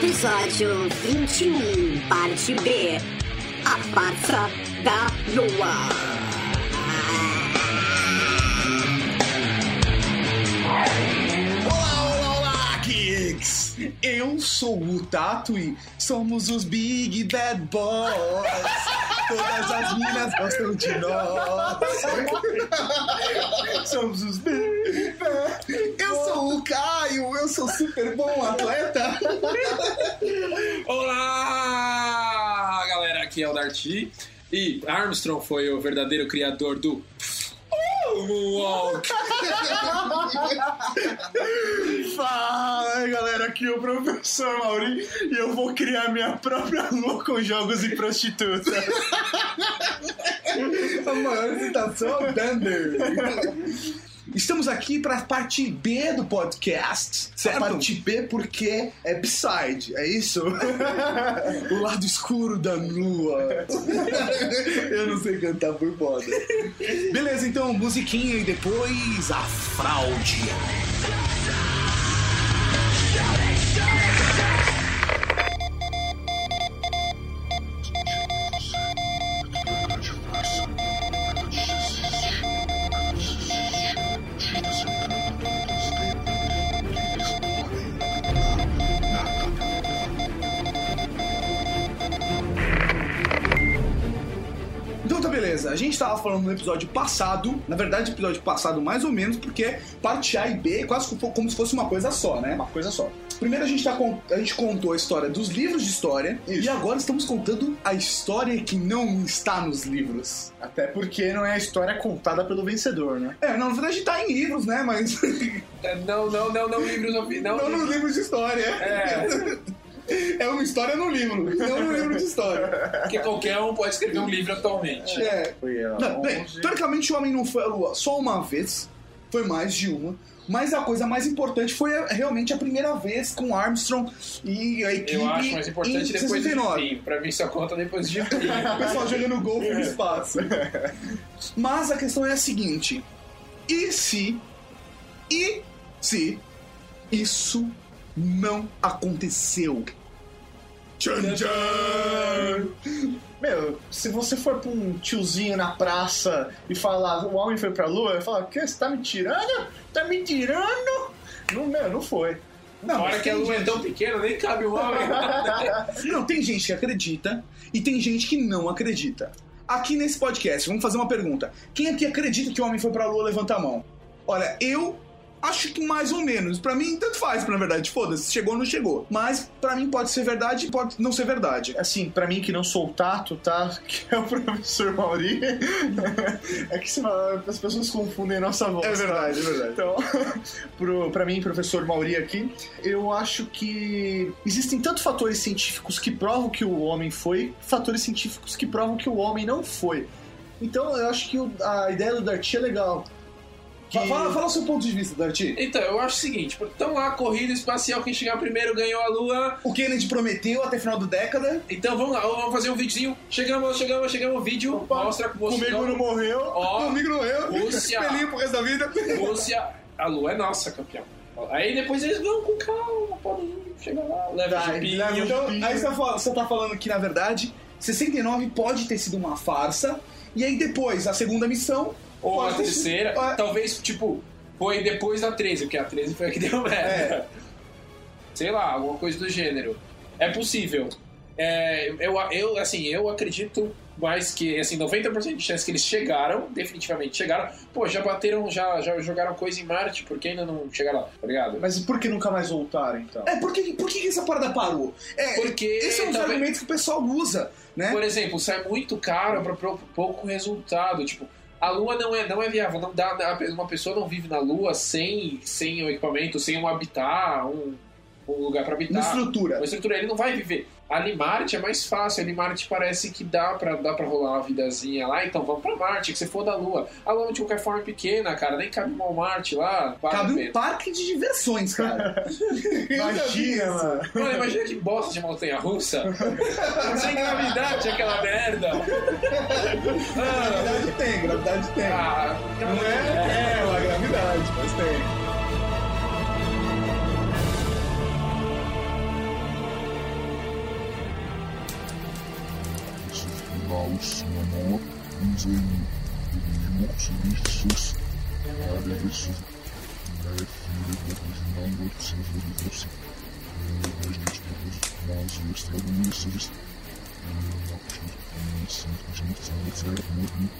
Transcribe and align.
Episódio 0.00 0.88
21, 1.02 2.08
parte 2.08 2.54
B. 2.54 2.98
A 3.64 3.78
farsa 3.92 4.48
da 4.84 5.08
lua. 5.34 5.74
Olá, 11.66 12.04
olá, 12.04 12.38
olá, 12.38 12.80
Kicks! 12.84 13.76
Eu 14.00 14.38
sou 14.38 14.80
o 14.80 15.04
Tato 15.04 15.58
e 15.58 15.76
somos 15.98 16.48
os 16.48 16.62
Big 16.62 17.24
Bad 17.24 17.62
Boys. 17.62 18.14
Todas 19.26 19.70
as 19.72 19.98
minas 19.98 20.32
gostam 20.38 20.76
de 20.76 20.96
nós. 20.98 21.78
somos 23.90 24.22
os 24.22 24.38
Big 24.38 25.16
Bad. 25.18 25.87
O 26.48 26.62
Caio, 26.62 27.36
eu 27.36 27.46
sou 27.46 27.68
super 27.68 28.16
bom 28.16 28.42
atleta. 28.42 29.20
Olá, 30.88 32.86
galera, 32.88 33.22
aqui 33.22 33.42
é 33.42 33.48
o 33.50 33.52
Darty 33.52 34.10
e 34.50 34.80
Armstrong 34.86 35.44
foi 35.44 35.68
o 35.68 35.78
verdadeiro 35.78 36.26
criador 36.26 36.78
do 36.78 37.04
Moonwalk. 38.26 39.06
Fala 42.16 43.06
galera, 43.08 43.44
aqui 43.44 43.66
é 43.66 43.70
o 43.70 43.78
professor 43.78 44.58
Mauri 44.58 45.06
e 45.30 45.36
eu 45.36 45.54
vou 45.54 45.74
criar 45.74 46.08
minha 46.14 46.38
própria 46.38 46.88
lua 46.90 47.22
com 47.22 47.42
jogos 47.42 47.84
e 47.84 47.94
prostitutas. 47.94 48.74
A 51.06 51.12
maior 51.12 51.58
citação 51.58 52.08
é 52.08 52.30
o 52.30 52.32
Thunder. 52.32 54.07
Estamos 54.34 54.68
aqui 54.68 54.98
para 54.98 55.18
a 55.18 55.20
parte 55.22 55.70
B 55.70 56.12
do 56.12 56.24
podcast, 56.24 57.30
certo? 57.34 57.56
A 57.56 57.68
parte 57.68 57.94
B 57.94 58.22
porque 58.22 58.90
é 59.04 59.14
B-side, 59.14 59.94
é 59.96 60.06
isso? 60.06 60.42
o 61.70 61.74
lado 61.80 62.04
escuro 62.04 62.58
da 62.58 62.74
lua. 62.74 63.66
Eu 64.90 65.06
não 65.08 65.22
sei 65.22 65.38
cantar 65.38 65.72
por 65.74 65.96
moda. 65.96 66.26
Beleza, 67.12 67.46
então, 67.46 67.72
musiquinha 67.72 68.36
e 68.36 68.44
depois 68.44 69.30
a 69.30 69.42
fraude. 69.42 70.42
Gente 95.78 95.98
tava 95.98 96.20
falando 96.22 96.44
no 96.44 96.52
episódio 96.52 96.88
passado, 96.88 97.62
na 97.66 97.76
verdade 97.76 98.10
episódio 98.12 98.42
passado 98.42 98.80
mais 98.82 99.04
ou 99.04 99.10
menos, 99.12 99.36
porque 99.36 99.78
parte 100.02 100.36
A 100.36 100.46
e 100.48 100.54
B 100.54 100.80
é 100.80 100.84
quase 100.86 101.08
como 101.08 101.32
como 101.32 101.50
se 101.50 101.56
fosse 101.56 101.72
uma 101.74 101.88
coisa 101.88 102.10
só, 102.10 102.40
né? 102.40 102.54
Uma 102.54 102.66
coisa 102.66 102.90
só. 102.90 103.08
Primeiro 103.38 103.64
a 103.64 103.68
gente, 103.68 103.84
tá 103.84 103.96
a 104.32 104.36
gente 104.38 104.54
contou 104.56 104.92
a 104.92 104.96
história 104.96 105.28
dos 105.28 105.48
livros 105.48 105.84
de 105.84 105.90
história, 105.90 106.40
e 106.48 106.68
agora 106.68 106.98
estamos 106.98 107.24
contando 107.24 107.76
a 107.84 107.94
história 107.94 108.60
que 108.62 108.74
não 108.76 109.22
está 109.24 109.60
nos 109.60 109.84
livros. 109.84 110.52
Até 110.60 110.88
porque 110.88 111.32
não 111.32 111.46
é 111.46 111.52
a 111.52 111.56
história 111.56 111.94
contada 111.98 112.44
pelo 112.44 112.64
vencedor, 112.64 113.20
né? 113.20 113.36
É, 113.40 113.56
não, 113.56 113.68
na 113.68 113.74
verdade 113.74 114.00
tá 114.00 114.24
em 114.24 114.32
livros, 114.32 114.66
né? 114.66 114.82
Mas 114.82 115.20
Não, 116.04 116.28
não, 116.28 116.52
não, 116.52 116.68
não, 116.68 116.80
livros 116.84 117.14
ouvi- 117.14 117.40
não, 117.40 117.56
não 117.56 117.70
nos 117.70 117.88
livros 117.88 118.14
de 118.14 118.20
história. 118.20 118.64
É, 118.64 119.28
É 120.38 120.48
uma 120.48 120.62
história 120.62 120.96
no 120.96 121.10
livro, 121.10 121.44
não 121.56 121.80
no 121.80 121.92
livro 121.92 122.16
de 122.16 122.24
história. 122.24 122.68
porque 123.02 123.18
qualquer 123.18 123.58
um 123.60 123.74
pode 123.74 123.90
escrever 123.94 124.18
um 124.18 124.28
livro 124.28 124.52
atualmente. 124.52 125.20
É. 125.22 125.54
Não, 126.00 126.20
bem, 126.22 126.44
teoricamente 126.44 127.12
o 127.12 127.16
homem 127.16 127.32
não 127.32 127.44
foi 127.44 127.62
à 127.62 127.66
lua 127.66 127.94
só 127.94 128.18
uma 128.18 128.42
vez, 128.42 128.88
foi 129.30 129.46
mais 129.46 129.74
de 129.74 129.90
uma. 129.90 130.16
Mas 130.48 130.72
a 130.72 130.80
coisa 130.80 131.06
mais 131.06 131.26
importante 131.26 131.74
foi 131.74 131.90
realmente 132.08 132.54
a 132.54 132.56
primeira 132.56 132.94
vez 132.94 133.32
com 133.34 133.54
Armstrong 133.54 134.10
e 134.42 134.82
a 134.82 134.94
equipe 134.94 135.12
Eu 135.20 135.28
acho 135.28 135.52
mais 135.52 135.68
importante 135.68 135.96
em 136.08 136.12
depois 136.12 136.42
69. 136.42 136.80
Gipinho. 136.82 137.02
Pra 137.02 137.20
mim 137.20 137.30
só 137.30 137.48
conta 137.48 137.76
depois 137.76 138.06
do 138.06 138.08
O 138.18 138.24
Gipinho. 138.24 138.78
pessoal 138.78 139.06
jogando 139.06 139.40
golfe 139.42 139.68
no 139.68 139.80
espaço. 139.80 140.38
Mas 141.54 141.90
a 141.90 141.98
questão 141.98 142.24
é 142.24 142.32
a 142.32 142.36
seguinte: 142.38 143.04
e 143.68 143.92
se. 143.92 144.40
E 145.30 145.60
se 146.00 146.38
isso 147.12 147.68
não 148.18 148.68
aconteceu? 148.82 149.84
Tchan, 150.98 151.34
tchan. 151.34 152.68
Meu, 153.40 153.78
se 153.90 154.08
você 154.08 154.36
for 154.36 154.58
pra 154.58 154.70
um 154.70 154.94
tiozinho 154.98 155.56
na 155.56 155.70
praça 155.72 156.50
e 156.68 156.74
falar 156.74 157.24
o 157.26 157.34
homem 157.36 157.56
foi 157.56 157.70
pra 157.70 157.86
lua, 157.86 158.12
eu 158.14 158.22
falar, 158.22 158.44
que? 158.46 158.60
Você 158.66 158.76
tá 158.78 158.88
me 158.90 158.98
tirando? 158.98 159.66
Tá 159.92 160.04
me 160.04 160.22
tirando? 160.24 161.10
Não, 161.52 161.66
meu, 161.66 161.88
não 161.88 162.02
foi. 162.02 162.36
Não, 162.82 162.96
Na 162.96 163.02
hora 163.04 163.20
que 163.20 163.30
a 163.30 163.34
lua 163.36 163.54
é 163.54 163.58
gente- 163.58 163.66
tão 163.66 163.80
pequena, 163.80 164.18
nem 164.18 164.36
cabe 164.38 164.64
o 164.64 164.74
homem. 164.74 165.00
Não, 166.04 166.24
tem 166.24 166.40
gente 166.42 166.66
que 166.66 166.72
acredita 166.72 167.44
e 167.74 167.80
tem 167.80 168.00
gente 168.00 168.26
que 168.28 168.36
não 168.36 168.68
acredita. 168.68 169.32
Aqui 169.66 169.96
nesse 169.96 170.16
podcast, 170.18 170.68
vamos 170.68 170.82
fazer 170.82 170.96
uma 170.96 171.08
pergunta. 171.08 171.52
Quem 171.74 171.88
aqui 171.88 172.06
acredita 172.06 172.52
que 172.52 172.60
o 172.60 172.64
homem 172.64 172.78
foi 172.78 172.90
pra 172.92 173.06
lua, 173.06 173.24
levanta 173.24 173.54
a 173.54 173.58
mão. 173.58 173.84
Olha, 174.26 174.56
eu 174.60 174.96
acho 175.42 175.72
que 175.72 175.84
mais 175.84 176.12
ou 176.12 176.22
menos. 176.22 176.58
Pra 176.58 176.74
mim, 176.74 176.96
tanto 176.96 177.18
faz, 177.18 177.46
na 177.46 177.56
verdade. 177.56 177.90
Foda-se, 177.90 178.32
chegou 178.32 178.54
ou 178.54 178.58
não 178.58 178.66
chegou. 178.66 179.06
Mas 179.10 179.50
pra 179.60 179.76
mim 179.76 179.90
pode 179.90 180.10
ser 180.10 180.24
verdade 180.24 180.66
e 180.66 180.70
pode 180.70 180.96
não 180.98 181.12
ser 181.12 181.24
verdade. 181.24 181.74
Assim, 181.78 182.10
pra 182.10 182.26
mim 182.26 182.40
que 182.40 182.52
não 182.52 182.64
sou 182.64 182.88
o 182.88 182.92
tato, 182.92 183.36
tá? 183.36 183.76
Que 183.88 184.14
é 184.14 184.18
o 184.18 184.24
professor 184.24 184.92
Mauri. 184.92 185.40
É 186.70 186.78
que 186.78 186.90
senão 186.90 187.10
as 187.46 187.58
pessoas 187.58 187.90
confundem 187.90 188.40
nossa 188.40 188.68
voz. 188.70 188.86
É 188.86 188.92
verdade, 188.92 189.40
tá? 189.42 189.48
é 189.48 189.52
verdade. 189.52 189.72
Então, 189.72 189.96
pro, 190.76 191.10
pra 191.10 191.24
mim, 191.24 191.40
professor 191.40 191.86
Mauri 191.86 192.16
aqui, 192.16 192.52
eu 192.82 193.12
acho 193.12 193.46
que 193.46 194.32
existem 194.44 194.80
tanto 194.80 195.02
fatores 195.02 195.38
científicos 195.38 195.98
que 195.98 196.10
provam 196.10 196.50
que 196.50 196.64
o 196.64 196.80
homem 196.80 197.10
foi, 197.10 197.54
fatores 197.60 198.02
científicos 198.02 198.56
que 198.56 198.66
provam 198.66 198.96
que 198.96 199.08
o 199.08 199.16
homem 199.16 199.46
não 199.46 199.62
foi. 199.62 200.06
Então, 200.60 200.96
eu 200.96 201.08
acho 201.08 201.30
que 201.30 201.38
a 201.62 201.90
ideia 201.90 202.14
do 202.14 202.22
Darty 202.22 202.56
é 202.56 202.60
legal. 202.60 203.04
Que- 203.90 203.98
Fa- 203.98 204.06
Fala, 204.06 204.32
fala 204.32 204.46
o 204.46 204.50
seu 204.50 204.62
ponto 204.64 204.84
de 204.84 204.92
vista, 204.92 205.14
Darty. 205.14 205.54
Então, 205.58 205.80
eu 205.80 205.98
acho 205.98 206.16
o 206.16 206.20
seguinte: 206.20 206.58
então 206.60 206.92
lá, 206.94 207.10
corrida 207.12 207.52
espacial, 207.52 208.02
quem 208.02 208.12
chegar 208.12 208.36
primeiro 208.38 208.74
ganhou 208.74 209.00
a 209.00 209.08
lua. 209.08 209.58
O 209.64 209.72
Kennedy 209.72 210.06
prometeu 210.06 210.62
até 210.62 210.78
final 210.78 210.98
da 210.98 211.06
década. 211.06 211.62
Então 211.70 211.96
vamos 211.96 212.12
lá, 212.12 212.20
vamos 212.20 212.52
fazer 212.52 212.70
um 212.70 212.74
videozinho. 212.74 213.16
Chegamos, 213.30 213.78
chegamos, 213.78 214.12
chegamos, 214.12 214.44
vídeo. 214.44 214.76
Opa, 214.76 215.04
mostra 215.04 215.28
com 215.30 215.38
você. 215.38 215.64
Comigo 215.66 215.86
não 215.86 215.96
morreu. 215.96 216.40
Ó, 216.40 216.84
Comigo 216.84 217.08
não 217.08 217.24
eu. 217.24 217.50
Rússia. 217.64 218.02
Feliz 218.02 218.28
pro 218.28 218.38
resto 218.38 218.52
da 218.52 218.62
vida. 218.62 218.92
Rússia, 219.18 219.68
a 219.96 220.06
lua 220.06 220.32
é 220.32 220.36
nossa, 220.36 220.70
campeão. 220.70 221.04
Aí 221.50 221.74
depois 221.74 222.02
eles 222.02 222.20
vão 222.20 222.42
com 222.42 222.58
calma, 222.58 223.16
podem 223.22 223.44
ir, 223.46 223.74
chega 223.80 224.02
lá, 224.02 224.28
leva 224.34 224.56
Tá, 224.56 224.70
o 224.70 224.74
jipinho. 224.74 224.98
leva 224.98 225.14
o 225.14 225.18
Então, 225.18 225.46
aí 225.68 225.80
tá, 225.80 225.90
você 225.92 226.34
tá 226.34 226.44
falando 226.46 226.76
que, 226.76 226.88
na 226.88 226.98
verdade, 226.98 227.54
69 227.78 228.48
pode 228.48 228.86
ter 228.88 228.98
sido 228.98 229.16
uma 229.16 229.36
farsa. 229.36 230.00
E 230.34 230.44
aí 230.44 230.58
depois, 230.58 231.06
a 231.06 231.14
segunda 231.14 231.46
missão. 231.48 231.94
Ou 232.22 232.40
a 232.40 232.44
pode 232.52 232.56
sido- 232.56 232.64
terceira, 232.84 233.14
talvez, 233.36 233.78
tipo, 233.78 234.22
foi 234.58 234.82
depois 234.82 235.20
da 235.20 235.32
13, 235.32 235.64
porque 235.64 235.78
a 235.78 235.84
13 235.84 236.14
foi 236.14 236.26
a 236.26 236.30
que 236.30 236.38
deu 236.40 236.60
merda. 236.62 236.76
É. 236.76 237.26
Sei 238.34 238.50
lá, 238.50 238.72
alguma 238.72 238.98
coisa 238.98 239.18
do 239.18 239.28
gênero. 239.28 239.76
É 240.18 240.30
possível. 240.30 240.88
É, 241.36 241.90
eu, 242.00 242.16
eu, 242.32 242.56
assim, 242.58 242.84
eu 242.86 243.08
acredito 243.08 243.72
mais 243.96 244.32
que, 244.32 244.58
assim, 244.58 244.76
90% 244.78 245.34
de 245.36 245.42
chance 245.42 245.64
que 245.64 245.70
eles 245.72 245.82
chegaram, 245.84 246.46
definitivamente 246.50 247.16
chegaram. 247.16 247.52
Pô, 247.72 247.86
já 247.88 248.00
bateram, 248.00 248.48
já, 248.50 248.80
já 248.80 248.98
jogaram 249.00 249.34
coisa 249.34 249.60
em 249.60 249.64
Marte, 249.64 250.04
por 250.04 250.18
que 250.18 250.28
ainda 250.28 250.44
não 250.46 250.68
chegaram 250.72 251.00
lá, 251.00 251.08
tá 251.20 251.26
ligado? 251.26 251.58
Mas 251.60 251.80
por 251.80 251.98
que 251.98 252.08
nunca 252.08 252.30
mais 252.30 252.50
voltaram, 252.50 253.00
então? 253.00 253.22
É, 253.26 253.36
por 253.40 253.52
que, 253.52 253.72
por 253.72 253.88
que 253.88 254.06
essa 254.06 254.22
parada 254.22 254.50
parou? 254.50 254.94
É, 255.16 255.34
Porque 255.40 255.64
esse 255.64 256.00
é 256.00 256.04
um 256.04 256.12
dos 256.12 256.20
argumentos 256.20 256.58
que 256.58 256.64
o 256.64 256.68
pessoal 256.68 257.02
usa, 257.02 257.50
né? 257.76 257.90
Por 257.90 258.02
exemplo, 258.04 258.38
sai 258.38 258.62
muito 258.64 258.96
caro 258.96 259.42
para 259.42 259.54
pouco 259.56 260.26
resultado. 260.28 261.04
Tipo, 261.04 261.26
a 261.60 261.70
Lua 261.70 261.96
não 261.96 262.14
é, 262.14 262.26
não 262.26 262.42
é 262.42 262.48
viável. 262.48 262.80
Não 262.80 262.92
dá, 262.94 263.38
uma 263.50 263.66
pessoa 263.66 263.96
não 263.96 264.06
vive 264.06 264.28
na 264.28 264.38
Lua 264.38 264.74
sem, 264.74 265.40
sem 265.42 265.82
o 265.82 265.90
equipamento, 265.90 266.38
sem 266.38 266.56
um 266.56 266.66
habitat, 266.66 267.46
um, 267.46 267.74
um 268.28 268.44
lugar 268.44 268.64
para 268.64 268.74
habitar. 268.74 269.02
Uma 269.02 269.08
estrutura. 269.08 269.56
Uma 269.56 269.64
estrutura, 269.64 269.98
ele 269.98 270.06
não 270.06 270.16
vai 270.16 270.36
viver. 270.36 270.68
Ali 270.88 271.14
Marte 271.14 271.54
é 271.54 271.58
mais 271.58 271.84
fácil, 271.86 272.22
ali 272.22 272.32
Marte 272.32 272.66
parece 272.68 273.10
que 273.10 273.22
dá 273.22 273.50
pra, 273.54 273.76
dá 273.76 273.92
pra 273.92 274.06
rolar 274.06 274.32
uma 274.38 274.42
vidazinha 274.42 275.06
lá, 275.06 275.24
então 275.26 275.42
vamos 275.44 275.62
pra 275.62 275.76
Marte, 275.76 276.12
que 276.12 276.18
você 276.18 276.26
for 276.26 276.44
da 276.44 276.56
Lua. 276.56 276.88
A 277.04 277.12
Lua 277.12 277.30
de 277.32 277.40
qualquer 277.42 277.58
forma 277.58 277.80
é 277.80 277.82
pequena, 277.82 278.34
cara, 278.36 278.56
nem 278.56 278.70
cabe 278.70 278.90
um 278.98 279.12
Marte 279.12 279.54
lá. 279.54 279.94
Cabe 280.10 280.48
um 280.48 280.52
parque 280.52 280.90
de 280.90 281.06
diversões, 281.06 281.74
cara. 281.74 282.24
Imagina, 282.88 283.66
mano. 283.70 284.00
Mano, 284.14 284.32
imagina 284.34 284.64
que 284.64 284.74
bosta 284.76 285.12
de 285.12 285.20
montanha 285.20 285.58
russa. 285.58 286.04
Sem 286.96 287.14
gravidade, 287.14 287.88
aquela 287.88 288.22
merda. 288.22 288.70
Ah, 288.72 290.62
Gravidade 290.62 290.92
tem, 290.96 291.22
gravidade 291.22 291.68
tem. 291.74 291.84
ah, 291.86 292.36
Não 292.60 292.86
é? 292.86 293.60
É, 293.60 293.64
uma 293.64 293.80
gravidade, 293.80 294.42
mas 294.56 294.72
tem. 294.72 295.17
Hausnummer 303.88 304.78
using 305.24 305.64
the 306.32 306.40
new 306.76 306.88
services 306.98 307.96
are 308.68 308.80
the 308.84 308.94
resources 309.00 309.40
made 310.24 310.44
for 310.44 311.16
the 311.24 311.60
numbers 311.60 312.12
of 312.12 312.26
the 312.34 312.40
diversity. 312.52 312.98
The 313.64 313.88
measures 313.88 314.36
of 314.44 314.58
the 315.06 315.14
ones 315.14 315.34
who 315.38 315.74
are 315.74 315.80
the 315.80 315.92
resources 316.04 316.50
and 317.24 317.40
the 317.48 317.60
options 317.72 318.12
and 318.36 318.48
the 318.60 318.70
sentences 318.70 319.48
and 319.48 319.60
the 319.64 319.70
third 319.70 320.04
movement. 320.16 320.52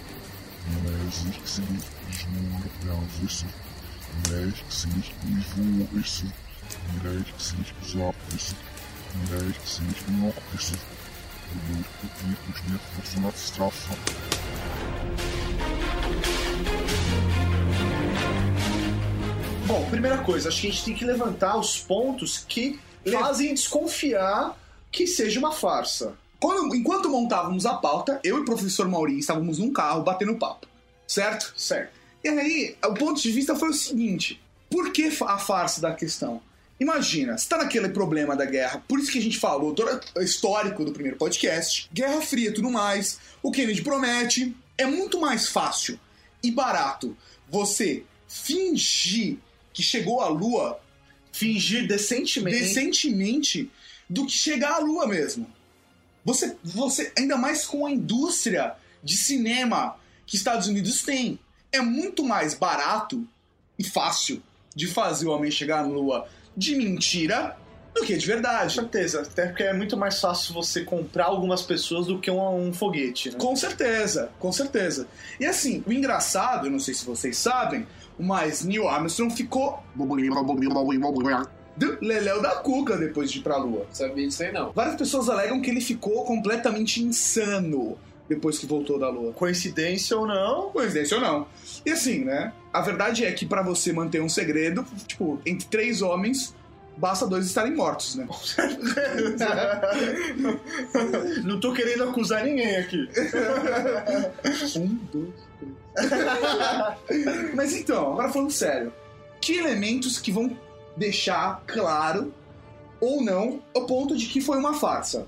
And 0.68 0.82
as 0.88 1.26
it 1.26 1.36
exceeded, 1.36 1.84
is 2.08 2.20
more 2.32 2.64
down 2.86 3.06
this. 3.20 3.44
And 3.44 4.26
as 4.26 4.48
it 4.48 4.60
exceeded, 4.64 5.04
is 5.36 5.56
more 5.58 5.88
this. 5.92 6.22
And 6.22 7.06
as 7.06 7.20
it 7.20 7.28
exceeded, 7.28 7.76
is 7.82 7.96
up 7.96 8.16
this. 8.30 8.54
And 9.12 9.28
as 9.36 9.42
it 9.42 9.56
exceeded, 9.56 10.08
not 10.16 10.34
this. 10.52 10.97
Bom, 19.66 19.84
primeira 19.90 20.18
coisa, 20.18 20.48
acho 20.48 20.60
que 20.62 20.68
a 20.68 20.70
gente 20.70 20.84
tem 20.84 20.94
que 20.94 21.04
levantar 21.04 21.56
os 21.58 21.78
pontos 21.78 22.38
que 22.48 22.78
fazem 23.10 23.52
desconfiar 23.54 24.56
que 24.90 25.06
seja 25.06 25.38
uma 25.38 25.52
farsa. 25.52 26.14
Quando- 26.40 26.74
enquanto 26.74 27.08
montávamos 27.10 27.66
a 27.66 27.74
pauta, 27.74 28.20
eu 28.24 28.38
e 28.38 28.40
o 28.40 28.44
professor 28.44 28.88
Maurinho 28.88 29.18
estávamos 29.18 29.58
num 29.58 29.72
carro 29.72 30.02
batendo 30.02 30.36
papo, 30.36 30.66
certo? 31.06 31.52
Certo. 31.56 31.92
E 32.24 32.28
aí, 32.28 32.76
o 32.84 32.94
ponto 32.94 33.20
de 33.20 33.30
vista 33.30 33.54
foi 33.54 33.68
o 33.68 33.74
seguinte: 33.74 34.40
por 34.70 34.90
que 34.92 35.10
a 35.26 35.38
farsa 35.38 35.80
da 35.80 35.92
questão? 35.94 36.40
Imagina, 36.80 37.36
você 37.36 37.48
tá 37.48 37.58
naquele 37.58 37.88
problema 37.88 38.36
da 38.36 38.44
guerra, 38.44 38.82
por 38.86 39.00
isso 39.00 39.10
que 39.10 39.18
a 39.18 39.22
gente 39.22 39.38
falou 39.38 39.74
todo 39.74 40.00
histórico 40.20 40.84
do 40.84 40.92
primeiro 40.92 41.16
podcast, 41.16 41.88
Guerra 41.92 42.20
Fria 42.20 42.50
e 42.50 42.54
tudo 42.54 42.70
mais, 42.70 43.18
o 43.42 43.50
Kennedy 43.50 43.82
promete, 43.82 44.56
é 44.76 44.86
muito 44.86 45.20
mais 45.20 45.48
fácil 45.48 45.98
e 46.42 46.50
barato 46.52 47.16
você 47.48 48.04
fingir 48.28 49.38
que 49.72 49.82
chegou 49.82 50.20
à 50.20 50.28
Lua 50.28 50.80
Fingir 51.32 51.86
decentemente. 51.86 52.58
decentemente 52.58 53.70
do 54.08 54.26
que 54.26 54.32
chegar 54.32 54.74
à 54.74 54.78
Lua 54.78 55.06
mesmo. 55.06 55.50
Você, 56.24 56.56
você, 56.64 57.12
ainda 57.16 57.36
mais 57.36 57.64
com 57.64 57.86
a 57.86 57.90
indústria 57.90 58.74
de 59.02 59.16
cinema 59.16 59.96
que 60.26 60.36
Estados 60.36 60.66
Unidos 60.66 61.02
tem, 61.02 61.38
é 61.70 61.80
muito 61.80 62.24
mais 62.24 62.54
barato 62.54 63.26
e 63.78 63.84
fácil 63.84 64.42
de 64.74 64.86
fazer 64.86 65.26
o 65.26 65.30
homem 65.30 65.50
chegar 65.50 65.82
na 65.82 65.88
Lua 65.88 66.28
de 66.58 66.74
mentira 66.74 67.56
do 67.94 68.02
que 68.04 68.16
de 68.16 68.26
Com 68.26 68.32
verdade. 68.32 68.74
certeza, 68.74 69.22
até 69.22 69.46
porque 69.46 69.62
é 69.62 69.72
muito 69.72 69.96
mais 69.96 70.20
fácil 70.20 70.52
você 70.52 70.82
comprar 70.82 71.26
algumas 71.26 71.62
pessoas 71.62 72.06
do 72.06 72.18
que 72.18 72.30
um, 72.30 72.68
um 72.68 72.72
foguete, 72.72 73.30
né? 73.30 73.36
Com 73.38 73.54
certeza, 73.56 74.30
com 74.38 74.52
certeza. 74.52 75.06
E 75.38 75.46
assim, 75.46 75.82
o 75.86 75.92
engraçado, 75.92 76.66
eu 76.66 76.70
não 76.70 76.80
sei 76.80 76.94
se 76.94 77.04
vocês 77.04 77.36
sabem, 77.36 77.86
mas 78.18 78.64
Neil 78.64 78.88
Armstrong 78.88 79.34
ficou 79.34 79.82
do 81.76 81.96
leléu 82.00 82.42
da 82.42 82.56
cuca 82.56 82.96
depois 82.96 83.30
de 83.30 83.38
ir 83.38 83.42
pra 83.42 83.56
Lua. 83.56 83.86
Sabia 83.92 84.26
disso 84.26 84.42
aí 84.42 84.52
não. 84.52 84.72
Várias 84.72 84.96
pessoas 84.96 85.28
alegam 85.28 85.60
que 85.62 85.70
ele 85.70 85.80
ficou 85.80 86.24
completamente 86.24 87.02
insano 87.02 87.96
depois 88.28 88.58
que 88.58 88.66
voltou 88.66 88.98
da 88.98 89.08
Lua. 89.08 89.32
Coincidência 89.32 90.16
ou 90.16 90.26
não, 90.26 90.70
Coincidência 90.70 91.16
ou 91.16 91.22
não. 91.22 91.46
E 91.84 91.90
assim, 91.90 92.24
né? 92.24 92.52
A 92.72 92.80
verdade 92.80 93.24
é 93.24 93.32
que 93.32 93.46
pra 93.46 93.62
você 93.62 93.92
manter 93.92 94.20
um 94.20 94.28
segredo, 94.28 94.84
tipo, 95.06 95.40
entre 95.46 95.66
três 95.68 96.02
homens, 96.02 96.54
basta 96.96 97.26
dois 97.26 97.46
estarem 97.46 97.74
mortos, 97.74 98.16
né? 98.16 98.26
não 101.44 101.58
tô 101.58 101.72
querendo 101.72 102.04
acusar 102.04 102.44
ninguém 102.44 102.76
aqui. 102.76 103.08
Um, 104.76 104.98
dois, 105.12 105.34
três. 105.58 105.72
Mas 107.54 107.74
então, 107.74 108.12
agora 108.12 108.30
falando 108.30 108.50
sério, 108.50 108.92
que 109.40 109.56
elementos 109.56 110.18
que 110.18 110.30
vão 110.30 110.56
deixar 110.96 111.62
claro 111.66 112.32
ou 113.00 113.22
não 113.22 113.62
o 113.74 113.86
ponto 113.86 114.16
de 114.16 114.26
que 114.26 114.40
foi 114.40 114.58
uma 114.58 114.74
farsa? 114.74 115.26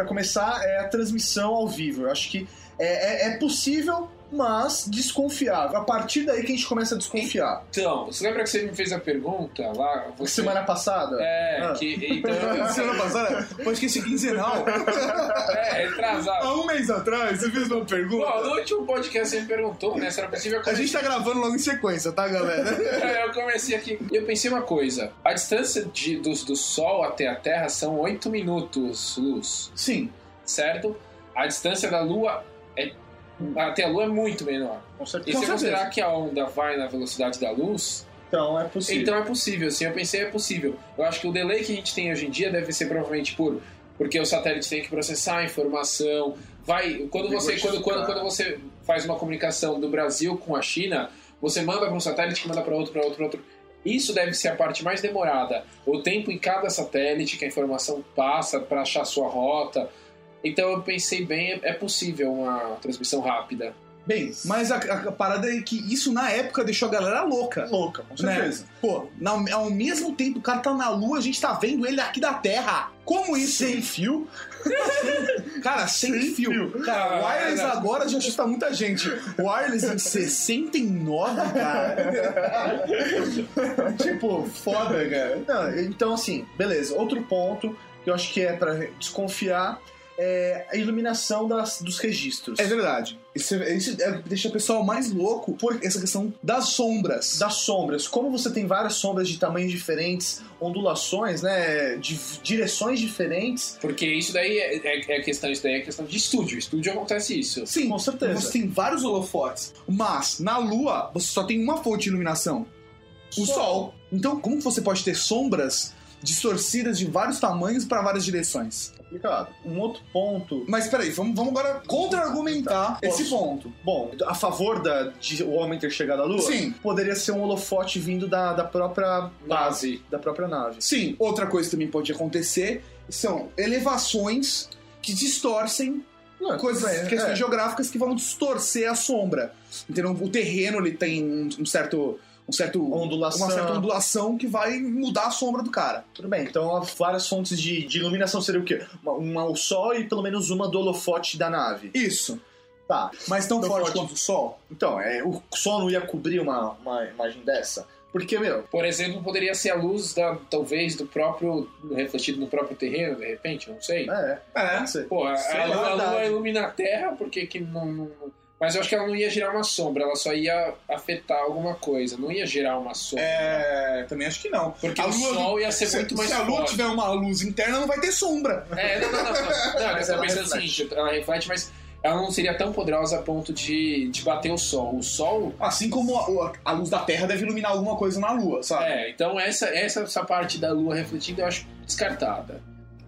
Pra 0.00 0.08
começar, 0.08 0.64
é 0.64 0.78
a 0.78 0.88
transmissão 0.88 1.54
ao 1.54 1.68
vivo. 1.68 2.04
Eu 2.04 2.10
acho 2.10 2.30
que 2.30 2.48
é, 2.78 2.86
é- 2.86 3.28
é 3.34 3.36
possível, 3.36 4.08
mas 4.32 4.86
desconfiável. 4.88 5.76
A 5.76 5.84
partir 5.84 6.22
daí 6.24 6.40
que 6.40 6.52
a 6.52 6.56
gente 6.56 6.66
começa 6.66 6.94
a 6.94 6.98
desconfiar. 6.98 7.64
Então, 7.70 8.06
você 8.06 8.24
lembra 8.24 8.42
que 8.44 8.50
você 8.50 8.62
me 8.62 8.74
fez 8.74 8.92
a 8.92 8.98
pergunta 9.00 9.62
lá? 9.76 10.06
Você... 10.18 10.34
Semana 10.40 10.62
passada? 10.62 11.16
É, 11.20 11.60
Ah. 11.62 11.72
que. 11.72 11.90
Então. 12.20 12.68
Semana 12.68 12.98
passada, 13.02 13.48
pode 13.64 13.80
que 13.80 13.86
esse 13.86 14.02
quinzenal. 14.02 14.64
é, 14.66 15.86
retrasado. 15.86 16.46
Há 16.46 16.54
um 16.54 16.66
mês 16.66 16.90
atrás, 16.90 17.40
você 17.40 17.50
fez 17.50 17.70
uma 17.70 17.84
pergunta. 17.84 18.26
Bom, 18.26 18.42
no 18.44 18.56
último 18.56 18.86
podcast 18.86 19.28
você 19.28 19.40
me 19.40 19.46
perguntou, 19.46 19.96
né? 19.96 20.10
Se 20.10 20.20
era 20.20 20.28
possível 20.28 20.62
A 20.64 20.74
gente 20.74 20.92
tá 20.92 21.00
gravando 21.00 21.40
logo 21.40 21.54
em 21.54 21.58
sequência, 21.58 22.12
tá, 22.12 22.28
galera? 22.28 22.70
É, 22.70 23.26
eu 23.26 23.32
comecei 23.32 23.74
aqui. 23.76 23.98
E 24.10 24.16
eu 24.16 24.24
pensei 24.24 24.50
uma 24.50 24.62
coisa: 24.62 25.12
a 25.24 25.32
distância 25.32 25.84
de, 25.86 26.16
do, 26.16 26.32
do 26.32 26.56
Sol 26.56 27.02
até 27.04 27.26
a 27.28 27.34
Terra 27.34 27.68
são 27.68 27.98
8 27.98 28.28
minutos 28.30 29.16
luz, 29.16 29.72
Sim. 29.74 30.10
certo? 30.44 30.96
A 31.34 31.46
distância 31.46 31.90
da 31.90 32.00
Lua 32.00 32.44
é, 32.76 32.92
até 33.56 33.84
a 33.84 33.88
Lua 33.88 34.04
é 34.04 34.08
muito 34.08 34.44
menor. 34.44 34.80
Com 34.98 35.04
E 35.04 35.06
certeza. 35.06 35.38
se 35.38 35.44
Com 35.46 35.52
considerar 35.52 35.90
que 35.90 36.00
a 36.00 36.08
onda 36.08 36.46
vai 36.46 36.76
na 36.76 36.86
velocidade 36.86 37.38
da 37.40 37.50
luz, 37.50 38.06
Então 38.28 38.60
é 38.60 38.64
possível. 38.64 39.02
então 39.02 39.16
é 39.16 39.22
possível. 39.22 39.70
Sim, 39.70 39.84
eu 39.86 39.92
pensei 39.92 40.20
é 40.22 40.26
possível. 40.26 40.76
Eu 40.96 41.04
acho 41.04 41.20
que 41.20 41.26
o 41.28 41.32
delay 41.32 41.64
que 41.64 41.72
a 41.72 41.76
gente 41.76 41.94
tem 41.94 42.12
hoje 42.12 42.26
em 42.26 42.30
dia 42.30 42.50
deve 42.50 42.72
ser 42.72 42.86
provavelmente 42.86 43.34
por 43.34 43.60
porque 43.98 44.18
o 44.18 44.24
satélite 44.24 44.68
tem 44.68 44.80
que 44.82 44.88
processar 44.88 45.38
a 45.38 45.44
informação. 45.44 46.34
Vai 46.64 47.06
quando 47.10 47.28
você 47.30 47.58
quando, 47.58 47.82
quando, 47.82 48.06
quando 48.06 48.22
você 48.22 48.58
faz 48.82 49.04
uma 49.04 49.16
comunicação 49.16 49.78
do 49.78 49.88
Brasil 49.90 50.38
com 50.38 50.56
a 50.56 50.62
China, 50.62 51.10
você 51.40 51.60
manda 51.62 51.80
para 51.86 51.92
um 51.94 52.00
satélite 52.00 52.40
que 52.42 52.48
manda 52.48 52.62
para 52.62 52.74
outro, 52.74 52.92
para 52.92 53.02
outro, 53.02 53.16
para 53.16 53.24
outro. 53.26 53.44
Isso 53.84 54.12
deve 54.12 54.34
ser 54.34 54.48
a 54.48 54.56
parte 54.56 54.84
mais 54.84 55.00
demorada. 55.00 55.64
O 55.86 56.00
tempo 56.02 56.30
em 56.30 56.38
cada 56.38 56.68
satélite 56.70 57.38
que 57.38 57.44
a 57.44 57.48
informação 57.48 58.04
passa 58.14 58.60
para 58.60 58.82
achar 58.82 59.04
sua 59.04 59.26
rota. 59.28 59.88
Então 60.42 60.70
eu 60.70 60.82
pensei 60.82 61.24
bem, 61.24 61.60
é- 61.62 61.72
possível 61.72 62.32
uma 62.32 62.76
transmissão 62.82 63.20
rápida. 63.20 63.74
Bem, 64.06 64.32
mas 64.46 64.72
a, 64.72 64.76
a 64.78 65.12
parada 65.12 65.48
é 65.54 65.60
que 65.60 65.76
isso 65.92 66.10
na 66.12 66.30
época 66.30 66.64
deixou 66.64 66.88
a 66.88 66.90
galera 66.90 67.22
louca. 67.22 67.66
Louca, 67.66 68.02
com 68.02 68.20
Né? 68.22 68.34
certeza. 68.34 68.64
Pô, 68.80 69.06
na- 69.18 69.32
ao 69.52 69.70
mesmo 69.70 70.14
tempo 70.14 70.38
o 70.38 70.42
cara 70.42 70.58
tá 70.60 70.72
na 70.74 70.88
lua, 70.88 71.18
a 71.18 71.20
gente 71.20 71.38
tá 71.40 71.52
vendo 71.52 71.86
ele 71.86 72.00
aqui 72.00 72.18
da 72.18 72.32
Terra. 72.34 72.90
Como 73.04 73.36
isso? 73.36 73.58
Sem 73.64 73.82
fio. 73.82 74.26
Cara, 75.62 75.86
sem, 75.86 76.12
Sem 76.12 76.34
fio. 76.34 76.50
fio. 76.70 76.82
Cara, 76.84 77.16
Ah, 77.16 77.28
wireless 77.28 77.62
né? 77.62 77.70
agora 77.72 78.08
já 78.08 78.18
assusta 78.18 78.46
muita 78.46 78.72
gente. 78.72 79.06
Wireless 79.38 79.86
em 79.86 79.98
69, 79.98 81.36
cara. 81.52 82.84
tipo, 84.02 84.44
foda, 84.46 85.08
cara. 85.08 85.42
Não, 85.46 85.78
então, 85.80 86.14
assim, 86.14 86.46
beleza. 86.56 86.94
Outro 86.94 87.22
ponto 87.22 87.76
que 88.02 88.10
eu 88.10 88.14
acho 88.14 88.32
que 88.32 88.40
é 88.42 88.52
pra 88.54 88.74
desconfiar 88.98 89.78
é 90.22 90.66
a 90.70 90.76
iluminação 90.76 91.48
das, 91.48 91.80
dos 91.80 91.98
registros. 91.98 92.58
É 92.58 92.64
verdade. 92.64 93.18
Isso, 93.34 93.54
isso 93.56 93.96
é- 94.02 94.20
deixa 94.26 94.48
o 94.48 94.52
pessoal 94.52 94.84
mais 94.84 95.10
louco 95.10 95.54
por 95.54 95.78
essa 95.82 95.98
questão 95.98 96.32
das 96.42 96.68
sombras. 96.68 97.38
Das 97.38 97.54
sombras. 97.54 98.06
Como 98.06 98.30
você 98.30 98.50
tem 98.50 98.66
várias 98.66 98.94
sombras 98.94 99.28
de 99.28 99.38
tamanhos 99.38 99.70
diferentes, 99.72 100.42
ondulações, 100.60 101.40
né? 101.40 101.96
De 101.96 102.18
direções 102.42 103.00
diferentes. 103.00 103.78
Porque 103.80 104.06
isso 104.06 104.34
daí 104.34 104.58
é, 104.58 104.76
é, 104.76 105.16
é 105.16 105.20
questão, 105.22 105.50
isso 105.50 105.62
daí 105.62 105.74
é 105.76 105.80
questão 105.80 106.04
de 106.04 106.16
estúdio. 106.16 106.58
Estúdio 106.58 106.92
acontece 106.92 107.38
isso. 107.38 107.66
Sim, 107.66 107.88
Com 107.88 107.98
certeza. 107.98 108.40
Você 108.40 108.52
tem 108.52 108.68
vários 108.68 109.02
holofotes, 109.04 109.72
mas 109.88 110.38
na 110.38 110.58
Lua 110.58 111.10
você 111.14 111.28
só 111.28 111.44
tem 111.44 111.62
uma 111.62 111.82
fonte 111.82 112.02
de 112.04 112.08
iluminação: 112.10 112.66
o 113.38 113.46
Sol. 113.46 113.54
Sol. 113.54 113.94
Então, 114.12 114.40
como 114.40 114.60
você 114.60 114.82
pode 114.82 115.02
ter 115.02 115.14
sombras 115.14 115.94
distorcidas 116.22 116.98
de 116.98 117.06
vários 117.06 117.38
tamanhos 117.40 117.84
para 117.84 118.02
várias 118.02 118.24
direções? 118.24 118.92
Complicado. 118.98 119.48
Um 119.64 119.78
outro 119.80 120.02
ponto. 120.12 120.64
Mas 120.68 120.86
peraí, 120.88 121.10
vamos, 121.10 121.34
vamos 121.34 121.50
agora 121.50 121.82
contra-argumentar 121.86 122.98
esse 123.02 123.24
Posso? 123.24 123.36
ponto. 123.38 123.72
Bom, 123.84 124.12
a 124.26 124.34
favor 124.34 124.82
da, 124.82 125.12
de 125.20 125.42
o 125.42 125.50
homem 125.52 125.78
ter 125.78 125.90
chegado 125.90 126.22
à 126.22 126.24
Lua, 126.24 126.42
Sim. 126.42 126.72
poderia 126.82 127.16
ser 127.16 127.32
um 127.32 127.42
holofote 127.42 127.98
vindo 127.98 128.28
da, 128.28 128.52
da 128.52 128.64
própria 128.64 129.30
base, 129.46 129.92
Nave. 129.92 130.04
da 130.10 130.18
própria 130.18 130.46
nave. 130.46 130.76
Sim, 130.80 131.16
outra 131.18 131.46
coisa 131.46 131.68
que 131.68 131.72
também 131.76 131.88
pode 131.88 132.12
acontecer 132.12 132.84
são 133.08 133.48
elevações 133.56 134.68
que 135.02 135.12
distorcem 135.12 136.04
Não, 136.40 136.56
coisas, 136.58 136.84
é, 136.84 137.06
questões 137.06 137.32
é. 137.32 137.36
geográficas 137.36 137.90
que 137.90 137.98
vão 137.98 138.14
distorcer 138.14 138.90
a 138.90 138.94
sombra. 138.94 139.52
Entendeu? 139.88 140.12
O 140.12 140.28
terreno 140.28 140.78
ele 140.78 140.92
tem 140.92 141.48
um 141.58 141.66
certo. 141.66 142.18
Um 142.50 142.52
certo 142.52 142.92
Ondulação. 142.94 143.46
Uma 143.46 143.54
certa 143.54 143.72
ondulação 143.72 144.36
que 144.36 144.46
vai 144.46 144.78
mudar 144.80 145.26
a 145.26 145.30
sombra 145.30 145.62
do 145.62 145.70
cara. 145.70 146.04
Tudo 146.12 146.28
bem, 146.28 146.42
então 146.42 146.82
várias 146.98 147.28
fontes 147.28 147.58
de, 147.58 147.84
de 147.86 147.98
iluminação 147.98 148.42
seria 148.42 148.60
o 148.60 148.64
quê? 148.64 148.84
Uma, 149.02 149.12
uma 149.12 149.44
o 149.44 149.54
sol 149.56 149.94
e 149.94 150.04
pelo 150.08 150.20
menos 150.22 150.50
uma 150.50 150.68
do 150.68 150.78
holofote 150.80 151.38
da 151.38 151.48
nave. 151.48 151.90
Isso. 151.94 152.40
Tá. 152.88 153.08
Mas 153.28 153.46
tão 153.46 153.60
Tão 153.60 153.70
forte 153.70 153.84
forte. 153.84 153.98
quanto 153.98 154.14
o 154.14 154.16
Sol? 154.16 154.58
Então, 154.68 155.00
é, 155.00 155.22
o 155.22 155.40
sol 155.54 155.78
não 155.78 155.88
ia 155.90 156.00
cobrir 156.00 156.40
uma, 156.40 156.70
uma 156.72 157.04
imagem 157.04 157.40
dessa? 157.44 157.86
Porque, 158.12 158.36
meu, 158.36 158.64
Por 158.64 158.84
exemplo, 158.84 159.22
poderia 159.22 159.54
ser 159.54 159.70
a 159.70 159.76
luz 159.76 160.12
da, 160.12 160.36
talvez, 160.50 160.96
do 160.96 161.06
próprio. 161.06 161.70
refletido 161.94 162.40
no 162.40 162.48
próprio 162.48 162.76
terreno, 162.76 163.14
de 163.14 163.24
repente, 163.26 163.70
não 163.70 163.80
sei. 163.80 164.10
é, 164.10 164.38
É. 164.56 165.02
Pô, 165.08 165.24
a, 165.24 165.36
Sei 165.36 165.60
a, 165.60 165.64
a 165.66 165.94
lua 165.94 166.24
ilumina 166.24 166.62
a 166.66 166.70
Terra, 166.72 167.12
por 167.12 167.30
que 167.30 167.46
que 167.46 167.60
não, 167.60 167.86
não- 167.86 168.10
Mas 168.60 168.74
eu 168.74 168.80
acho 168.82 168.90
que 168.90 168.94
ela 168.94 169.06
não 169.06 169.16
ia 169.16 169.30
gerar 169.30 169.52
uma 169.52 169.62
sombra, 169.64 170.02
ela 170.04 170.14
só 170.14 170.34
ia 170.34 170.74
afetar 170.86 171.38
alguma 171.38 171.74
coisa, 171.76 172.18
não 172.18 172.30
ia 172.30 172.46
gerar 172.46 172.78
uma 172.78 172.92
sombra. 172.94 173.24
É, 173.24 174.04
também 174.06 174.26
acho 174.26 174.42
que 174.42 174.50
não. 174.50 174.72
Porque 174.72 175.00
A 175.00 175.06
o 175.06 175.10
lua- 175.10 175.34
sol 175.34 175.60
ia 175.60 175.72
ser 175.72 175.86
se, 175.86 175.96
muito 175.96 176.14
mais 176.14 176.28
Se 176.28 176.36
a 176.36 176.42
lua 176.42 176.56
forte. 176.58 176.70
tiver 176.72 176.84
uma 176.86 177.08
luz 177.10 177.40
interna, 177.40 177.80
não 177.80 177.86
vai 177.86 177.98
ter 177.98 178.12
sombra. 178.12 178.66
É, 178.76 179.00
não, 179.00 179.10
não, 179.10 179.22
não. 179.24 179.32
não. 179.32 179.40
não 179.42 179.92
Mas 179.94 180.08
ela 180.10 180.20
pensando 180.20 180.40
o 180.40 180.42
reflete. 180.44 180.70
seguinte, 180.74 180.94
ela 180.94 181.10
reflete, 181.10 181.48
mas 181.48 181.72
ela 182.02 182.16
não 182.16 182.30
seria 182.30 182.52
tão 182.56 182.70
poderosa 182.72 183.18
a 183.18 183.22
ponto 183.22 183.50
de, 183.52 184.08
de 184.08 184.22
bater 184.22 184.52
o 184.52 184.58
sol. 184.58 184.94
O 184.96 185.02
sol. 185.02 185.54
Assim 185.58 185.88
como 185.88 186.18
a, 186.42 186.52
a 186.64 186.72
luz 186.72 186.90
da 186.90 186.98
Terra 186.98 187.26
deve 187.26 187.44
iluminar 187.46 187.72
alguma 187.72 187.96
coisa 187.96 188.20
na 188.20 188.32
lua, 188.32 188.62
sabe? 188.62 188.84
É, 188.84 189.10
então 189.10 189.40
essa, 189.40 189.66
essa, 189.68 190.00
essa 190.02 190.22
parte 190.24 190.58
da 190.58 190.70
lua 190.72 190.94
refletida 190.94 191.42
eu 191.42 191.46
acho 191.46 191.66
descartada. 191.86 192.62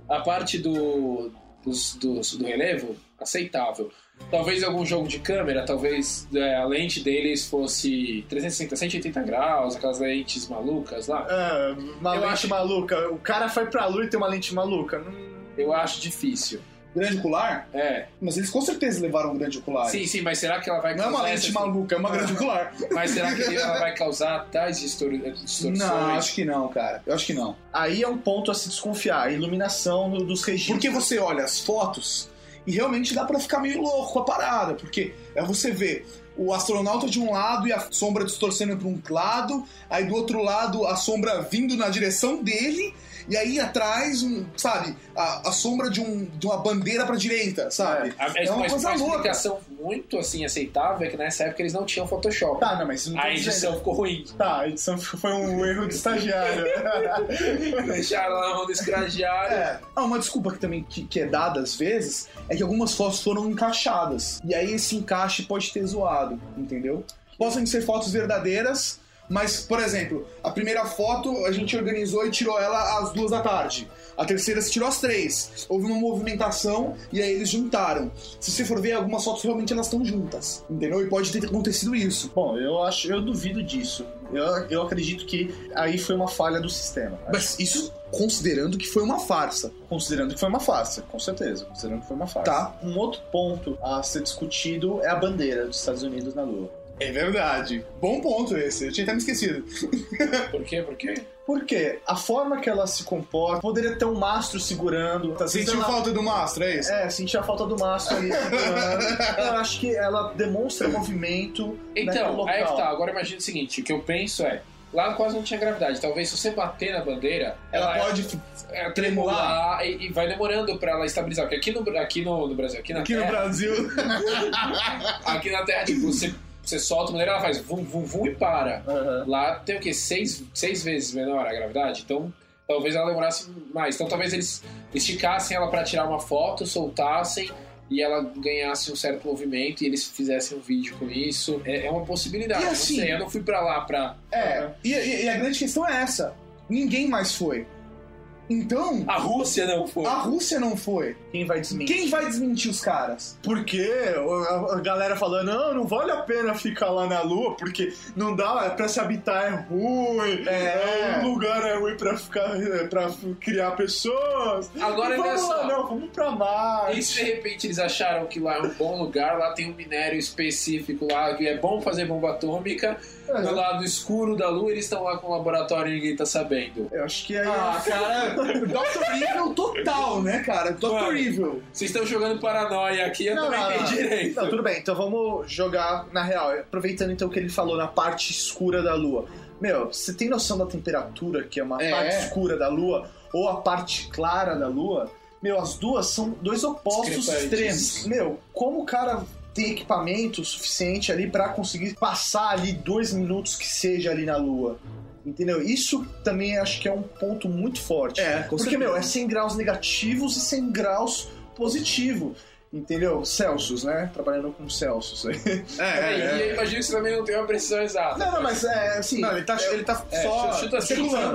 A 0.08 0.20
parte 0.20 0.56
do, 0.58 1.30
dos- 1.62 1.94
dos- 1.96 2.36
do 2.36 2.44
relevo, 2.46 2.96
aceitável. 3.20 3.90
Talvez 4.30 4.62
algum 4.64 4.84
jogo 4.86 5.06
de 5.08 5.18
câmera, 5.18 5.64
talvez 5.64 6.26
é, 6.34 6.56
a 6.56 6.64
lente 6.64 7.00
deles 7.00 7.46
fosse 7.46 8.24
360, 8.30 8.76
180 8.76 9.22
graus, 9.22 9.76
aquelas 9.76 9.98
lentes 9.98 10.48
malucas 10.48 11.06
lá. 11.06 11.26
É, 11.28 11.72
uma 12.00 12.14
Eu 12.14 12.20
lente 12.22 12.32
acho- 12.32 12.48
maluca. 12.48 13.08
O 13.10 13.18
cara 13.18 13.48
foi 13.48 13.66
pra 13.66 13.86
lua 13.86 14.04
e 14.04 14.08
tem 14.08 14.16
uma 14.18 14.28
lente 14.28 14.54
maluca. 14.54 14.98
Não- 15.00 15.12
Eu 15.58 15.72
acho 15.74 16.00
difícil. 16.00 16.60
Grande 16.96 17.18
ocular? 17.18 17.68
É. 17.74 18.06
Mas 18.20 18.36
eles 18.38 18.48
com 18.50 18.60
certeza 18.60 19.00
levaram 19.02 19.32
um 19.32 19.38
grande 19.38 19.58
ocular. 19.58 19.86
Sim, 19.86 20.06
sim, 20.06 20.20
mas 20.22 20.38
será 20.38 20.60
que 20.60 20.68
ela 20.68 20.80
vai 20.80 20.94
Não 20.94 21.04
é 21.04 21.08
uma 21.08 21.22
lente 21.22 21.34
essas- 21.38 21.50
maluca, 21.52 21.94
é 21.94 21.98
uma 21.98 22.10
grande 22.10 22.32
ocular. 22.34 22.72
Mas 22.90 23.10
será 23.12 23.34
que 23.34 23.42
ela 23.56 23.78
vai 23.78 23.94
causar 23.94 24.46
tais 24.50 24.78
distor- 24.80 25.10
distorções? 25.10 25.78
Não, 25.78 26.06
acho 26.14 26.34
que 26.34 26.44
não, 26.44 26.68
cara. 26.68 27.02
Eu 27.06 27.14
acho 27.14 27.26
que 27.26 27.32
não. 27.34 27.56
Aí 27.72 28.02
é 28.02 28.08
um 28.08 28.16
ponto 28.18 28.50
a 28.50 28.54
se 28.54 28.68
desconfiar. 28.68 29.26
A 29.26 29.30
iluminação 29.30 30.10
do- 30.10 30.24
dos 30.24 30.42
registros. 30.44 30.74
Porque 30.76 30.90
você 30.90 31.18
olha 31.18 31.44
as 31.44 31.60
fotos 31.60 32.28
e 32.66 32.72
realmente 32.72 33.14
dá 33.14 33.24
pra 33.24 33.38
ficar 33.38 33.60
meio 33.60 33.80
louco 33.80 34.12
com 34.12 34.18
a 34.20 34.24
parada, 34.24 34.74
porque 34.74 35.14
é 35.34 35.42
você 35.42 35.70
vê 35.70 36.04
o 36.36 36.52
astronauta 36.52 37.06
de 37.08 37.20
um 37.20 37.32
lado 37.32 37.68
e 37.68 37.72
a 37.72 37.88
sombra 37.90 38.24
distorcendo 38.24 38.76
para 38.76 38.88
um 38.88 39.00
lado, 39.10 39.64
aí 39.90 40.06
do 40.06 40.14
outro 40.14 40.42
lado 40.42 40.86
a 40.86 40.96
sombra 40.96 41.42
vindo 41.42 41.76
na 41.76 41.88
direção 41.88 42.42
dele, 42.42 42.94
e 43.28 43.36
aí 43.36 43.60
atrás, 43.60 44.22
um, 44.22 44.44
sabe, 44.56 44.96
a, 45.16 45.48
a 45.48 45.52
sombra 45.52 45.90
de, 45.90 46.00
um, 46.00 46.24
de 46.24 46.46
uma 46.46 46.56
bandeira 46.58 47.04
pra 47.06 47.16
direita, 47.16 47.70
sabe? 47.70 48.14
A, 48.18 48.26
É 48.38 48.50
uma 48.50 48.58
mas 48.60 48.72
coisa 48.72 48.88
uma 48.88 48.96
louca. 48.96 49.14
explicação 49.16 49.58
muito 49.80 50.18
assim 50.18 50.44
aceitável 50.44 51.06
é 51.06 51.10
que 51.10 51.16
nessa 51.16 51.44
época 51.44 51.62
eles 51.62 51.72
não 51.72 51.84
tinham 51.84 52.06
Photoshop. 52.06 52.60
Tá, 52.60 52.76
não, 52.76 52.86
mas 52.86 53.00
isso 53.02 53.12
não 53.12 53.20
a 53.20 53.30
edição 53.30 53.52
dizendo. 53.52 53.76
ficou 53.78 53.94
ruim. 53.94 54.24
Tá, 54.38 54.60
a 54.60 54.68
edição 54.68 54.96
foi 54.98 55.32
um 55.32 55.64
erro 55.64 55.88
de 55.88 55.94
estagiário. 55.94 56.64
Deixaram 57.86 58.34
lá 58.34 58.48
na 58.50 58.54
mão 58.56 58.66
do 58.66 58.72
escragiário. 58.72 59.56
É. 59.56 59.80
Ah, 59.94 60.04
uma 60.04 60.18
desculpa 60.18 60.52
que 60.52 60.58
também 60.58 60.82
que, 60.84 61.04
que 61.04 61.20
é 61.20 61.26
dada 61.26 61.60
às 61.60 61.74
vezes 61.76 62.28
é 62.48 62.56
que 62.56 62.62
algumas 62.62 62.94
fotos 62.94 63.22
foram 63.22 63.48
encaixadas. 63.50 64.40
E 64.44 64.54
aí 64.54 64.72
esse 64.72 64.96
encaixe 64.96 65.42
pode 65.42 65.72
ter 65.72 65.84
zoado, 65.86 66.40
entendeu? 66.56 67.04
Podem 67.38 67.66
ser 67.66 67.82
fotos 67.82 68.12
verdadeiras, 68.12 69.00
mas, 69.32 69.62
por 69.62 69.80
exemplo, 69.80 70.26
a 70.44 70.50
primeira 70.50 70.84
foto 70.84 71.46
a 71.46 71.52
gente 71.52 71.74
organizou 71.74 72.26
e 72.26 72.30
tirou 72.30 72.60
ela 72.60 72.98
às 72.98 73.12
duas 73.14 73.30
da 73.30 73.40
tarde. 73.40 73.88
A 74.14 74.26
terceira 74.26 74.60
se 74.60 74.70
tirou 74.70 74.86
às 74.86 75.00
três. 75.00 75.66
Houve 75.70 75.86
uma 75.86 75.96
movimentação 75.96 76.94
e 77.10 77.22
aí 77.22 77.32
eles 77.32 77.48
juntaram. 77.48 78.12
Se 78.38 78.50
você 78.50 78.62
for 78.62 78.78
ver, 78.78 78.92
algumas 78.92 79.24
fotos 79.24 79.42
realmente 79.42 79.72
elas 79.72 79.86
estão 79.86 80.04
juntas, 80.04 80.62
entendeu? 80.68 81.02
E 81.02 81.08
pode 81.08 81.32
ter 81.32 81.46
acontecido 81.46 81.94
isso. 81.94 82.30
Bom, 82.34 82.58
eu 82.58 82.82
acho, 82.82 83.10
eu 83.10 83.22
duvido 83.22 83.62
disso. 83.62 84.04
Eu, 84.30 84.44
eu 84.68 84.82
acredito 84.82 85.24
que 85.24 85.54
aí 85.74 85.96
foi 85.96 86.14
uma 86.14 86.28
falha 86.28 86.60
do 86.60 86.68
sistema. 86.68 87.18
Mas 87.32 87.58
isso 87.58 87.90
considerando 88.10 88.76
que 88.76 88.86
foi 88.86 89.02
uma 89.02 89.18
farsa. 89.18 89.72
Considerando 89.88 90.34
que 90.34 90.40
foi 90.40 90.48
uma 90.50 90.60
farsa, 90.60 91.00
com 91.10 91.18
certeza. 91.18 91.64
Considerando 91.64 92.02
que 92.02 92.06
foi 92.08 92.16
uma 92.16 92.26
farsa. 92.26 92.52
Tá. 92.52 92.76
Um 92.82 92.98
outro 92.98 93.22
ponto 93.32 93.78
a 93.82 94.02
ser 94.02 94.22
discutido 94.22 95.00
é 95.02 95.08
a 95.08 95.16
bandeira 95.16 95.66
dos 95.66 95.78
Estados 95.78 96.02
Unidos 96.02 96.34
na 96.34 96.42
Lua. 96.42 96.81
É 97.00 97.10
verdade. 97.10 97.84
Bom 98.00 98.20
ponto 98.20 98.56
esse. 98.56 98.86
Eu 98.86 98.92
tinha 98.92 99.04
até 99.04 99.12
me 99.12 99.18
esquecido. 99.18 99.64
Por 100.50 100.62
quê? 100.62 100.82
Por 100.82 100.96
quê? 100.96 101.14
Porque 101.44 101.98
a 102.06 102.14
forma 102.14 102.60
que 102.60 102.70
ela 102.70 102.86
se 102.86 103.02
comporta 103.02 103.60
poderia 103.60 103.96
ter 103.96 104.04
um 104.04 104.14
mastro 104.14 104.60
segurando. 104.60 105.32
Tá 105.32 105.48
Sentiu 105.48 105.72
sentindo 105.72 105.84
falta 105.84 106.12
do 106.12 106.22
mastro, 106.22 106.62
é 106.62 106.76
isso? 106.76 106.92
É, 106.92 107.10
sentir 107.10 107.36
a 107.36 107.42
falta 107.42 107.66
do 107.66 107.76
mastro 107.76 108.16
ali 108.16 108.32
segurando. 108.32 109.04
eu 109.38 109.52
acho 109.54 109.80
que 109.80 109.94
ela 109.94 110.32
demonstra 110.34 110.88
movimento 110.88 111.76
Então, 111.96 112.36
local. 112.36 112.54
aí 112.54 112.62
é 112.62 112.64
que 112.64 112.76
tá. 112.76 112.88
Agora 112.88 113.10
imagina 113.10 113.38
o 113.38 113.42
seguinte: 113.42 113.80
o 113.80 113.84
que 113.84 113.92
eu 113.92 113.98
penso 114.00 114.44
é. 114.44 114.62
Lá 114.92 115.14
quase 115.14 115.34
não 115.34 115.42
tinha 115.42 115.58
gravidade. 115.58 116.00
Talvez 116.00 116.28
se 116.28 116.36
você 116.36 116.50
bater 116.50 116.92
na 116.92 117.02
bandeira, 117.02 117.56
Ela 117.72 117.96
ela, 117.96 118.04
pode 118.06 118.38
é, 118.70 118.90
tremular 118.90 119.84
e, 119.86 120.06
e 120.06 120.12
vai 120.12 120.28
demorando 120.28 120.76
pra 120.78 120.92
ela 120.92 121.06
estabilizar. 121.06 121.46
Porque 121.46 121.56
aqui 121.56 121.72
no, 121.72 121.98
aqui 121.98 122.22
no, 122.22 122.46
no 122.46 122.54
Brasil, 122.54 122.78
aqui 122.78 122.92
na 122.92 123.00
aqui 123.00 123.14
no 123.14 123.20
Terra, 123.20 123.32
Brasil. 123.32 123.72
aqui 125.24 125.50
na 125.50 125.64
Terra, 125.64 125.84
tipo, 125.84 126.12
você, 126.12 126.34
você 126.62 126.78
solta 126.78 127.10
a 127.10 127.12
bandeira, 127.12 127.32
ela 127.32 127.40
faz 127.40 127.58
vum, 127.58 127.82
vum, 127.84 128.04
vum 128.04 128.26
e 128.26 128.34
para. 128.34 128.82
Aham. 128.86 129.24
Lá 129.26 129.54
tem 129.56 129.76
o 129.76 129.80
quê? 129.80 129.92
Seis, 129.92 130.42
seis 130.54 130.82
vezes 130.84 131.12
menor 131.12 131.46
a 131.46 131.52
gravidade? 131.52 132.02
Então, 132.04 132.32
talvez 132.68 132.94
ela 132.94 133.06
demorasse 133.08 133.50
mais. 133.74 133.94
Então, 133.96 134.06
talvez 134.08 134.32
eles 134.32 134.62
esticassem 134.94 135.56
ela 135.56 135.68
pra 135.68 135.82
tirar 135.84 136.06
uma 136.06 136.20
foto, 136.20 136.64
soltassem 136.66 137.50
e 137.90 138.00
ela 138.00 138.22
ganhasse 138.36 138.90
um 138.90 138.96
certo 138.96 139.26
movimento 139.26 139.82
e 139.82 139.86
eles 139.86 140.04
fizessem 140.06 140.56
um 140.56 140.60
vídeo 140.60 140.96
com 140.98 141.10
isso. 141.10 141.60
É, 141.64 141.86
é 141.86 141.90
uma 141.90 142.04
possibilidade. 142.06 142.62
E 142.62 142.64
não 142.66 142.72
assim- 142.72 142.96
sei, 142.96 143.12
eu 143.12 143.18
não 143.18 143.28
fui 143.28 143.42
pra 143.42 143.60
lá 143.60 143.80
pra. 143.82 144.16
É, 144.30 144.68
e, 144.84 144.92
e- 144.94 145.24
e 145.24 145.28
a 145.28 145.36
grande 145.36 145.58
questão 145.58 145.86
é 145.86 146.02
essa. 146.02 146.34
Ninguém 146.70 147.08
mais 147.08 147.34
foi. 147.34 147.66
Então, 148.52 149.04
A 149.06 149.18
Rússia 149.18 149.66
não 149.66 149.86
foi. 149.86 150.04
a 150.06 150.14
Rússia 150.14 150.60
não 150.60 150.76
foi. 150.76 151.16
Quem 151.30 151.44
vai 151.46 151.60
desmentir? 151.60 151.96
Quem 151.96 152.08
vai 152.10 152.26
desmentir 152.26 152.70
os 152.70 152.80
caras? 152.80 153.38
Porque 153.42 153.90
a, 154.16 154.74
a 154.76 154.80
galera 154.80 155.16
falando, 155.16 155.46
não, 155.46 155.74
não 155.74 155.86
vale 155.86 156.10
a 156.12 156.16
pena 156.22 156.54
ficar 156.54 156.90
lá 156.90 157.06
na 157.06 157.22
Lua, 157.22 157.54
porque 157.56 157.92
não 158.16 158.34
dá, 158.36 158.64
é 158.66 158.70
pra 158.70 158.88
se 158.88 159.00
habitar 159.00 159.44
é 159.44 159.48
ruim, 159.68 160.44
É. 160.46 161.20
o 161.22 161.28
lugar 161.28 161.62
é 161.64 161.76
ruim 161.76 161.96
pra 161.96 162.16
ficar, 162.16 162.60
é, 162.60 162.86
pra 162.86 163.10
criar 163.40 163.72
pessoas. 163.72 164.70
Agora, 164.80 165.16
não 165.16 165.24
vamos 165.24 165.48
lá, 165.48 165.66
não, 165.66 165.88
vamos 165.88 166.10
pra 166.10 166.30
Marte. 166.30 166.98
E 166.98 167.02
se 167.02 167.14
de 167.14 167.22
repente 167.22 167.66
eles 167.66 167.78
acharam 167.78 168.26
que 168.26 168.38
lá 168.40 168.56
é 168.56 168.62
um 168.62 168.70
bom 168.74 169.02
lugar, 169.02 169.38
lá 169.38 169.52
tem 169.52 169.70
um 169.70 169.74
minério 169.74 170.18
específico 170.18 171.06
lá 171.10 171.34
que 171.34 171.46
é 171.46 171.56
bom 171.56 171.80
fazer 171.80 172.04
bomba 172.06 172.30
atômica, 172.32 172.96
do 173.26 173.54
lado 173.54 173.84
escuro 173.84 174.36
da 174.36 174.48
Lua 174.50 174.70
eles 174.72 174.84
estão 174.84 175.02
lá 175.04 175.16
com 175.16 175.28
o 175.28 175.30
laboratório 175.30 175.90
e 175.92 175.94
ninguém 175.96 176.16
tá 176.16 176.26
sabendo. 176.26 176.88
Eu 176.92 177.04
acho 177.04 177.26
que 177.26 177.36
aí 177.36 177.46
Ah, 177.48 177.80
cara, 177.84 178.34
Dr. 178.66 179.22
Evil 179.30 179.54
total, 179.54 180.22
né, 180.22 180.40
cara? 180.40 180.72
Dr. 180.72 180.86
Mano. 180.88 181.16
Evil. 181.18 181.62
Vocês 181.72 181.90
estão 181.90 182.06
jogando 182.06 182.40
paranoia 182.40 183.06
aqui, 183.06 183.26
eu 183.26 183.34
Não, 183.36 183.44
também 183.44 183.60
não, 183.60 183.68
tenho 183.68 183.82
não. 183.82 183.88
direito. 183.88 184.36
Não, 184.40 184.48
tudo 184.50 184.62
bem, 184.62 184.78
então 184.78 184.94
vamos 184.94 185.50
jogar 185.50 186.06
na 186.12 186.22
real. 186.22 186.50
Aproveitando 186.52 187.10
então 187.12 187.28
o 187.28 187.30
que 187.30 187.38
ele 187.38 187.48
falou 187.48 187.76
na 187.76 187.86
parte 187.88 188.30
escura 188.32 188.82
da 188.82 188.94
Lua. 188.94 189.26
Meu, 189.60 189.86
você 189.92 190.12
tem 190.12 190.28
noção 190.28 190.58
da 190.58 190.66
temperatura, 190.66 191.44
que 191.44 191.60
é 191.60 191.62
uma 191.62 191.80
É. 191.82 191.90
parte 191.90 192.16
escura 192.24 192.56
da 192.56 192.68
Lua, 192.68 193.08
ou 193.32 193.48
a 193.48 193.60
parte 193.60 194.08
clara 194.08 194.54
da 194.56 194.66
Lua? 194.66 195.10
Meu, 195.42 195.58
as 195.58 195.74
duas 195.74 196.06
são 196.06 196.30
dois 196.40 196.62
opostos 196.64 197.28
extremos. 197.28 198.06
Meu, 198.06 198.38
como 198.52 198.82
o 198.82 198.84
cara 198.86 199.22
tem 199.54 199.72
equipamento 199.72 200.44
suficiente 200.44 201.12
ali 201.12 201.28
pra 201.30 201.48
conseguir 201.50 201.94
passar 201.94 202.50
ali 202.50 202.72
dois 202.72 203.12
minutos 203.12 203.54
que 203.56 203.66
seja 203.66 204.10
ali 204.10 204.24
na 204.24 204.36
Lua? 204.36 204.78
Entendeu? 205.24 205.62
Isso 205.62 206.04
também 206.24 206.58
acho 206.58 206.80
que 206.80 206.88
é 206.88 206.92
um 206.92 207.02
ponto 207.02 207.48
muito 207.48 207.80
forte. 207.80 208.20
É, 208.20 208.40
Porque, 208.42 208.64
certeza. 208.64 208.78
meu, 208.78 208.96
é 208.96 209.02
100 209.02 209.26
graus 209.28 209.56
negativos 209.56 210.36
e 210.36 210.40
100 210.40 210.72
graus 210.72 211.28
positivo. 211.54 212.34
Entendeu? 212.74 213.22
Celsius, 213.22 213.84
né? 213.84 214.10
Trabalhando 214.14 214.50
com 214.50 214.66
Celsius. 214.66 215.26
É, 215.78 215.82
é, 215.82 216.18
E 216.18 216.22
é. 216.22 216.48
eu 216.50 216.54
imagino 216.54 216.76
que 216.78 216.82
você 216.84 216.92
também 216.96 217.14
não 217.14 217.22
tem 217.22 217.36
uma 217.36 217.46
precisão 217.46 217.82
exata. 217.82 218.16
Não, 218.16 218.32
não, 218.32 218.42
mas 218.42 218.64
é 218.64 218.96
assim. 218.96 219.20
Não, 219.20 219.30
ele 219.36 219.44
tá, 219.44 219.58
ele 219.70 219.84
tá 219.84 220.02
É, 220.10 220.22
só 220.22 220.52
chuta 220.54 220.78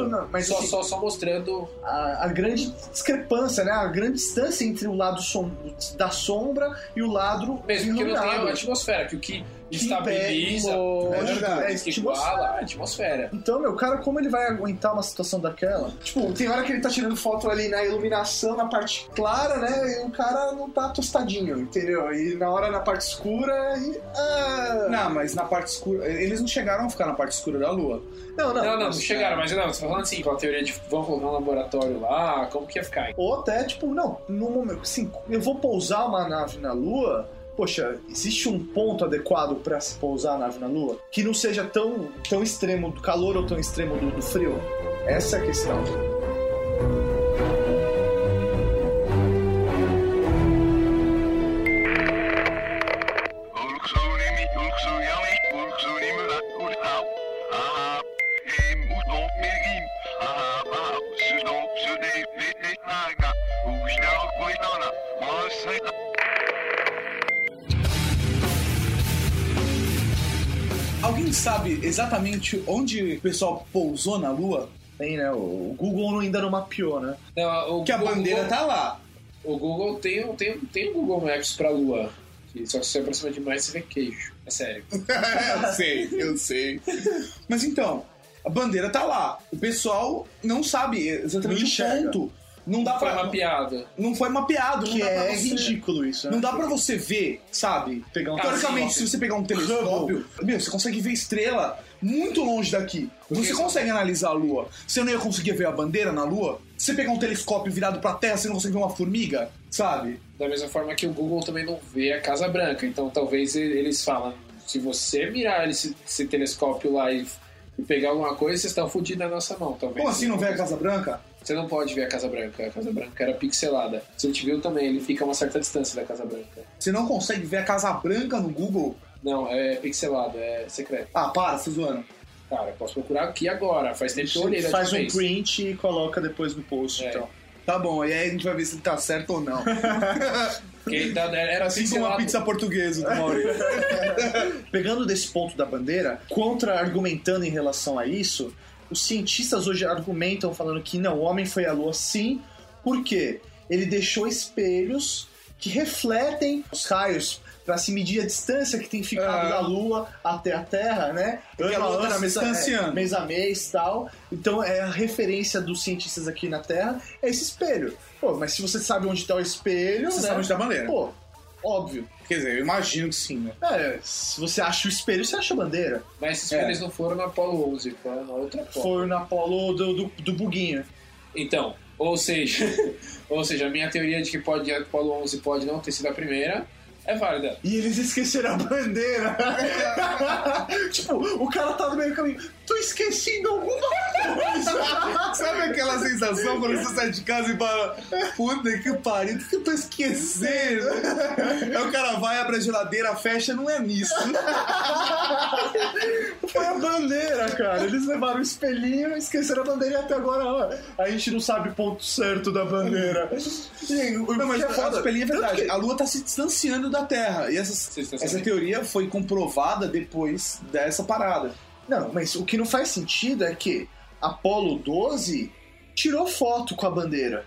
não, 0.10 0.28
mas 0.32 0.48
só, 0.48 0.58
assim, 0.58 0.68
só, 0.68 0.82
só 0.82 1.00
mostrando. 1.00 1.70
a, 1.84 2.26
a 2.26 2.28
grande 2.30 2.72
discrepância, 2.92 3.64
né? 3.64 3.72
A 3.72 3.86
grande 3.86 4.14
distância 4.14 4.66
entre 4.66 4.88
o 4.88 4.94
lado 4.96 5.22
som- 5.22 5.52
da 5.96 6.10
sombra 6.10 6.76
e 6.96 7.04
o 7.04 7.08
lado 7.12 7.62
Mesmo 7.68 7.84
que 7.96 8.04
não 8.04 8.14
tenha 8.16 8.18
iluminado. 8.18 8.48
a 8.48 8.52
atmosfera, 8.52 9.06
que 9.06 9.16
o 9.16 9.20
Que 9.20 9.46
estabiliza, 9.72 10.72
É 10.72 11.74
é, 11.74 11.90
iguala 11.90 12.48
a 12.48 12.60
atmosfera. 12.60 13.30
Então, 13.34 13.60
meu, 13.60 13.76
cara, 13.76 13.98
como 13.98 14.20
ele 14.20 14.30
vai 14.30 14.48
aguentar 14.48 14.94
uma 14.94 15.04
situação 15.04 15.40
daquela? 15.40 15.92
Tipo, 16.04 16.32
tem 16.34 16.48
hora 16.50 16.64
que 16.64 16.72
ele 16.72 16.82
tá 16.82 16.90
tirando 16.90 17.16
foto 17.16 17.50
ali 17.50 17.68
na 17.68 17.84
iluminação, 17.84 18.56
na 18.56 18.66
parte 18.66 19.10
clara, 19.16 19.58
né? 19.58 20.02
E 20.02 20.06
o 20.06 20.10
cara 20.12 20.52
não 20.54 20.70
tá 20.70 20.90
tostadinho, 20.90 21.60
entendeu? 21.60 22.14
E 22.14 22.36
na 22.36 22.50
hora 22.50 22.70
na 22.72 22.80
parte 22.80 23.02
escura. 23.02 23.78
E, 23.78 24.00
ah... 24.16 24.88
Não, 24.90 25.10
mas 25.12 25.34
na 25.34 25.44
parte 25.46 25.68
escura. 25.68 26.06
Eles 26.08 26.40
não 26.40 26.48
chegaram 26.48 26.86
a 26.86 26.90
ficar 26.90 27.06
na 27.08 27.14
parte 27.14 27.32
escura 27.34 27.60
da 27.60 27.72
Lua. 27.72 28.02
não, 28.38 28.54
não. 28.54 28.56
Não, 28.56 28.64
não, 28.64 28.80
não 28.80 28.86
mas- 28.88 29.02
chegaram, 29.02 29.38
mas 29.38 29.52
não, 29.52 29.68
você 29.68 29.82
tá 29.82 29.88
falando 29.88 30.04
assim, 30.04 30.22
com 30.22 30.32
a 30.32 30.36
teoria 30.36 30.64
de 30.64 30.74
vão 30.90 31.04
colocar 31.04 31.28
um 31.28 31.32
laboratório 31.32 32.00
lá, 32.00 32.48
como 32.52 32.68
que 32.68 32.78
ia 32.80 32.84
ficar? 32.84 33.12
Ou 33.18 33.40
até, 33.40 33.64
tipo, 33.64 33.88
não, 33.94 34.20
no 34.28 34.50
momento, 34.50 34.82
assim, 34.82 35.12
eu 35.30 35.42
vou 35.42 35.56
pousar 35.56 36.06
uma 36.08 36.28
nave 36.28 36.58
na 36.60 36.72
Lua, 36.74 37.30
poxa, 37.58 38.00
existe 38.08 38.48
um 38.48 38.64
ponto 38.64 39.04
adequado 39.04 39.56
para 39.56 39.82
se 39.82 39.96
pousar 39.96 40.36
a 40.36 40.38
nave 40.38 40.60
na 40.60 40.68
Lua 40.68 41.00
que 41.12 41.24
não 41.24 41.34
seja 41.34 41.66
tão, 41.66 42.08
tão 42.30 42.44
extremo 42.44 42.92
do 42.92 43.02
calor 43.02 43.36
ou 43.36 43.46
tão 43.46 43.60
extremo 43.60 43.98
do, 43.98 44.12
do 44.12 44.22
frio? 44.22 44.56
Essa 45.08 45.38
é 45.38 45.42
a 45.42 45.46
questão. 45.46 46.17
Alguém 71.08 71.32
sabe 71.32 71.80
exatamente 71.84 72.62
onde 72.68 73.14
o 73.16 73.22
pessoal 73.22 73.66
pousou 73.72 74.20
na 74.20 74.30
Lua? 74.30 74.70
Tem, 74.98 75.16
né? 75.16 75.32
O 75.32 75.74
Google 75.78 76.20
ainda 76.20 76.42
não 76.42 76.50
mapeou, 76.50 77.00
né? 77.00 77.16
Não, 77.36 77.80
o 77.80 77.84
Que 77.86 77.92
a 77.94 77.98
Google- 77.98 78.16
bandeira 78.16 78.44
tá 78.46 78.62
lá. 78.66 79.00
O 79.44 79.58
Google 79.58 79.96
tem, 80.00 80.28
tem, 80.36 80.60
tem 80.60 80.90
o 80.90 80.94
Google 80.96 81.22
Maps 81.22 81.54
pra 81.56 81.70
Lua. 81.70 82.12
que 82.52 82.66
Só 82.68 82.80
que 82.80 82.86
se 82.86 82.92
você 82.94 83.00
aproxima 83.00 83.32
demais, 83.32 83.64
você 83.64 83.72
vê 83.72 83.82
queijo. 83.82 84.34
É 84.46 84.52
sério. 84.52 84.84
eu 84.92 85.74
sei, 85.74 86.10
eu 86.12 86.38
sei. 86.38 86.82
Mas 87.48 87.64
então, 87.64 88.04
a 88.46 88.50
bandeira 88.50 88.90
tá 88.90 89.04
lá. 89.06 89.38
O 89.52 89.58
pessoal 89.58 90.28
não 90.44 90.62
sabe 90.62 91.08
exatamente 91.08 91.62
Não 91.82 92.00
o 92.00 92.04
ponto. 92.04 92.32
Não 92.68 92.84
dá 92.84 93.00
Foi 93.00 93.10
pra. 93.10 93.24
mapeado. 93.24 93.88
Não 93.98 94.14
foi 94.14 94.28
mapeado, 94.30 94.86
não 94.86 94.94
Que 94.94 95.00
dá 95.00 95.06
pra 95.06 95.14
é 95.16 95.36
você- 95.36 95.48
ridículo 95.48 96.06
isso, 96.06 96.28
né? 96.28 96.34
Não 96.34 96.42
dá 96.42 96.52
pra 96.52 96.66
você 96.66 96.98
ver, 96.98 97.42
sabe? 97.52 98.04
Pegar 98.14 98.34
um 98.34 98.36
Teoricamente, 98.36 98.94
se 98.94 99.08
você 99.08 99.18
pegar 99.18 99.36
um 99.36 99.44
telescópio, 99.46 100.26
meu, 100.44 100.60
você 100.60 100.70
consegue 100.70 101.00
ver 101.00 101.12
estrela 101.14 101.80
muito 102.02 102.44
longe 102.44 102.70
daqui. 102.72 103.10
Você 103.32 103.54
consegue 103.54 103.90
analisar 103.90 104.30
a 104.30 104.34
Lua. 104.34 104.68
Você 104.86 105.02
não 105.02 105.12
ia 105.12 105.18
conseguir 105.18 105.54
ver 105.54 105.66
a 105.68 105.72
bandeira 105.72 106.12
na 106.12 106.24
Lua? 106.26 106.60
Se 106.78 106.88
você 106.88 106.94
pegar 106.94 107.12
um 107.14 107.18
telescópio 107.18 107.72
virado 107.72 108.00
pra 108.00 108.14
Terra, 108.14 108.36
você 108.38 108.48
não 108.50 108.56
consegue 108.56 108.74
ver 108.74 108.80
uma 108.82 108.90
formiga, 108.90 109.50
sabe? 109.72 110.20
Da 110.38 110.48
mesma 110.50 110.68
forma 110.68 110.94
que 110.94 111.08
o 111.08 111.14
Google 111.14 111.42
também 111.44 111.66
não 111.66 111.80
vê 111.94 112.12
a 112.14 112.22
Casa 112.22 112.48
Branca. 112.50 112.86
Então 112.86 113.10
talvez 113.10 113.56
eles 113.56 114.04
falam, 114.04 114.34
se 114.68 114.78
você 114.78 115.30
mirar 115.30 115.70
esse, 115.70 115.96
esse 116.06 116.28
telescópio 116.28 116.92
lá 116.94 117.12
e, 117.12 117.26
e 117.80 117.82
pegar 117.82 118.10
alguma 118.10 118.36
coisa, 118.36 118.58
vocês 118.58 118.72
estão 118.72 118.90
fodidos 118.90 119.20
na 119.26 119.30
nossa 119.30 119.58
mão, 119.58 119.72
talvez. 119.74 119.98
Como 120.02 120.10
assim 120.10 120.28
não 120.28 120.38
vê 120.38 120.48
a 120.48 120.58
Casa 120.58 120.76
Branca? 120.76 121.22
Você 121.48 121.54
não 121.54 121.66
pode 121.66 121.94
ver 121.94 122.04
a 122.04 122.08
Casa 122.10 122.28
Branca. 122.28 122.68
A 122.68 122.70
Casa 122.70 122.92
Branca 122.92 123.24
era 123.24 123.34
pixelada. 123.34 124.04
Se 124.18 124.28
a 124.28 124.30
gente 124.30 124.46
viu 124.46 124.60
também, 124.60 124.88
ele 124.88 125.00
fica 125.00 125.24
a 125.24 125.28
uma 125.30 125.34
certa 125.34 125.58
distância 125.62 125.96
da 125.96 126.06
Casa 126.06 126.26
Branca. 126.26 126.62
Você 126.78 126.92
não 126.92 127.08
consegue 127.08 127.46
ver 127.46 127.56
a 127.60 127.64
Casa 127.64 127.90
Branca 127.94 128.38
no 128.42 128.50
Google? 128.50 128.98
Não, 129.24 129.50
é 129.50 129.76
pixelado, 129.78 130.38
é 130.38 130.66
secreto. 130.68 131.08
Ah, 131.14 131.30
para, 131.30 131.58
você 131.58 131.72
zoando. 131.72 132.04
Cara, 132.50 132.68
eu 132.68 132.74
posso 132.74 132.96
procurar 132.96 133.24
aqui 133.30 133.48
agora. 133.48 133.96
Faz 133.96 134.12
tempo 134.12 134.30
que 134.30 134.38
eu 134.38 134.42
olhei 134.44 134.62
Faz 134.64 134.92
um 134.92 134.98
vez. 134.98 135.14
print 135.16 135.70
e 135.70 135.74
coloca 135.76 136.20
depois 136.20 136.54
no 136.54 136.62
post, 136.64 137.06
É. 137.06 137.12
então. 137.12 137.30
Tá 137.66 137.80
bom, 137.80 138.04
e 138.04 138.12
aí 138.12 138.28
a 138.28 138.32
gente 138.32 138.44
vai 138.44 138.54
ver 138.54 138.66
se 138.66 138.76
ele 138.76 138.82
tá 138.82 138.98
certo 138.98 139.30
ou 139.36 139.40
não. 139.40 139.64
Porque 140.84 141.12
tá- 141.12 141.34
era 141.34 141.66
Assim 141.66 141.88
como 141.90 142.06
uma 142.06 142.18
pizza 142.18 142.42
portuguesa 142.42 143.10
do 143.10 143.16
Maurício. 143.16 143.54
Pegando 144.72 145.06
desse 145.06 145.30
ponto 145.30 145.56
da 145.56 145.66
bandeira, 145.66 146.20
contra-argumentando 146.30 147.46
em 147.46 147.50
relação 147.50 147.98
a 147.98 148.06
isso, 148.06 148.54
os 148.90 149.06
cientistas 149.06 149.68
hoje 149.68 149.86
argumentam 149.86 150.54
falando 150.54 150.82
que 150.82 150.98
não, 150.98 151.18
o 151.18 151.22
homem 151.22 151.46
foi 151.46 151.66
à 151.66 151.74
Lua 151.74 151.94
sim, 151.94 152.42
porque 152.84 153.42
ele 153.70 153.86
deixou 153.86 154.28
espelhos 154.28 155.28
que 155.60 155.70
refletem 155.70 156.64
os 156.72 156.86
raios 156.86 157.42
para 157.66 157.78
se 157.78 157.92
medir 157.92 158.22
a 158.22 158.26
distância 158.26 158.80
que 158.80 158.88
tem 158.88 159.04
ficado 159.04 159.48
É. 159.48 159.50
da 159.50 159.60
Lua 159.60 160.08
até 160.24 160.54
a 160.54 160.64
Terra, 160.64 161.12
né? 161.12 161.40
Porque 161.58 161.76
a 161.76 161.80
Lua 161.80 161.98
tá 162.08 162.08
ano, 162.14 162.20
mês 162.22 162.38
a- 162.38 162.44
distanciando. 162.44 162.90
é, 162.90 162.94
mês 162.94 163.12
a 163.14 163.26
mês 163.26 163.70
tal. 163.70 164.10
Então 164.32 164.64
é 164.64 164.80
a 164.80 164.90
referência 164.90 165.60
dos 165.60 165.84
cientistas 165.84 166.28
aqui 166.30 166.48
na 166.48 166.60
Terra 166.60 167.02
é 167.22 167.28
esse 167.30 167.44
espelho. 167.44 167.98
Pô, 168.22 168.36
mas 168.36 168.54
se 168.54 168.62
você 168.62 168.80
sabe 168.80 169.08
onde 169.08 169.22
está 169.22 169.36
o 169.36 169.40
espelho, 169.42 170.10
Você 170.10 170.22
né? 170.22 170.28
sabe 170.28 170.40
onde 170.40 170.48
tá 170.48 170.56
a 170.56 170.58
bandeira. 170.58 170.86
Pô, 170.86 171.10
óbvio. 171.62 172.08
Quer 172.28 172.36
dizer, 172.36 172.58
eu 172.58 172.64
imagino 172.64 173.10
que 173.10 173.16
sim, 173.16 173.38
né? 173.38 173.52
É, 173.62 174.00
se 174.04 174.40
você 174.40 174.60
acha 174.60 174.88
o 174.88 174.92
espelho, 174.92 175.24
você 175.24 175.36
acha 175.36 175.54
a 175.54 175.58
bandeira. 175.58 176.04
Mas 176.20 176.40
esses 176.40 176.52
É. 176.52 176.64
eles 176.64 176.80
não 176.80 176.90
foram 176.90 177.16
na 177.16 177.26
Apollo 177.26 177.74
11, 177.74 177.96
foram 178.04 178.26
na 178.26 178.34
outra 178.34 178.62
Apollo. 178.62 178.84
Foi 178.84 179.08
na 179.08 179.18
Apollo 179.20 179.74
do, 179.74 179.94
do, 179.94 180.12
do 180.24 180.34
buguinho. 180.34 180.84
Então, 181.34 181.76
ou 181.98 182.18
seja, 182.18 182.66
ou 183.30 183.44
seja, 183.46 183.68
a 183.68 183.70
minha 183.70 183.90
teoria 183.90 184.22
de 184.22 184.30
que 184.30 184.40
pode, 184.40 184.72
a 184.72 184.80
Apollo 184.80 185.22
11 185.24 185.38
pode 185.38 185.66
não 185.66 185.80
ter 185.80 185.92
sido 185.92 186.08
a 186.08 186.14
primeira 186.14 186.66
é 187.08 187.16
válida. 187.16 187.58
E 187.64 187.78
eles 187.78 187.98
esqueceram 187.98 188.56
a 188.56 188.58
bandeira. 188.58 189.38
tipo, 190.92 191.16
o 191.16 191.50
cara 191.50 191.72
tá 191.74 191.90
no 191.90 191.96
meio 191.96 192.10
do 192.10 192.16
caminho. 192.18 192.38
Tô 192.68 192.76
esquecendo 192.76 193.48
alguma 193.50 193.88
coisa. 194.36 194.72
Sabe 195.34 195.62
aquela 195.62 195.98
sensação 196.00 196.60
quando 196.60 196.78
você 196.78 196.94
sai 196.96 197.10
de 197.12 197.22
casa 197.22 197.54
e 197.54 197.58
fala 197.58 197.96
Puta 198.36 198.78
que 198.80 198.92
pariu, 198.98 199.36
o 199.36 199.40
que 199.40 199.56
eu 199.56 199.64
tô 199.64 199.72
esquecendo? 199.72 200.88
Aí 200.90 201.78
o 201.88 201.92
cara 201.92 202.14
vai, 202.20 202.38
abre 202.40 202.58
a 202.58 202.60
geladeira, 202.60 203.16
fecha, 203.16 203.54
não 203.54 203.70
é 203.70 203.80
nisso. 203.80 204.14
Foi 206.52 206.66
a 206.66 206.74
bandeira, 206.76 207.50
cara. 207.52 207.84
Eles 207.86 208.06
levaram 208.06 208.40
o 208.40 208.42
espelhinho, 208.42 209.16
esqueceram 209.18 209.64
a 209.64 209.66
bandeira 209.66 209.96
e 209.96 209.98
até 209.98 210.16
agora 210.16 210.46
ó, 210.46 210.70
a 211.02 211.10
gente 211.10 211.32
não 211.32 211.40
sabe 211.40 211.70
o 211.70 211.74
ponto 211.74 212.04
certo 212.04 212.52
da 212.52 212.66
bandeira. 212.66 213.30
O- 214.28 214.34
Não, 214.36 214.48
mas 214.48 214.64
a 214.64 214.70
foto 214.70 214.98
espelhinho 214.98 215.24
é 215.24 215.28
verdade. 215.28 215.70
A 215.70 215.76
Lua 215.76 215.96
tá 215.96 216.06
se 216.06 216.22
distanciando 216.24 216.90
da 216.90 217.06
Terra. 217.06 217.50
E 217.52 217.58
essa 217.58 218.40
teoria 218.42 218.84
foi 218.84 219.08
comprovada 219.08 219.88
depois 219.88 220.60
dessa 220.72 221.04
parada. 221.04 221.52
Não, 221.88 222.12
mas 222.14 222.36
o 222.36 222.44
que 222.46 222.58
não 222.58 222.66
faz 222.66 222.90
sentido 222.90 223.44
é 223.44 223.56
que 223.56 223.88
Apollo 224.22 224.80
12 224.80 225.52
tirou 225.96 226.28
foto 226.28 226.76
com 226.76 226.86
a 226.86 226.92
bandeira. 226.92 227.46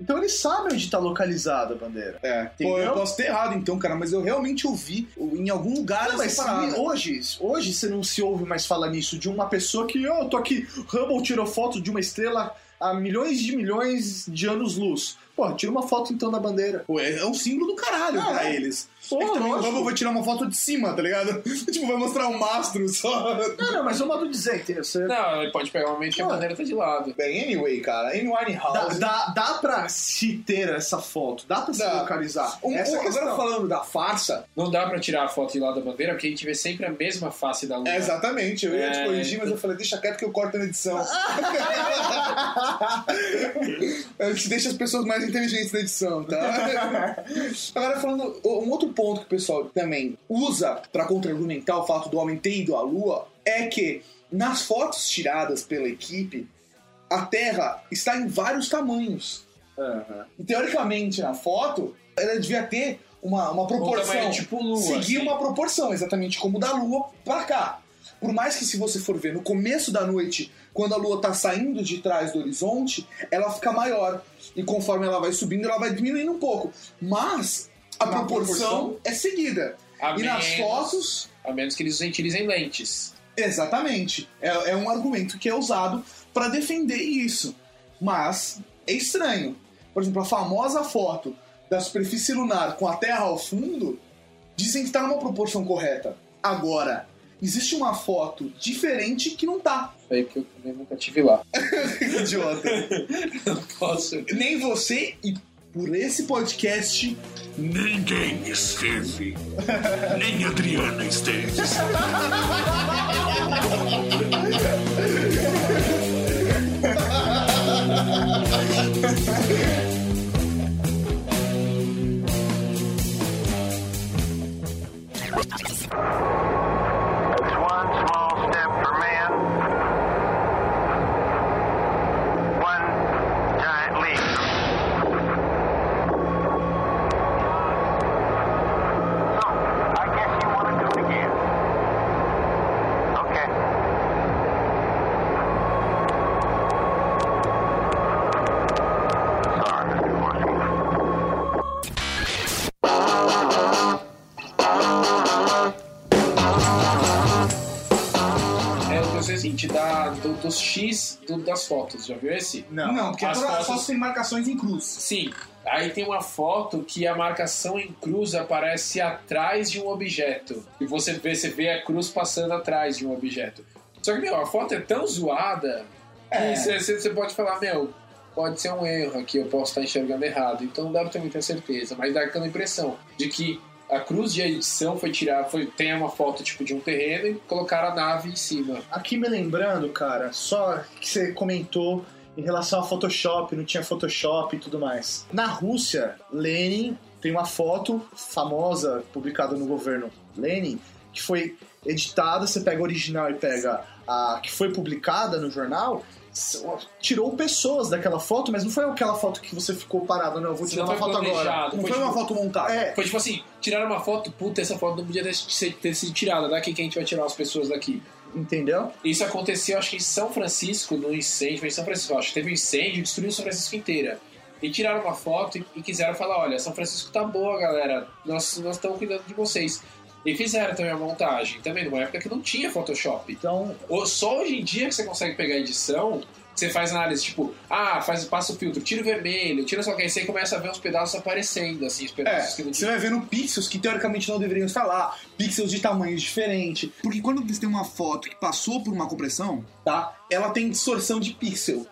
Então 0.00 0.18
eles 0.18 0.40
sabem 0.40 0.72
onde 0.74 0.90
tá 0.90 0.98
localizada 0.98 1.74
a 1.74 1.76
bandeira. 1.78 2.18
É. 2.22 2.46
Pô, 2.60 2.76
eu 2.78 2.92
posso 2.92 3.16
ter 3.16 3.26
errado 3.26 3.54
então, 3.56 3.78
cara, 3.78 3.94
mas 3.94 4.12
eu 4.12 4.20
realmente 4.20 4.66
ouvi 4.66 5.08
em 5.16 5.48
algum 5.48 5.74
lugar 5.74 6.08
Não, 6.10 6.18
mas 6.18 6.34
parada. 6.34 6.76
hoje, 6.80 7.20
hoje 7.38 7.72
você 7.72 7.88
não 7.88 8.02
se 8.02 8.20
ouve 8.20 8.44
mais 8.44 8.66
falar 8.66 8.90
nisso 8.90 9.16
de 9.16 9.28
uma 9.28 9.46
pessoa 9.46 9.86
que, 9.86 10.04
ó, 10.08 10.22
eu 10.22 10.28
tô 10.28 10.36
aqui, 10.36 10.66
Hubble 10.92 11.22
tirou 11.22 11.46
foto 11.46 11.80
de 11.80 11.88
uma 11.90 12.00
estrela 12.00 12.52
há 12.80 12.92
milhões 12.94 13.38
de 13.38 13.54
milhões 13.54 14.24
de 14.26 14.48
anos-luz. 14.48 15.16
Pô, 15.36 15.52
tira 15.52 15.70
uma 15.70 15.86
foto 15.86 16.12
então 16.12 16.32
da 16.32 16.40
bandeira. 16.40 16.82
Pô, 16.84 16.98
é 16.98 17.12
é 17.18 17.24
um 17.26 17.34
símbolo 17.34 17.68
do 17.72 17.76
caralho 17.76 18.20
Ah, 18.20 18.24
pra 18.26 18.48
é. 18.48 18.56
eles. 18.56 18.88
Pô, 19.16 19.22
é 19.22 19.30
que 19.32 19.38
lógico. 19.38 19.84
Vai 19.84 19.94
tirar 19.94 20.10
uma 20.10 20.22
foto 20.24 20.46
de 20.48 20.56
cima, 20.56 20.92
tá 20.94 21.02
ligado? 21.02 21.42
tipo, 21.70 21.86
vai 21.86 21.96
mostrar 21.96 22.28
um 22.28 22.38
mastro 22.38 22.88
só. 22.88 23.36
Não, 23.58 23.72
não, 23.72 23.84
mas 23.84 24.00
é 24.00 24.04
um 24.04 24.06
modo 24.06 24.24
de 24.26 24.32
dizer, 24.32 24.56
entendeu? 24.60 24.84
Você... 24.84 25.00
Não, 25.06 25.42
ele 25.42 25.52
pode 25.52 25.70
pegar 25.70 25.88
um 25.90 25.92
momento 25.94 26.14
que 26.14 26.22
a 26.22 26.26
bandeira 26.26 26.54
tá 26.56 26.62
de 26.62 26.74
lado. 26.74 27.14
Bem, 27.16 27.42
anyway, 27.44 27.80
cara, 27.80 28.10
Amy 28.10 28.24
Dá, 28.30 28.38
Winehouse... 28.40 28.98
dá, 29.00 29.32
dá 29.34 29.54
pra 29.54 29.88
se 29.88 30.38
ter 30.38 30.68
essa 30.70 30.98
foto, 30.98 31.44
dá 31.48 31.60
pra 31.62 31.72
se 31.74 31.80
Dá. 31.80 32.00
localizar. 32.00 32.58
Um, 32.62 32.74
essa 32.74 32.96
a 32.96 33.00
agora 33.06 33.36
falando 33.36 33.68
da 33.68 33.80
farsa, 33.80 34.44
Não 34.56 34.70
dá 34.70 34.86
pra 34.86 34.98
tirar 35.00 35.24
a 35.24 35.28
foto 35.28 35.52
de 35.52 35.60
lado 35.60 35.76
da 35.76 35.80
bandeira, 35.90 36.12
porque 36.14 36.26
a 36.26 36.30
gente 36.30 36.44
vê 36.44 36.54
sempre 36.54 36.86
a 36.86 36.90
mesma 36.90 37.30
face 37.30 37.66
da 37.66 37.76
lua. 37.78 37.88
é, 37.88 37.96
exatamente, 37.96 38.66
eu 38.66 38.74
ia 38.74 38.90
te 38.90 38.98
É, 38.98 39.04
corrigir, 39.06 39.38
mas 39.38 39.50
eu 39.50 39.56
falei, 39.58 39.76
deixa 39.76 39.98
quieto 39.98 40.16
que 40.18 40.24
eu 40.24 40.30
corto 40.30 40.58
na 40.58 40.64
edição. 40.64 40.98
a 44.18 44.32
gente 44.32 44.48
deixa 44.48 44.68
as 44.70 44.74
pessoas 44.76 45.04
mais 45.04 45.22
inteligentes 45.24 45.72
na 45.72 45.80
edição, 45.80 46.24
tá? 46.24 46.38
Agora, 47.74 48.00
falando, 48.00 48.40
um 48.44 48.70
outro 48.70 48.88
ponto 48.90 49.01
que 49.20 49.26
o 49.26 49.28
pessoal 49.28 49.64
também 49.66 50.16
usa 50.28 50.80
pra 50.92 51.04
contra-argumentar 51.04 51.78
o 51.78 51.86
fato 51.86 52.08
do 52.08 52.18
homem 52.18 52.36
ter 52.36 52.58
ido 52.58 52.76
à 52.76 52.82
Lua 52.82 53.28
é 53.44 53.66
que 53.66 54.02
nas 54.30 54.62
fotos 54.62 55.10
tiradas 55.10 55.62
pela 55.62 55.88
equipe, 55.88 56.48
a 57.10 57.26
Terra 57.26 57.82
está 57.90 58.16
em 58.16 58.26
vários 58.26 58.68
tamanhos. 58.68 59.44
Aham. 59.78 60.26
E, 60.38 60.44
teoricamente, 60.44 61.20
na 61.20 61.34
foto, 61.34 61.94
ela 62.16 62.40
devia 62.40 62.62
ter 62.62 63.00
uma, 63.22 63.50
uma 63.50 63.66
proporção. 63.66 64.30
tipo 64.30 64.62
lua, 64.62 64.80
seguir 64.80 65.18
assim. 65.18 65.26
uma 65.26 65.38
proporção, 65.38 65.92
exatamente 65.92 66.38
como 66.38 66.58
da 66.58 66.72
Lua 66.72 67.10
pra 67.24 67.44
cá. 67.44 67.78
Por 68.20 68.32
mais 68.32 68.56
que, 68.56 68.64
se 68.64 68.76
você 68.76 68.98
for 68.98 69.18
ver 69.18 69.34
no 69.34 69.42
começo 69.42 69.92
da 69.92 70.06
noite, 70.06 70.50
quando 70.72 70.94
a 70.94 70.96
Lua 70.96 71.20
tá 71.20 71.34
saindo 71.34 71.82
de 71.82 71.98
trás 71.98 72.32
do 72.32 72.38
horizonte, 72.38 73.06
ela 73.30 73.50
fica 73.50 73.72
maior. 73.72 74.22
E 74.56 74.62
conforme 74.62 75.06
ela 75.06 75.20
vai 75.20 75.32
subindo, 75.32 75.68
ela 75.68 75.78
vai 75.78 75.92
diminuindo 75.92 76.32
um 76.32 76.38
pouco. 76.38 76.72
Mas 77.00 77.70
a 77.98 78.06
proporção, 78.06 78.24
proporção. 78.26 78.96
é 79.04 79.12
seguida. 79.14 79.76
A 80.00 80.18
e 80.18 80.22
nas 80.22 80.44
menos- 80.48 80.54
fotos, 80.60 81.28
A 81.44 81.52
menos 81.52 81.74
que 81.74 81.82
eles 81.82 82.00
utilizem 82.00 82.46
lentes. 82.46 83.14
Exatamente. 83.36 84.28
É, 84.40 84.70
é 84.70 84.76
um 84.76 84.88
argumento 84.90 85.38
que 85.38 85.48
é 85.48 85.54
usado 85.54 86.04
para 86.34 86.48
defender 86.48 86.96
isso. 86.96 87.54
Mas 88.00 88.60
é 88.86 88.92
estranho. 88.92 89.56
Por 89.94 90.02
exemplo, 90.02 90.22
a 90.22 90.24
famosa 90.24 90.82
foto 90.84 91.34
da 91.70 91.80
superfície 91.80 92.32
lunar 92.32 92.76
com 92.76 92.86
a 92.88 92.96
Terra 92.96 93.20
ao 93.20 93.38
fundo 93.38 93.98
dizem 94.56 94.82
que 94.82 94.88
está 94.88 95.02
numa 95.02 95.18
proporção 95.18 95.64
correta. 95.64 96.16
Agora, 96.42 97.08
existe 97.40 97.74
uma 97.74 97.94
foto 97.94 98.52
diferente 98.58 99.30
que 99.30 99.46
não 99.46 99.60
tá. 99.60 99.94
Aí 100.10 100.24
que 100.24 100.38
eu 100.40 100.44
também 100.56 100.72
nunca 100.72 100.96
tive 100.96 101.22
lá. 101.22 101.42
Idiota. 102.00 102.68
Não 103.46 103.62
posso. 103.78 104.22
Nem 104.32 104.58
você 104.58 105.14
e 105.24 105.34
por 105.72 105.94
esse 105.94 106.24
podcast. 106.24 107.16
Ninguém 107.56 108.42
esteve. 108.48 109.36
Nem 110.18 110.44
Adriana 110.44 111.04
esteve. 111.04 111.52
dos 160.42 160.58
X 160.58 161.18
do- 161.26 161.38
das 161.38 161.66
fotos, 161.66 162.04
já 162.06 162.16
viu 162.16 162.32
esse? 162.32 162.64
Não. 162.70 162.92
Não, 162.92 163.10
porque 163.10 163.24
As 163.24 163.38
todas 163.38 163.50
as 163.50 163.56
fotos- 163.58 163.66
fotos 163.74 163.86
têm 163.86 163.96
marcações 163.96 164.48
em 164.48 164.56
cruz. 164.56 164.84
Sim. 164.84 165.30
Aí 165.64 165.90
tem 165.90 166.04
uma 166.04 166.20
foto 166.20 166.82
que 166.82 167.06
a 167.06 167.14
marcação 167.14 167.78
em 167.78 167.92
cruz 167.92 168.34
aparece 168.34 169.00
atrás 169.00 169.70
de 169.70 169.80
um 169.80 169.88
objeto. 169.88 170.64
E 170.80 170.84
você 170.86 171.12
vê, 171.14 171.34
você 171.34 171.50
vê 171.50 171.70
a 171.70 171.82
cruz 171.84 172.08
passando 172.08 172.52
atrás 172.52 172.98
de 172.98 173.06
um 173.06 173.12
objeto. 173.12 173.64
Só 174.02 174.12
que, 174.14 174.20
meu, 174.20 174.34
a 174.34 174.44
foto 174.44 174.74
é 174.74 174.80
tão 174.80 175.06
zoada 175.06 175.84
que 176.30 176.56
você, 176.56 176.80
você- 176.80 177.00
você 177.00 177.10
pode 177.10 177.32
falar, 177.34 177.60
meu, 177.60 177.92
pode 178.34 178.60
ser 178.60 178.72
um 178.72 178.84
erro 178.84 179.20
aqui, 179.20 179.38
eu 179.38 179.46
posso 179.46 179.70
estar 179.70 179.82
enxergando 179.82 180.24
errado. 180.24 180.64
Então 180.64 180.86
não 180.86 180.92
dá 180.92 181.00
pra 181.02 181.10
ter 181.10 181.20
muita 181.20 181.40
certeza. 181.40 181.94
Mas 181.96 182.12
dá 182.12 182.22
aquela 182.22 182.46
impressão 182.46 182.96
de 183.16 183.28
que 183.28 183.60
a 183.92 184.00
cruz 184.00 184.32
de 184.32 184.40
edição 184.40 184.98
foi 184.98 185.10
tirar, 185.10 185.44
foi, 185.44 185.66
tem 185.66 185.94
uma 185.94 186.08
foto 186.08 186.42
tipo 186.42 186.64
de 186.64 186.74
um 186.74 186.80
terreno 186.80 187.28
e 187.28 187.34
colocaram 187.46 187.88
a 187.88 187.94
nave 187.94 188.30
em 188.30 188.36
cima. 188.36 188.80
Aqui 188.90 189.18
me 189.18 189.28
lembrando, 189.28 189.88
cara, 189.90 190.32
só 190.32 190.82
que 190.98 191.08
você 191.08 191.32
comentou 191.32 192.04
em 192.36 192.42
relação 192.42 192.80
a 192.80 192.82
Photoshop, 192.82 193.54
não 193.54 193.64
tinha 193.64 193.84
Photoshop 193.84 194.56
e 194.56 194.58
tudo 194.58 194.78
mais. 194.78 195.26
Na 195.30 195.46
Rússia, 195.46 196.16
Lenin 196.32 196.96
tem 197.20 197.30
uma 197.30 197.44
foto 197.44 198.02
famosa 198.16 199.04
publicada 199.12 199.54
no 199.54 199.66
governo 199.66 200.10
Lenin 200.36 200.80
que 201.12 201.22
foi 201.22 201.56
editada, 201.84 202.46
você 202.46 202.60
pega 202.60 202.78
a 202.78 202.82
original 202.82 203.30
e 203.30 203.34
pega 203.34 203.84
a 204.08 204.40
que 204.42 204.50
foi 204.50 204.72
publicada 204.72 205.38
no 205.38 205.50
jornal, 205.50 206.02
tirou 207.00 207.36
pessoas 207.36 207.90
daquela 207.90 208.18
foto, 208.18 208.50
mas 208.50 208.64
não 208.64 208.70
foi 208.70 208.84
aquela 208.84 209.14
foto 209.14 209.40
que 209.40 209.54
você 209.54 209.74
ficou 209.74 210.02
parado, 210.06 210.40
não, 210.40 210.50
eu 210.50 210.56
vou 210.56 210.66
tirar 210.66 210.84
Não 210.84 210.92
uma 210.92 210.98
foto 210.98 211.16
agora. 211.18 211.68
Não 211.74 211.80
foi 211.82 211.90
foi 211.90 211.98
uma 211.98 212.06
tipo- 212.08 212.12
foto 212.20 212.34
montada. 212.34 212.72
É, 212.74 212.94
Foi 212.94 213.04
tipo 213.04 213.16
assim, 213.16 213.42
tiraram 213.60 213.86
uma 213.86 214.00
foto, 214.00 214.30
puta, 214.32 214.60
essa 214.60 214.78
foto 214.78 214.96
não 214.98 215.04
podia 215.06 215.22
ter, 215.22 215.72
ter 215.74 215.94
sido 215.94 216.12
tirada, 216.12 216.48
daqui 216.48 216.72
que 216.72 216.80
a 216.80 216.84
gente 216.84 216.94
vai 216.94 217.04
tirar 217.04 217.24
as 217.24 217.34
pessoas 217.34 217.68
daqui. 217.68 218.02
entendeu? 218.34 218.90
Isso 219.04 219.22
aconteceu, 219.24 219.78
acho 219.78 219.90
que 219.90 219.96
em 219.96 220.00
São 220.00 220.32
Francisco, 220.32 220.96
no 220.96 221.14
incêndio, 221.14 221.58
foi 221.58 221.68
em 221.68 221.70
São 221.70 221.84
Francisco, 221.84 222.16
acho 222.16 222.28
que 222.28 222.34
teve 222.34 222.48
um 222.50 222.54
incêndio 222.54 223.00
e 223.00 223.02
destruiu 223.02 223.30
São 223.30 223.44
Francisco 223.44 223.76
inteira. 223.76 224.18
E 224.62 224.70
tiraram 224.70 225.02
uma 225.02 225.12
foto 225.12 225.58
e, 225.58 225.66
e 225.76 225.82
quiseram 225.82 226.14
falar, 226.14 226.38
olha, 226.38 226.58
São 226.58 226.72
Francisco 226.72 227.10
tá 227.12 227.24
boa, 227.24 227.58
galera, 227.58 228.06
nós, 228.24 228.56
nós 228.58 228.76
estamos 228.76 228.96
cuidando 228.96 229.22
de 229.26 229.34
vocês. 229.34 229.82
E 230.24 230.36
fizeram 230.36 230.74
também 230.74 230.92
a 230.92 230.96
montagem, 230.96 231.60
também 231.60 231.84
numa 231.84 232.02
época 232.02 232.20
que 232.20 232.28
não 232.28 232.40
tinha 232.40 232.70
Photoshop. 232.70 233.32
Então, 233.32 233.74
Só 234.06 234.40
hoje 234.40 234.60
em 234.60 234.64
dia 234.64 234.88
que 234.88 234.94
você 234.94 235.04
consegue 235.04 235.36
pegar 235.36 235.54
a 235.54 235.58
edição, 235.58 236.22
você 236.54 236.68
faz 236.68 236.90
análise, 236.90 237.22
tipo, 237.24 237.54
ah, 237.68 238.00
faz, 238.02 238.24
passa 238.24 238.52
o 238.52 238.56
filtro, 238.56 238.80
tira 238.82 239.00
o 239.00 239.04
vermelho, 239.04 239.64
tira 239.64 239.82
só 239.82 239.94
que 239.94 240.02
aí 240.02 240.10
você 240.10 240.24
começa 240.24 240.56
a 240.56 240.58
ver 240.60 240.70
uns 240.70 240.78
pedaços 240.78 241.14
aparecendo, 241.14 241.84
assim, 241.86 242.04
os 242.04 242.12
É, 242.12 242.14
pedaços 242.14 242.54
que 242.54 242.62
não 242.62 242.74
você 242.74 242.86
vai 242.86 242.98
vendo 242.98 243.20
pixels 243.22 243.68
que 243.68 243.78
teoricamente 243.78 244.28
não 244.28 244.38
deveriam 244.38 244.66
estar 244.66 244.84
lá, 244.84 245.16
pixels 245.36 245.70
de 245.70 245.80
tamanhos 245.80 246.22
diferentes. 246.22 246.90
Porque 247.02 247.20
quando 247.20 247.42
você 247.42 247.60
tem 247.60 247.68
uma 247.68 247.84
foto 247.84 248.28
que 248.28 248.36
passou 248.36 248.82
por 248.82 248.92
uma 248.92 249.08
compressão, 249.08 249.64
tá? 249.84 250.16
Ela 250.30 250.50
tem 250.50 250.70
distorção 250.70 251.18
de 251.18 251.32
pixel. 251.32 251.86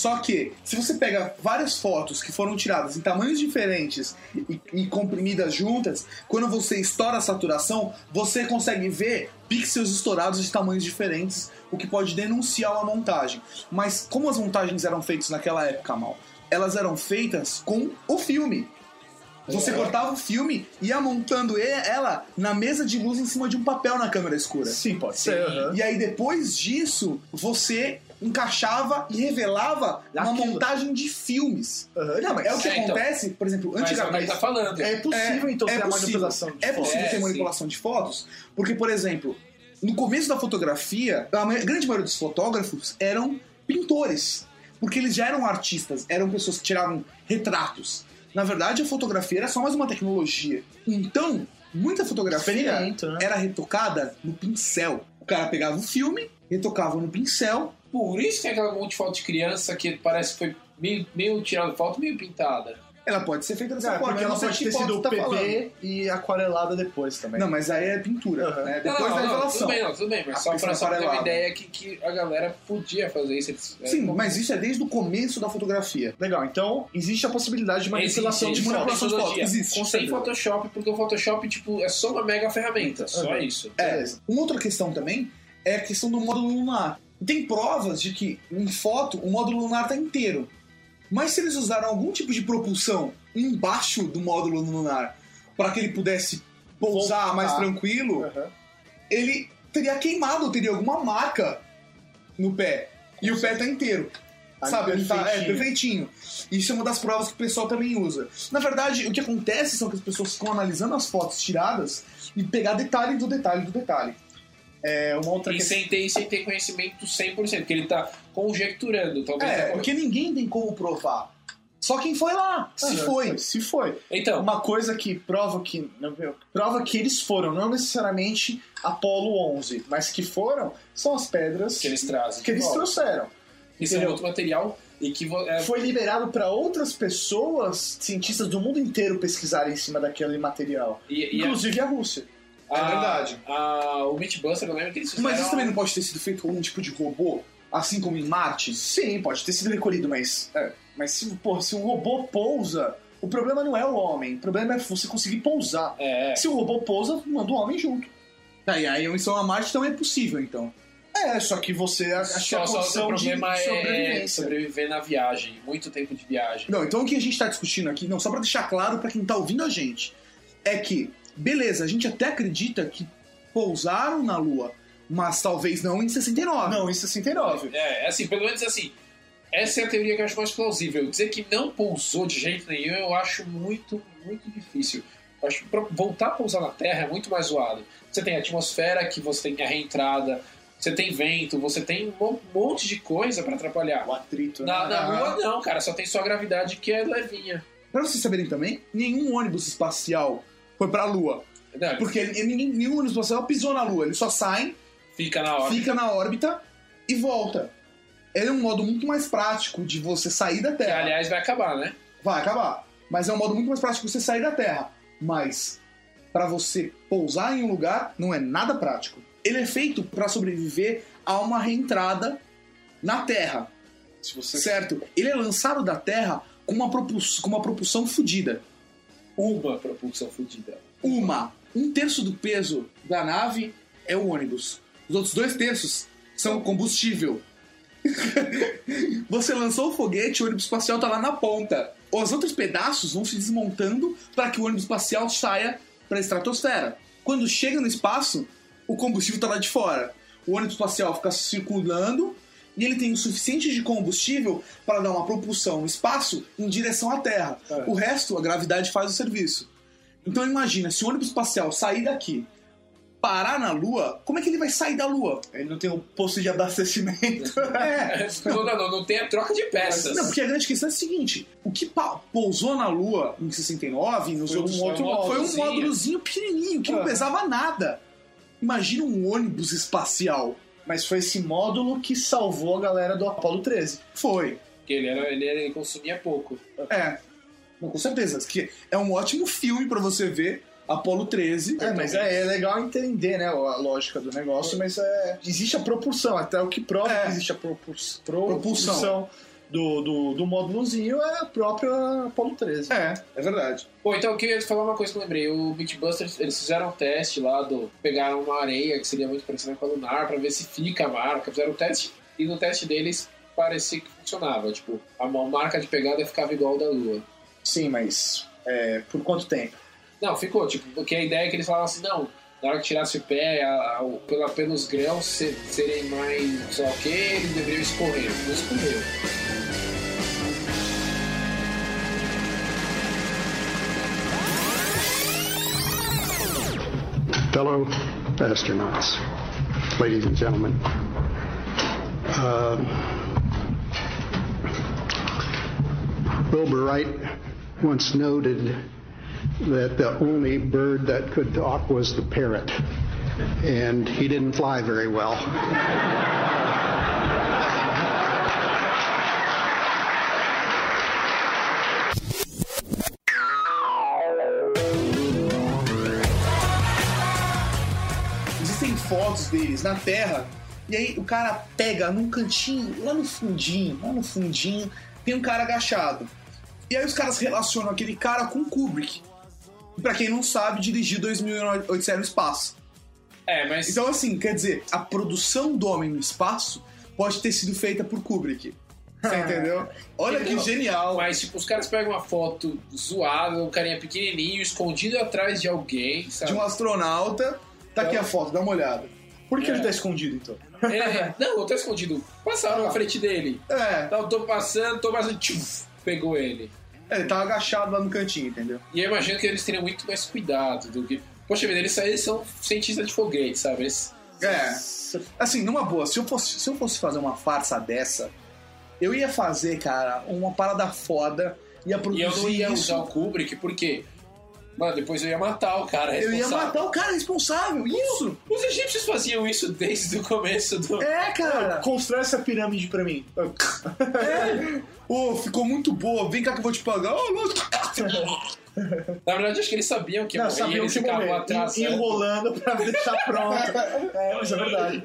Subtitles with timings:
[0.00, 4.86] Só que, se você pega várias fotos que foram tiradas em tamanhos diferentes e, e
[4.86, 11.50] comprimidas juntas, quando você estoura a saturação, você consegue ver pixels estourados de tamanhos diferentes,
[11.70, 13.42] o que pode denunciar uma montagem.
[13.70, 16.16] Mas como as montagens eram feitas naquela época, mal,
[16.50, 18.66] elas eram feitas com o filme.
[19.48, 23.56] Você cortava o filme e ia montando ela na mesa de luz em cima de
[23.58, 24.64] um papel na câmera escura.
[24.64, 25.42] sim, pode ser.
[25.42, 25.74] aham.
[25.74, 30.46] E aí depois disso, você encaixava e revelava uma Aquilo.
[30.46, 31.88] montagem de filmes.
[31.96, 32.20] Aham.
[32.20, 32.94] Não, mas É o que É, então.
[32.96, 34.26] acontece, por exemplo, Mas é ele antigamente.
[34.26, 34.80] tá falando.
[34.80, 36.00] é possível, então, ter a possível.
[36.20, 36.76] manipulação de É foto.
[36.84, 37.22] possível É, ter sim.
[37.22, 39.36] manipulação de fotos, porque, por exemplo,
[39.82, 44.46] no começo da fotografia, a grande maioria dos fotógrafos eram pintores,
[44.78, 48.04] porque eles já eram artistas, eram pessoas que tiravam retratos.
[48.34, 50.62] Na verdade, a fotografia era só mais uma tecnologia.
[50.86, 52.94] Então, muita fotografia né?
[53.20, 55.04] era retocada no pincel.
[55.20, 57.74] O cara pegava o filme, retocava no pincel.
[57.92, 61.40] Por isso tem aquela monte de foto de criança que parece que foi meio, meio
[61.42, 62.78] tirada foto, meio pintada.
[63.06, 64.08] Ela pode ser feita dessa É, forma.
[64.08, 65.70] porque ela pode que ter sido tá PB falando.
[65.82, 67.40] e aquarelada depois também.
[67.40, 68.62] Não, mas aí é pintura, Aham.
[68.62, 68.82] né?
[68.84, 69.52] Não, Depois não, da não, revelação.
[69.58, 71.98] tudo bem, não, tudo bem, mas A só pra, só ter uma ideia que, que
[72.04, 73.50] a galera podia fazer isso.
[73.50, 76.14] Eles- é Sim, como- mas isso é desde o começo da fotografia.
[76.20, 79.42] Legal, então existe a possibilidade de manipulação Existe, de manipulação de foto, tecnologia.
[79.44, 80.06] existe, com Sem.
[80.08, 83.38] Photoshop, porque o Photoshop tipo, é só uma mega ferramenta, só Uhum.
[83.38, 83.72] isso.
[83.78, 85.32] É, uma outra questão também
[85.64, 87.00] é a questão do módulo lunar.
[87.24, 90.48] Tem provas de que em foto o módulo lunar tá inteiro.
[91.10, 95.16] Mas se eles usaram algum tipo de propulsão embaixo do módulo lunar
[95.56, 96.42] para que ele pudesse
[96.78, 97.36] pousar Voltar.
[97.36, 98.46] mais tranquilo, Aham.
[99.10, 101.60] ele teria queimado, teria alguma marca
[102.38, 102.90] no pé.
[103.20, 104.10] E o pé tá inteiro.
[104.58, 106.08] Tá Sabe, ele tá é, perfeitinho.
[106.50, 108.28] Isso é uma das provas que o pessoal também usa.
[108.52, 112.04] Na verdade, o que acontece são que as pessoas ficam analisando as fotos tiradas
[112.36, 114.14] e pegar detalhe do detalhe do detalhe.
[114.82, 119.50] É uma outra E sem ter, sem ter conhecimento 100%, porque ele tá conjecturando, talvez.
[119.50, 121.34] É, tá- porque ninguém tem como provar.
[121.78, 123.38] Só quem foi lá, se Aham, foi.
[123.38, 123.98] Se foi.
[124.10, 129.56] Então, Uma coisa que prova que não, meu, prova que eles foram, não necessariamente Apolo
[129.56, 132.42] 11, mas que foram, são as pedras que eles trazem.
[132.42, 132.76] que eles Volta.
[132.78, 133.26] trouxeram.
[133.80, 138.78] Isso é outro material e que é, Foi liberado para outras pessoas, cientistas do mundo
[138.78, 142.24] inteiro, pesquisarem em cima daquele material, e, e a- inclusive a Rússia.
[142.70, 143.38] A, É verdade.
[143.46, 145.14] a- o Mythbuster, eu lembro que eles.
[145.18, 147.40] Mas isso também não pode ter sido feito com algum tipo de robô,
[147.72, 148.74] assim como em Marte?
[148.74, 150.50] Sim, pode ter sido recolhido, mas.
[150.54, 154.38] é, mas se, pô, se um robô pousa O problema não é o homem, o
[154.38, 155.94] problema é você conseguir pousar.
[155.98, 156.34] É.
[156.36, 158.08] Se o robô pousa, manda o homem junto.
[158.64, 160.72] Tá, e aí a missão a Marte também é possível, então.
[161.14, 164.42] É, só que você acha que Só, a só o condição problema de é sobrevivência.
[164.44, 165.60] sobreviver na viagem.
[165.66, 166.66] Muito tempo de viagem.
[166.70, 169.10] Não, então o que a gente tá discutindo aqui, não, só pra deixar claro pra
[169.10, 170.14] quem tá ouvindo a gente,
[170.64, 173.06] é que, beleza, a gente até acredita que
[173.52, 174.72] pousaram na Lua,
[175.08, 176.70] mas talvez não em 69.
[176.74, 177.70] Não, em 69.
[177.76, 178.92] É, assim, pelo menos assim.
[179.52, 181.10] Essa é a teoria que eu acho mais plausível.
[181.10, 185.02] Dizer que não pousou de jeito nenhum, eu acho muito, muito difícil.
[185.42, 187.84] Eu acho que voltar a pousar na Terra é muito mais zoado.
[188.12, 190.40] Você tem a atmosfera, que você tem a reentrada,
[190.78, 194.06] você tem vento, você tem um mon- monte de coisa pra atrapalhar.
[194.06, 194.64] O atrito.
[194.64, 194.94] Na, né?
[194.94, 197.64] na Lua não, cara, só tem só a gravidade que é levinha.
[197.90, 200.44] Pra vocês saberem também, nenhum ônibus espacial
[200.80, 201.44] foi pra Lua.
[201.78, 204.06] Não, Porque ele- ninguém- nenhum ônibus espacial pisou na Lua.
[204.06, 204.74] Eles só saem,
[205.14, 205.74] fica na hora.
[205.74, 206.60] fica na órbita
[207.06, 207.70] e volta.
[208.34, 211.00] Ele é um modo muito mais prático de você sair da Que, Terra.
[211.00, 211.92] aliás, vai acabar, né?
[212.24, 212.86] Vai acabar.
[213.10, 214.90] Mas é um modo muito mais prático de você sair da Terra.
[215.20, 215.78] Mas
[216.32, 219.20] pra você pousar em um lugar, não é nada prático.
[219.44, 222.40] Ele é feito pra sobreviver a uma reentrada
[223.02, 223.68] na Terra.
[224.22, 225.02] Você Certo?
[225.16, 228.62] Ele é lançado da Terra com uma, propulsão, com uma propulsão fodida.
[229.36, 230.78] Uma propulsão fodida.
[231.02, 231.52] Uma.
[231.74, 233.74] Um terço do peso da nave
[234.06, 234.80] é o ônibus.
[235.08, 237.40] Os outros dois terços são combustível.
[239.28, 241.92] Você lançou o foguete, o ônibus espacial tá lá na ponta.
[242.10, 246.98] Os outros pedaços vão se desmontando para que o ônibus espacial saia para a estratosfera.
[247.22, 248.46] Quando chega no espaço,
[248.86, 250.12] o combustível tá lá de fora.
[250.46, 252.34] O ônibus espacial fica circulando
[252.76, 257.10] e ele tem o suficiente de combustível para dar uma propulsão no espaço em direção
[257.10, 257.58] à Terra.
[257.70, 257.84] É.
[257.86, 259.68] O resto, a gravidade faz o serviço.
[260.26, 262.46] Então imagina, se o ônibus espacial sair daqui,
[263.20, 265.40] parar na Lua, como é que ele vai sair da Lua?
[265.52, 267.52] ele não tem um posto de abastecimento.
[267.74, 268.28] É.
[268.46, 270.16] Não, não, não, não tem a troca de peças.
[270.16, 271.90] Não, porque a grande questão é a seguinte: o que
[272.32, 275.64] pousou na Lua em 69, nos Foi um outros outro foi um módulozinho.
[275.66, 277.04] módulozinho pequenininho que não Ah.
[277.04, 278.00] pesava nada.
[278.62, 280.56] Imagina um ônibus espacial.
[280.86, 284.00] Mas foi esse módulo que salvou a galera do Apollo 13.
[284.14, 284.58] Foi.
[284.78, 286.58] Porque ele, era, ele, era- ele consumia pouco.
[286.88, 287.18] É.
[287.80, 288.38] Não, com certeza.
[288.46, 290.62] Que é um ótimo filme pra você ver.
[290.88, 291.76] Apolo 13.
[291.80, 295.80] É, mas é, é legal entender, né, a lógica do negócio, mas é, existe a
[295.80, 297.22] propulsão, até o que prova É.
[297.22, 299.30] que existe a propulsão, Propulsão.
[299.70, 301.90] Do, do, do módulozinho é a própria
[302.26, 302.92] Apollo 13.
[302.92, 303.86] É, é verdade.
[304.02, 305.48] Bom, então eu queria falar uma coisa que eu lembrei.
[305.48, 307.90] O Mythbusters, eles fizeram um teste lá do.
[308.02, 311.08] Pegaram uma areia que seria muito parecida com a lunar pra ver se fica a
[311.08, 311.50] marca.
[311.50, 314.72] Fizeram um teste e no teste deles parecia que funcionava.
[314.72, 317.22] Tipo, a ma- marca de pegada ficava igual da lua.
[317.62, 319.76] Sim, mas é, por quanto tempo?
[320.20, 322.28] Não, ficou, tipo, porque a ideia é que eles falavam assim, não,
[322.62, 326.84] na hora que tirasse o pé, a- a- pela, pelos grãos se- serem mais, sei
[326.84, 328.30] lá que, eles deveriam escorrer.
[328.46, 329.00] Não escorreu.
[337.52, 337.86] fellow
[338.40, 339.18] astronauts,
[340.00, 340.78] ladies and gentlemen.
[342.26, 342.76] Uh,
[346.52, 347.08] Wilbur Wright
[347.82, 348.74] once noted
[349.60, 352.70] that the only bird that could talk was the parrot,
[353.64, 355.36] and he didn't fly very well.
[369.08, 370.46] Fotos deles na Terra.
[370.88, 374.88] E aí o cara pega num cantinho, lá no fundinho, lá no fundinho,
[375.24, 376.28] tem um cara agachado.
[376.88, 379.20] E aí os caras relacionam aquele cara com Kubrick.
[379.98, 382.76] E pra quem não sabe, dirigiu 2008 no espaço.
[383.46, 383.88] É, mas.
[383.88, 386.82] Então, assim, quer dizer, a produção do Homem no Espaço
[387.16, 388.72] pode ter sido feita por Kubrick.
[389.22, 389.86] Você entendeu?
[390.16, 391.16] Olha que Não, genial.
[391.16, 396.30] Mas, tipo, os caras pegam uma foto zoada, um carinha pequenininho, escondido atrás de alguém,
[396.30, 396.52] sabe?
[396.52, 397.58] De um astronauta.
[397.94, 399.06] Tá aqui a foto, dá uma olhada.
[399.48, 399.74] Por que É.
[399.74, 400.56] ele tá escondido, então?
[400.90, 402.24] É, não, eu tô escondido.
[402.44, 403.60] Passaram na frente dele.
[403.68, 406.70] É, Então, eu tô passando, tô passando, tchuf, pegou ele.
[407.10, 408.80] Ele tava agachado lá no cantinho, entendeu?
[408.94, 411.20] E eu imagino que eles teriam muito mais cuidado do que.
[411.48, 413.82] Poxa vida, eles, eles são cientistas de foguete, sabe?
[413.82, 414.14] Eles...
[414.42, 414.74] É.
[415.38, 418.30] Assim, numa boa, se eu fosse, se eu fosse fazer uma farsa dessa,
[419.00, 422.74] eu ia fazer, cara, uma parada foda, ia E produzir eu não ia isso.
[422.84, 424.04] usar o Kubrick porque.
[424.78, 426.66] Mano, depois eu ia matar o cara Eu ia responsável.
[426.68, 428.38] matar o cara responsável, isso!
[428.48, 431.02] Os egípcios faziam isso desde o começo do.
[431.02, 431.80] É, cara!
[431.82, 433.26] Constrói essa pirâmide pra mim.
[433.36, 434.80] É.
[435.10, 437.12] Ô, ficou muito boa, vem cá que eu vou te pagar.
[437.12, 437.54] Ô, louco.
[439.26, 441.76] Na verdade, acho que eles sabiam que ia Não, sabiam eles que ficavam atrás.
[441.76, 441.90] Né?
[441.90, 443.56] Enrolando pra deixar pronto.
[444.16, 445.02] é, mas é verdade.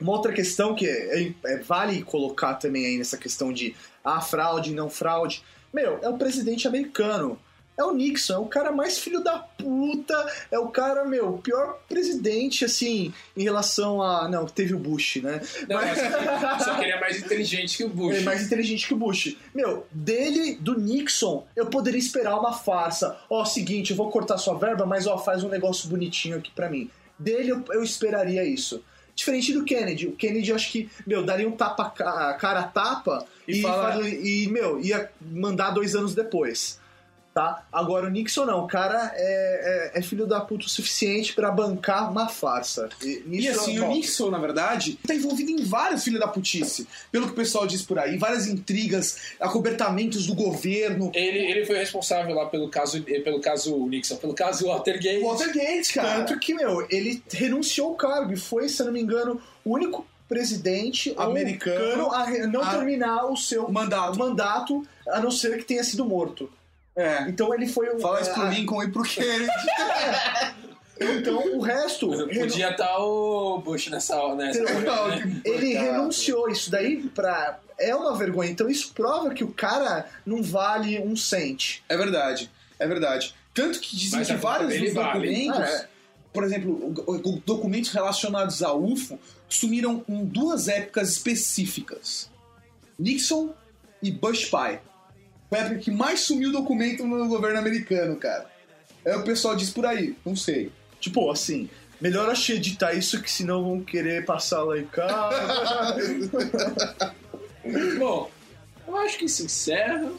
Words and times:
Uma 0.00 0.12
outra 0.12 0.32
questão 0.32 0.74
que 0.74 0.88
é- 0.88 1.34
é- 1.44 1.58
vale 1.58 2.02
colocar 2.02 2.54
também 2.54 2.86
aí 2.86 2.96
nessa 2.96 3.18
questão 3.18 3.52
de 3.52 3.76
ah, 4.02 4.22
fraude, 4.22 4.72
não 4.72 4.88
fraude. 4.88 5.42
Meu, 5.70 5.98
é 6.02 6.08
o 6.08 6.16
presidente 6.16 6.66
americano. 6.66 7.38
É 7.78 7.84
o 7.84 7.92
Nixon, 7.92 8.34
é 8.34 8.38
o 8.38 8.46
cara 8.46 8.72
mais 8.72 8.98
filho 8.98 9.20
da 9.22 9.38
puta, 9.38 10.32
é 10.50 10.58
o 10.58 10.68
cara, 10.68 11.04
meu, 11.04 11.34
pior 11.34 11.78
presidente, 11.88 12.64
assim, 12.64 13.12
em 13.36 13.42
relação 13.42 14.00
a. 14.00 14.28
Não, 14.28 14.46
teve 14.46 14.72
o 14.74 14.78
Bush, 14.78 15.16
né? 15.16 15.40
Não, 15.68 15.76
Mas- 15.76 15.98
só, 16.64 16.74
que, 16.76 16.84
ele 16.84 16.92
é 16.92 17.00
mais 17.00 17.18
inteligente 17.18 17.76
que 17.76 17.84
o 17.84 17.88
Bush. 17.88 18.16
É 18.16 18.20
mais 18.20 18.42
inteligente 18.46 18.86
que 18.88 18.94
o 18.94 18.96
Bush. 18.96 19.36
Meu, 19.54 19.86
dele, 19.92 20.56
do 20.60 20.78
Nixon, 20.78 21.46
eu 21.54 21.66
poderia 21.66 21.98
esperar 21.98 22.38
uma 22.38 22.52
farsa. 22.52 23.18
Ó, 23.28 23.44
seguinte, 23.44 23.90
eu 23.90 23.96
vou 23.96 24.10
cortar 24.10 24.38
sua 24.38 24.58
verba, 24.58 24.86
mas 24.86 25.06
ó, 25.06 25.18
faz 25.18 25.44
um 25.44 25.48
negócio 25.48 25.88
bonitinho 25.88 26.38
aqui 26.38 26.50
pra 26.54 26.70
mim. 26.70 26.90
Dele 27.18 27.50
eu, 27.50 27.64
eu 27.70 27.82
esperaria 27.82 28.44
isso. 28.44 28.82
Diferente 29.14 29.52
do 29.52 29.64
Kennedy. 29.64 30.06
O 30.08 30.12
Kennedy, 30.12 30.52
acho 30.52 30.70
que, 30.70 30.90
meu, 31.06 31.22
daria 31.24 31.48
um 31.48 31.52
tapa 31.52 31.88
ca- 31.90 32.34
cara 32.34 32.60
a 32.60 32.64
tapa 32.64 33.24
E 33.48 33.58
e, 33.58 33.62
fala- 33.62 34.06
e, 34.08 34.46
meu, 34.48 34.78
ia 34.80 35.10
mandar 35.20 35.70
dois 35.70 35.94
anos 35.94 36.14
depois. 36.14 36.78
Tá? 37.36 37.66
Agora 37.70 38.06
o 38.06 38.08
Nixon 38.10 38.46
não, 38.46 38.64
o 38.64 38.66
cara 38.66 39.12
é, 39.14 39.90
é- 39.94 39.98
é 39.98 40.02
filho 40.02 40.26
da 40.26 40.40
puta 40.40 40.64
o 40.64 40.68
suficiente 40.70 41.34
pra 41.34 41.50
bancar 41.50 42.10
uma 42.10 42.30
farsa. 42.30 42.88
E, 43.04 43.22
E 43.26 43.28
nisso 43.28 43.60
assim, 43.60 43.78
o. 43.78 43.88
Nixon, 43.88 44.30
na 44.30 44.38
verdade, 44.38 44.98
tá 45.06 45.14
envolvido 45.14 45.50
em 45.50 45.62
vários 45.62 46.02
filhos 46.02 46.18
da 46.18 46.28
putice. 46.28 46.88
Pelo 47.12 47.26
que 47.26 47.32
o 47.32 47.36
pessoal 47.36 47.66
diz 47.66 47.82
por 47.82 47.98
aí. 47.98 48.16
Várias 48.16 48.46
intrigas, 48.46 49.34
acobertamentos 49.38 50.26
do 50.26 50.34
governo. 50.34 51.10
Ele, 51.14 51.40
ele 51.40 51.66
foi 51.66 51.76
responsável 51.76 52.34
lá 52.34 52.46
pelo 52.46 52.70
caso, 52.70 53.02
pelo 53.02 53.38
caso 53.38 53.86
Nixon, 53.86 54.16
pelo 54.16 54.32
caso 54.32 54.68
Watergate. 54.68 55.20
Watergate, 55.22 55.92
cara. 55.92 56.24
Tanto 56.24 56.40
que, 56.40 56.54
meu, 56.54 56.86
ele 56.88 57.22
renunciou 57.30 57.88
ao 57.90 57.94
cargo 57.96 58.32
e 58.32 58.36
foi, 58.38 58.66
se 58.70 58.80
eu 58.80 58.86
não 58.86 58.94
me 58.94 59.02
engano, 59.02 59.38
o 59.62 59.74
único 59.74 60.06
presidente 60.26 61.12
Americano 61.18 62.10
a 62.12 62.24
re- 62.24 62.46
não 62.46 62.62
a- 62.62 62.70
terminar 62.76 63.26
o 63.30 63.36
seu 63.36 63.70
Mandato. 63.70 64.18
mandato, 64.18 64.86
a 65.08 65.20
não 65.20 65.30
ser 65.30 65.58
que 65.58 65.64
tenha 65.64 65.84
sido 65.84 66.02
morto. 66.04 66.50
É. 66.96 67.28
Então 67.28 67.52
ele 67.54 67.66
foi 67.66 67.88
o. 67.94 67.98
Fala 68.00 68.20
isso 68.20 68.32
pro 68.32 68.48
Lincoln 68.48 68.82
e 68.82 68.90
pro 68.90 69.02
Kennedy. 69.02 69.46
Então 70.98 71.56
o 71.56 71.60
resto. 71.60 72.08
Podia 72.08 72.70
estar 72.70 72.98
o 72.98 73.58
Bush 73.60 73.88
nessa 73.88 74.16
hora, 74.16 74.28
hora, 74.28 75.16
né? 75.16 75.40
Ele 75.44 75.74
Coitado. 75.74 75.84
renunciou. 75.92 76.48
Isso 76.48 76.70
daí 76.70 77.02
pra, 77.08 77.58
é 77.78 77.94
uma 77.94 78.16
vergonha. 78.16 78.50
Então 78.50 78.68
isso 78.68 78.92
prova 78.94 79.30
que 79.34 79.44
o 79.44 79.52
cara 79.52 80.06
não 80.24 80.42
vale 80.42 80.98
um 81.00 81.14
cent. 81.14 81.80
É 81.88 81.96
verdade, 81.98 82.50
é 82.78 82.86
verdade. 82.88 83.34
Tanto 83.52 83.78
que 83.80 83.94
dizem 83.94 84.20
Mas 84.20 84.28
que 84.28 84.34
vários 84.36 84.72
dos 84.80 84.94
vale. 84.94 85.28
documentos, 85.28 85.60
Ah, 85.70 85.70
é. 85.70 85.88
por 86.32 86.44
exemplo, 86.44 86.94
documentos 87.44 87.90
relacionados 87.90 88.62
a 88.62 88.72
UFO 88.72 89.18
sumiram 89.50 90.02
em 90.08 90.24
duas 90.24 90.66
épocas 90.66 91.10
específicas: 91.10 92.30
Nixon 92.98 93.52
e 94.02 94.10
Bush 94.10 94.46
pai. 94.46 94.80
Foi 95.48 95.58
a 95.58 95.62
época 95.62 95.78
que 95.78 95.90
mais 95.90 96.20
sumiu 96.20 96.52
documento 96.52 97.06
no 97.06 97.28
governo 97.28 97.58
americano, 97.58 98.16
cara. 98.16 98.46
É 99.04 99.16
o 99.16 99.22
pessoal 99.22 99.54
diz 99.54 99.70
por 99.70 99.86
aí, 99.86 100.16
não 100.24 100.34
sei. 100.34 100.72
Tipo, 100.98 101.30
assim, 101.30 101.70
melhor 102.00 102.28
acho 102.28 102.52
editar 102.52 102.92
isso 102.92 103.22
que 103.22 103.30
senão 103.30 103.62
vão 103.62 103.80
querer 103.82 104.24
passar 104.24 104.62
lá 104.64 104.78
em 104.78 104.86
casa. 104.86 105.96
Bom, 107.98 108.30
eu 108.86 108.96
acho 108.96 109.18
que 109.18 109.28
se 109.28 109.44
encerra. 109.44 110.10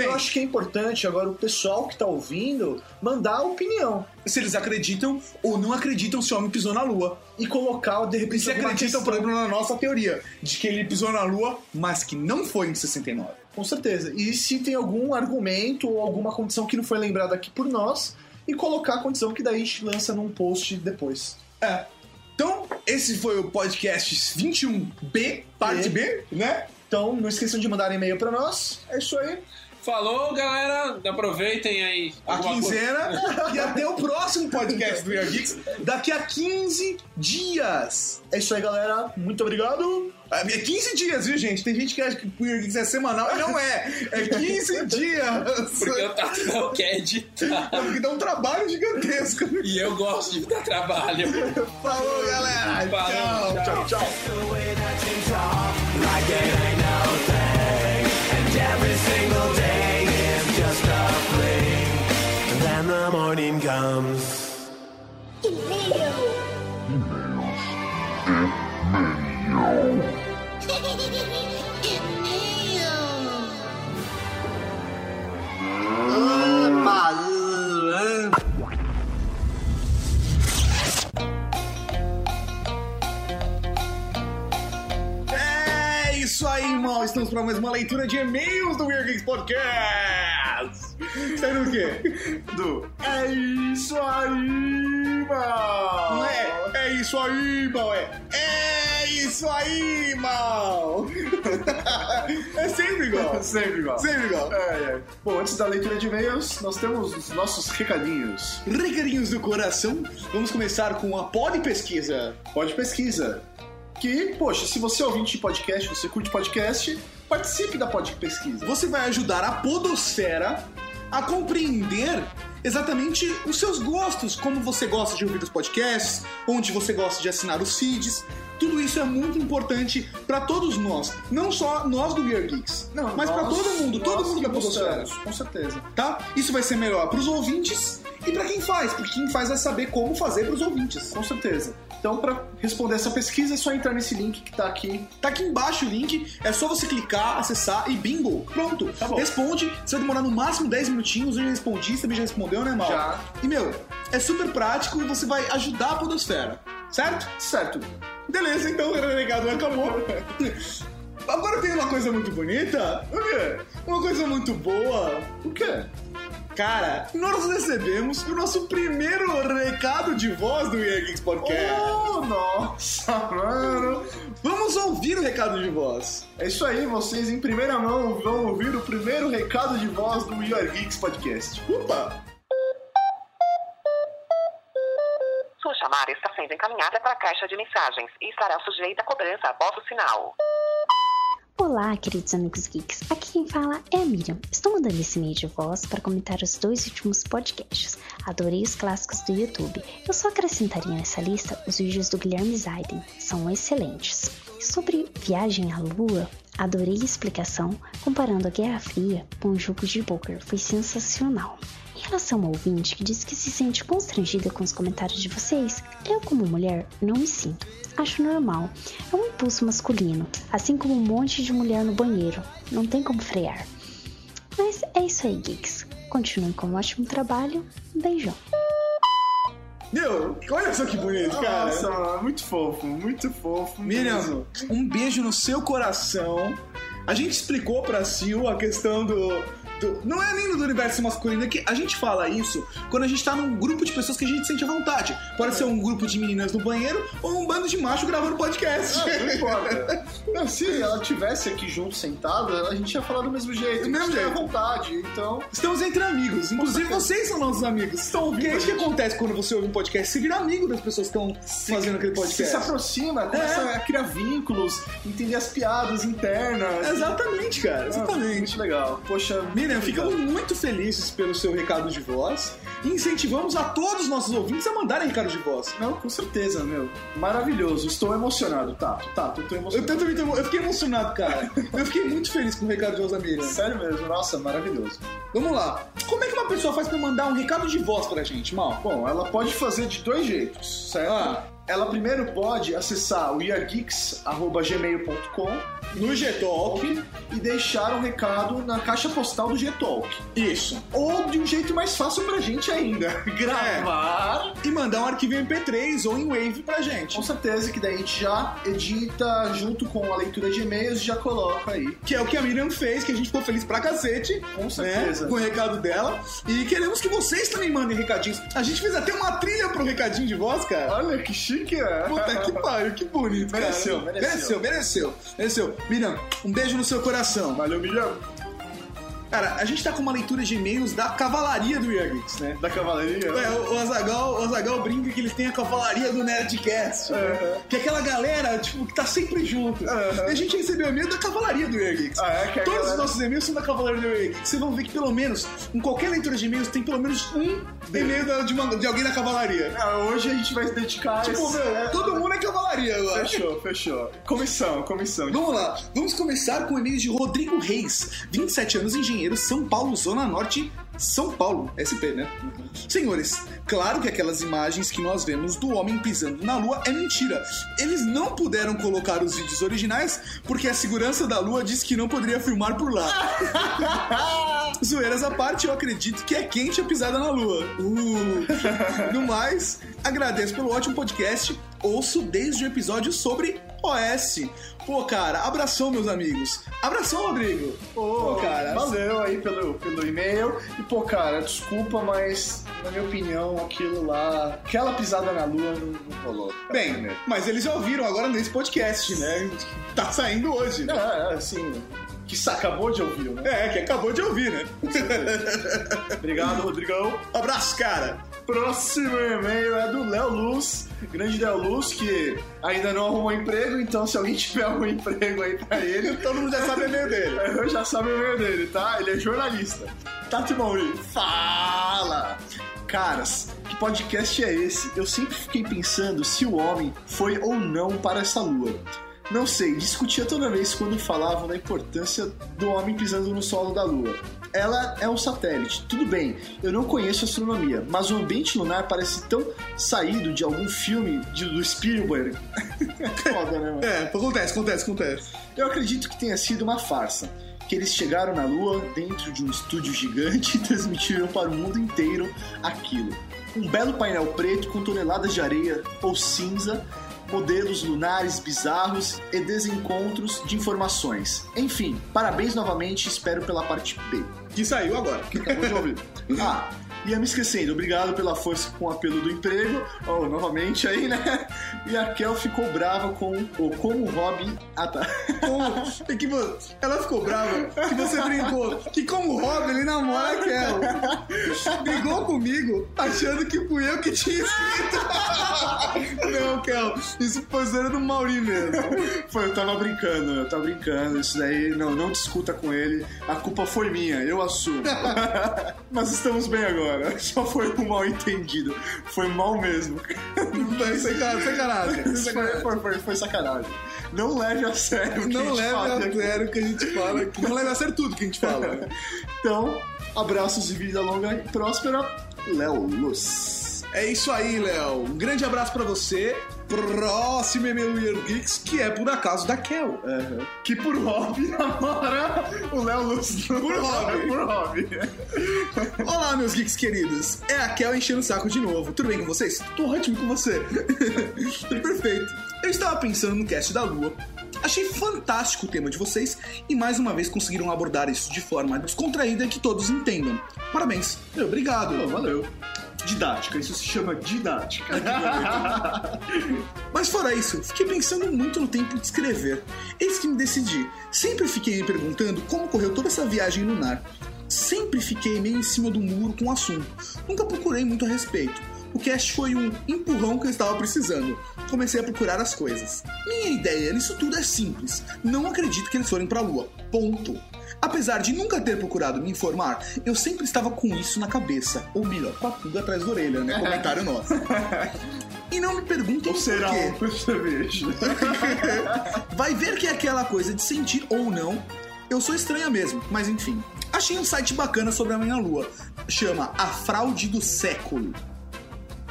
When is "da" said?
105.56-105.66, 117.76-117.86, 134.42-134.50, 283.12-283.18, 330.92-331.10, 332.60-332.68, 341.08-341.16, 343.54-343.62, 349.04-349.12, 371.26-371.38, 431.46-431.54, 433.72-433.84, 519.44-519.56, 533.72-533.82, 573.04-573.10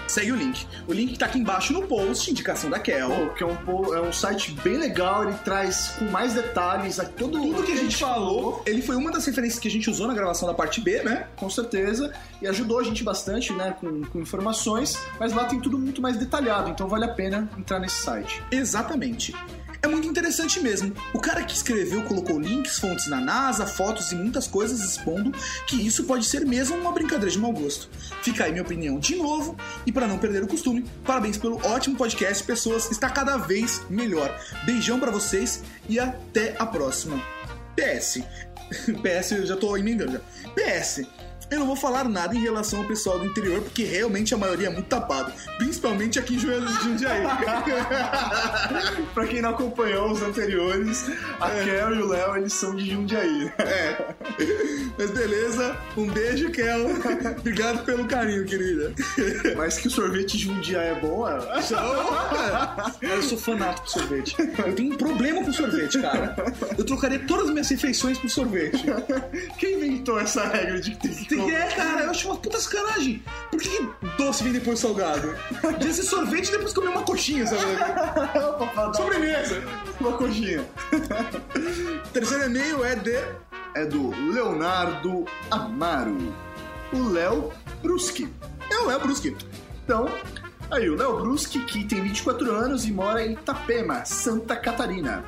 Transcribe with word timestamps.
Segue 0.10 0.32
o 0.32 0.36
link. 0.36 0.66
O 0.88 0.94
link 0.94 1.20
tá 1.20 1.28
aqui 1.28 1.38
embaixo 1.38 1.72
no 1.72 1.84
post, 1.84 2.32
indicação 2.32 2.68
da 2.68 2.80
Kel. 2.80 3.10
Pô, 3.10 3.30
que 3.36 3.44
é 3.44 3.46
um, 3.46 3.94
é 3.94 4.02
um 4.02 4.12
site 4.12 4.52
bem 4.64 4.76
legal, 4.76 5.24
ele 5.24 5.38
traz 5.46 5.94
com 6.00 6.06
mais 6.06 6.34
detalhes 6.34 7.00
a 7.00 7.06
todo 7.06 7.40
Tudo 7.40 7.64
que 7.64 7.74
a 7.74 7.76
gente 7.76 7.96
falou, 7.96 8.64
ele 8.66 8.82
foi 8.82 8.96
uma 8.96 9.12
das 9.12 9.24
referências 9.28 9.60
que 9.60 9.68
a 9.68 9.72
gente 9.72 9.88
usou 9.88 10.08
na 10.08 10.16
gravação 10.16 10.48
da 10.48 10.54
parte 10.56 10.82
B, 10.82 11.04
né? 11.04 11.28
com 11.36 11.48
certeza, 11.48 12.12
e 12.42 12.48
ajudou 12.48 12.80
a 12.80 12.84
gente 12.84 13.04
bastante, 13.04 13.54
né, 13.54 13.76
com, 13.80 14.04
com 14.06 14.20
informações, 14.20 14.98
mas 15.20 15.32
lá 15.32 15.46
tem 15.46 15.60
tudo 15.60 15.78
muito 15.78 16.02
mais 16.02 16.18
detalhado, 16.18 16.72
então 16.72 16.88
vale 16.88 17.06
a 17.06 17.10
pena 17.10 17.48
entrar 17.56 17.80
nesse 17.80 18.02
site. 18.02 18.42
Exatamente. 18.52 19.36
É 19.82 19.88
muito 19.88 20.08
interessante 20.08 20.60
mesmo. 20.60 20.94
O 21.14 21.20
cara 21.20 21.44
que 21.44 21.54
escreveu 21.54 22.04
colocou 22.04 22.38
links, 22.40 22.80
fontes 22.80 23.08
na 23.08 23.22
NASA, 23.22 23.66
fotos 23.66 24.12
e 24.12 24.16
muitas 24.16 24.46
coisas 24.46 24.82
expondo 24.82 25.32
que 25.66 25.76
isso 25.76 26.04
pode 26.04 26.26
ser 26.26 26.46
mesmo 26.46 26.76
uma 26.76 26.92
brincadeira 26.92 27.32
de 27.32 27.40
mau 27.40 27.54
gosto. 27.54 27.90
Fica 28.22 28.44
aí 28.44 28.52
minha 28.52 28.64
opinião 28.64 29.00
de 29.00 29.16
novo 29.16 29.58
e 29.86 29.92
para 29.92 30.08
não 30.08 30.18
perder 30.18 30.44
o 30.44 30.48
costume, 30.48 30.86
parabéns 31.06 31.38
pelo 31.38 31.66
ótimo 31.66 31.96
podcast, 31.96 32.44
pessoas, 32.44 32.92
está 32.92 33.10
cada 33.10 33.38
vez 33.38 33.82
melhor. 33.90 34.38
Beijão 34.66 35.00
pra 35.00 35.12
vocês 35.12 35.64
e 35.88 35.98
até 35.98 36.56
a 36.60 36.66
próxima. 36.66 37.22
PS. 37.76 38.22
PS, 39.02 39.32
eu 39.32 39.46
já 39.46 39.56
tô 39.56 39.78
emendando 39.78 40.14
já. 40.14 40.20
PS. 40.50 41.08
Eu 41.52 41.60
não 41.60 41.66
vou 41.66 41.76
falar 41.76 42.08
nada 42.08 42.36
em 42.36 42.40
relação 42.40 42.80
ao 42.82 42.86
pessoal 42.86 43.18
do 43.20 43.26
interior, 43.26 43.60
porque 43.62 43.84
realmente 43.84 44.34
a 44.36 44.38
maioria 44.38 44.68
é 44.68 44.70
muito 44.70 44.86
tapado. 44.88 45.32
Principalmente 45.58 46.20
aqui 46.20 46.36
em 46.36 46.40
Ju- 46.40 46.50
Jundiaí. 46.84 47.24
pra 49.16 49.26
quem 49.28 49.42
não 49.42 49.50
acompanhou 49.50 50.12
os 50.12 50.22
anteriores, 50.22 51.10
a 51.40 51.50
Kel 51.50 51.96
e 51.96 52.02
o 52.04 52.08
Léo, 52.08 52.36
eles 52.38 52.54
são 52.54 52.76
de 52.76 52.92
Jundiaí. 52.92 53.52
É. 53.58 54.14
Mas 54.98 55.10
beleza. 55.12 55.76
Um 55.98 56.08
beijo, 56.08 56.52
Kel. 56.52 56.86
Obrigado 57.40 57.84
pelo 57.84 58.06
carinho, 58.06 58.46
querida. 58.46 58.94
Mas 59.58 59.78
que 59.80 59.88
o 59.88 59.92
sorvete 59.92 60.38
de 60.38 60.44
Jundiaí 60.46 60.90
é 60.90 60.96
bom, 60.96 61.28
é? 61.28 61.38
Eu 63.02 63.24
sou 63.24 63.38
fanático 63.38 63.82
por 63.88 63.90
sorvete. 63.92 64.36
Eu 64.66 64.76
tenho 64.76 64.94
um 64.94 64.98
problema 64.98 65.44
com 65.44 65.52
sorvete, 65.52 66.00
cara. 66.00 66.36
Eu 66.78 66.86
trocaria 66.86 67.20
todas 67.20 67.46
as 67.46 67.52
minhas 67.52 67.70
refeições 67.70 68.18
por 68.20 68.30
sorvete. 68.30 68.84
Quem 69.58 69.76
inventou 69.78 70.20
essa 70.20 70.46
regra 70.46 70.80
de 70.80 70.92
que 70.92 71.08
tem 71.08 71.39
que 71.39 71.39
É, 71.48 71.68
cara, 71.68 72.04
eu 72.04 72.10
acho 72.10 72.28
uma 72.28 72.38
puta 72.38 72.60
sacanagem. 72.60 73.24
Por 73.52 73.60
que 73.60 73.70
que 73.70 73.90
doce 74.18 74.44
vem 74.44 74.54
depois 74.54 74.80
salgado? 74.80 75.36
Devia 75.78 75.94
ser 75.94 76.04
sorvete 76.04 76.50
e 76.50 76.52
depois 76.52 76.74
comer 76.74 76.90
uma 76.90 77.04
coxinha, 77.04 77.46
sabe? 77.46 77.62
Sobremesa. 78.96 79.64
Uma 80.00 80.14
coxinha. 80.14 80.66
Terceiro 82.14 82.46
e-mail 82.46 82.84
é 82.84 82.96
de. 82.96 83.50
É 83.76 83.86
do 83.86 84.10
Leonardo 84.32 85.26
Amaro. 85.52 86.18
O 86.92 87.10
Léo 87.10 87.52
Bruschi. 87.84 88.28
É 88.70 88.80
o 88.80 88.88
Léo 88.88 89.00
Bruschi. 89.00 89.38
Então, 89.84 90.10
aí, 90.72 90.90
o 90.90 90.96
Léo 90.96 91.20
Bruschi, 91.22 91.60
que 91.66 91.84
tem 91.86 92.02
24 92.02 92.52
anos 92.52 92.86
e 92.86 92.92
mora 92.92 93.24
em 93.24 93.34
Itapema, 93.34 94.04
Santa 94.06 94.56
Catarina. 94.56 95.24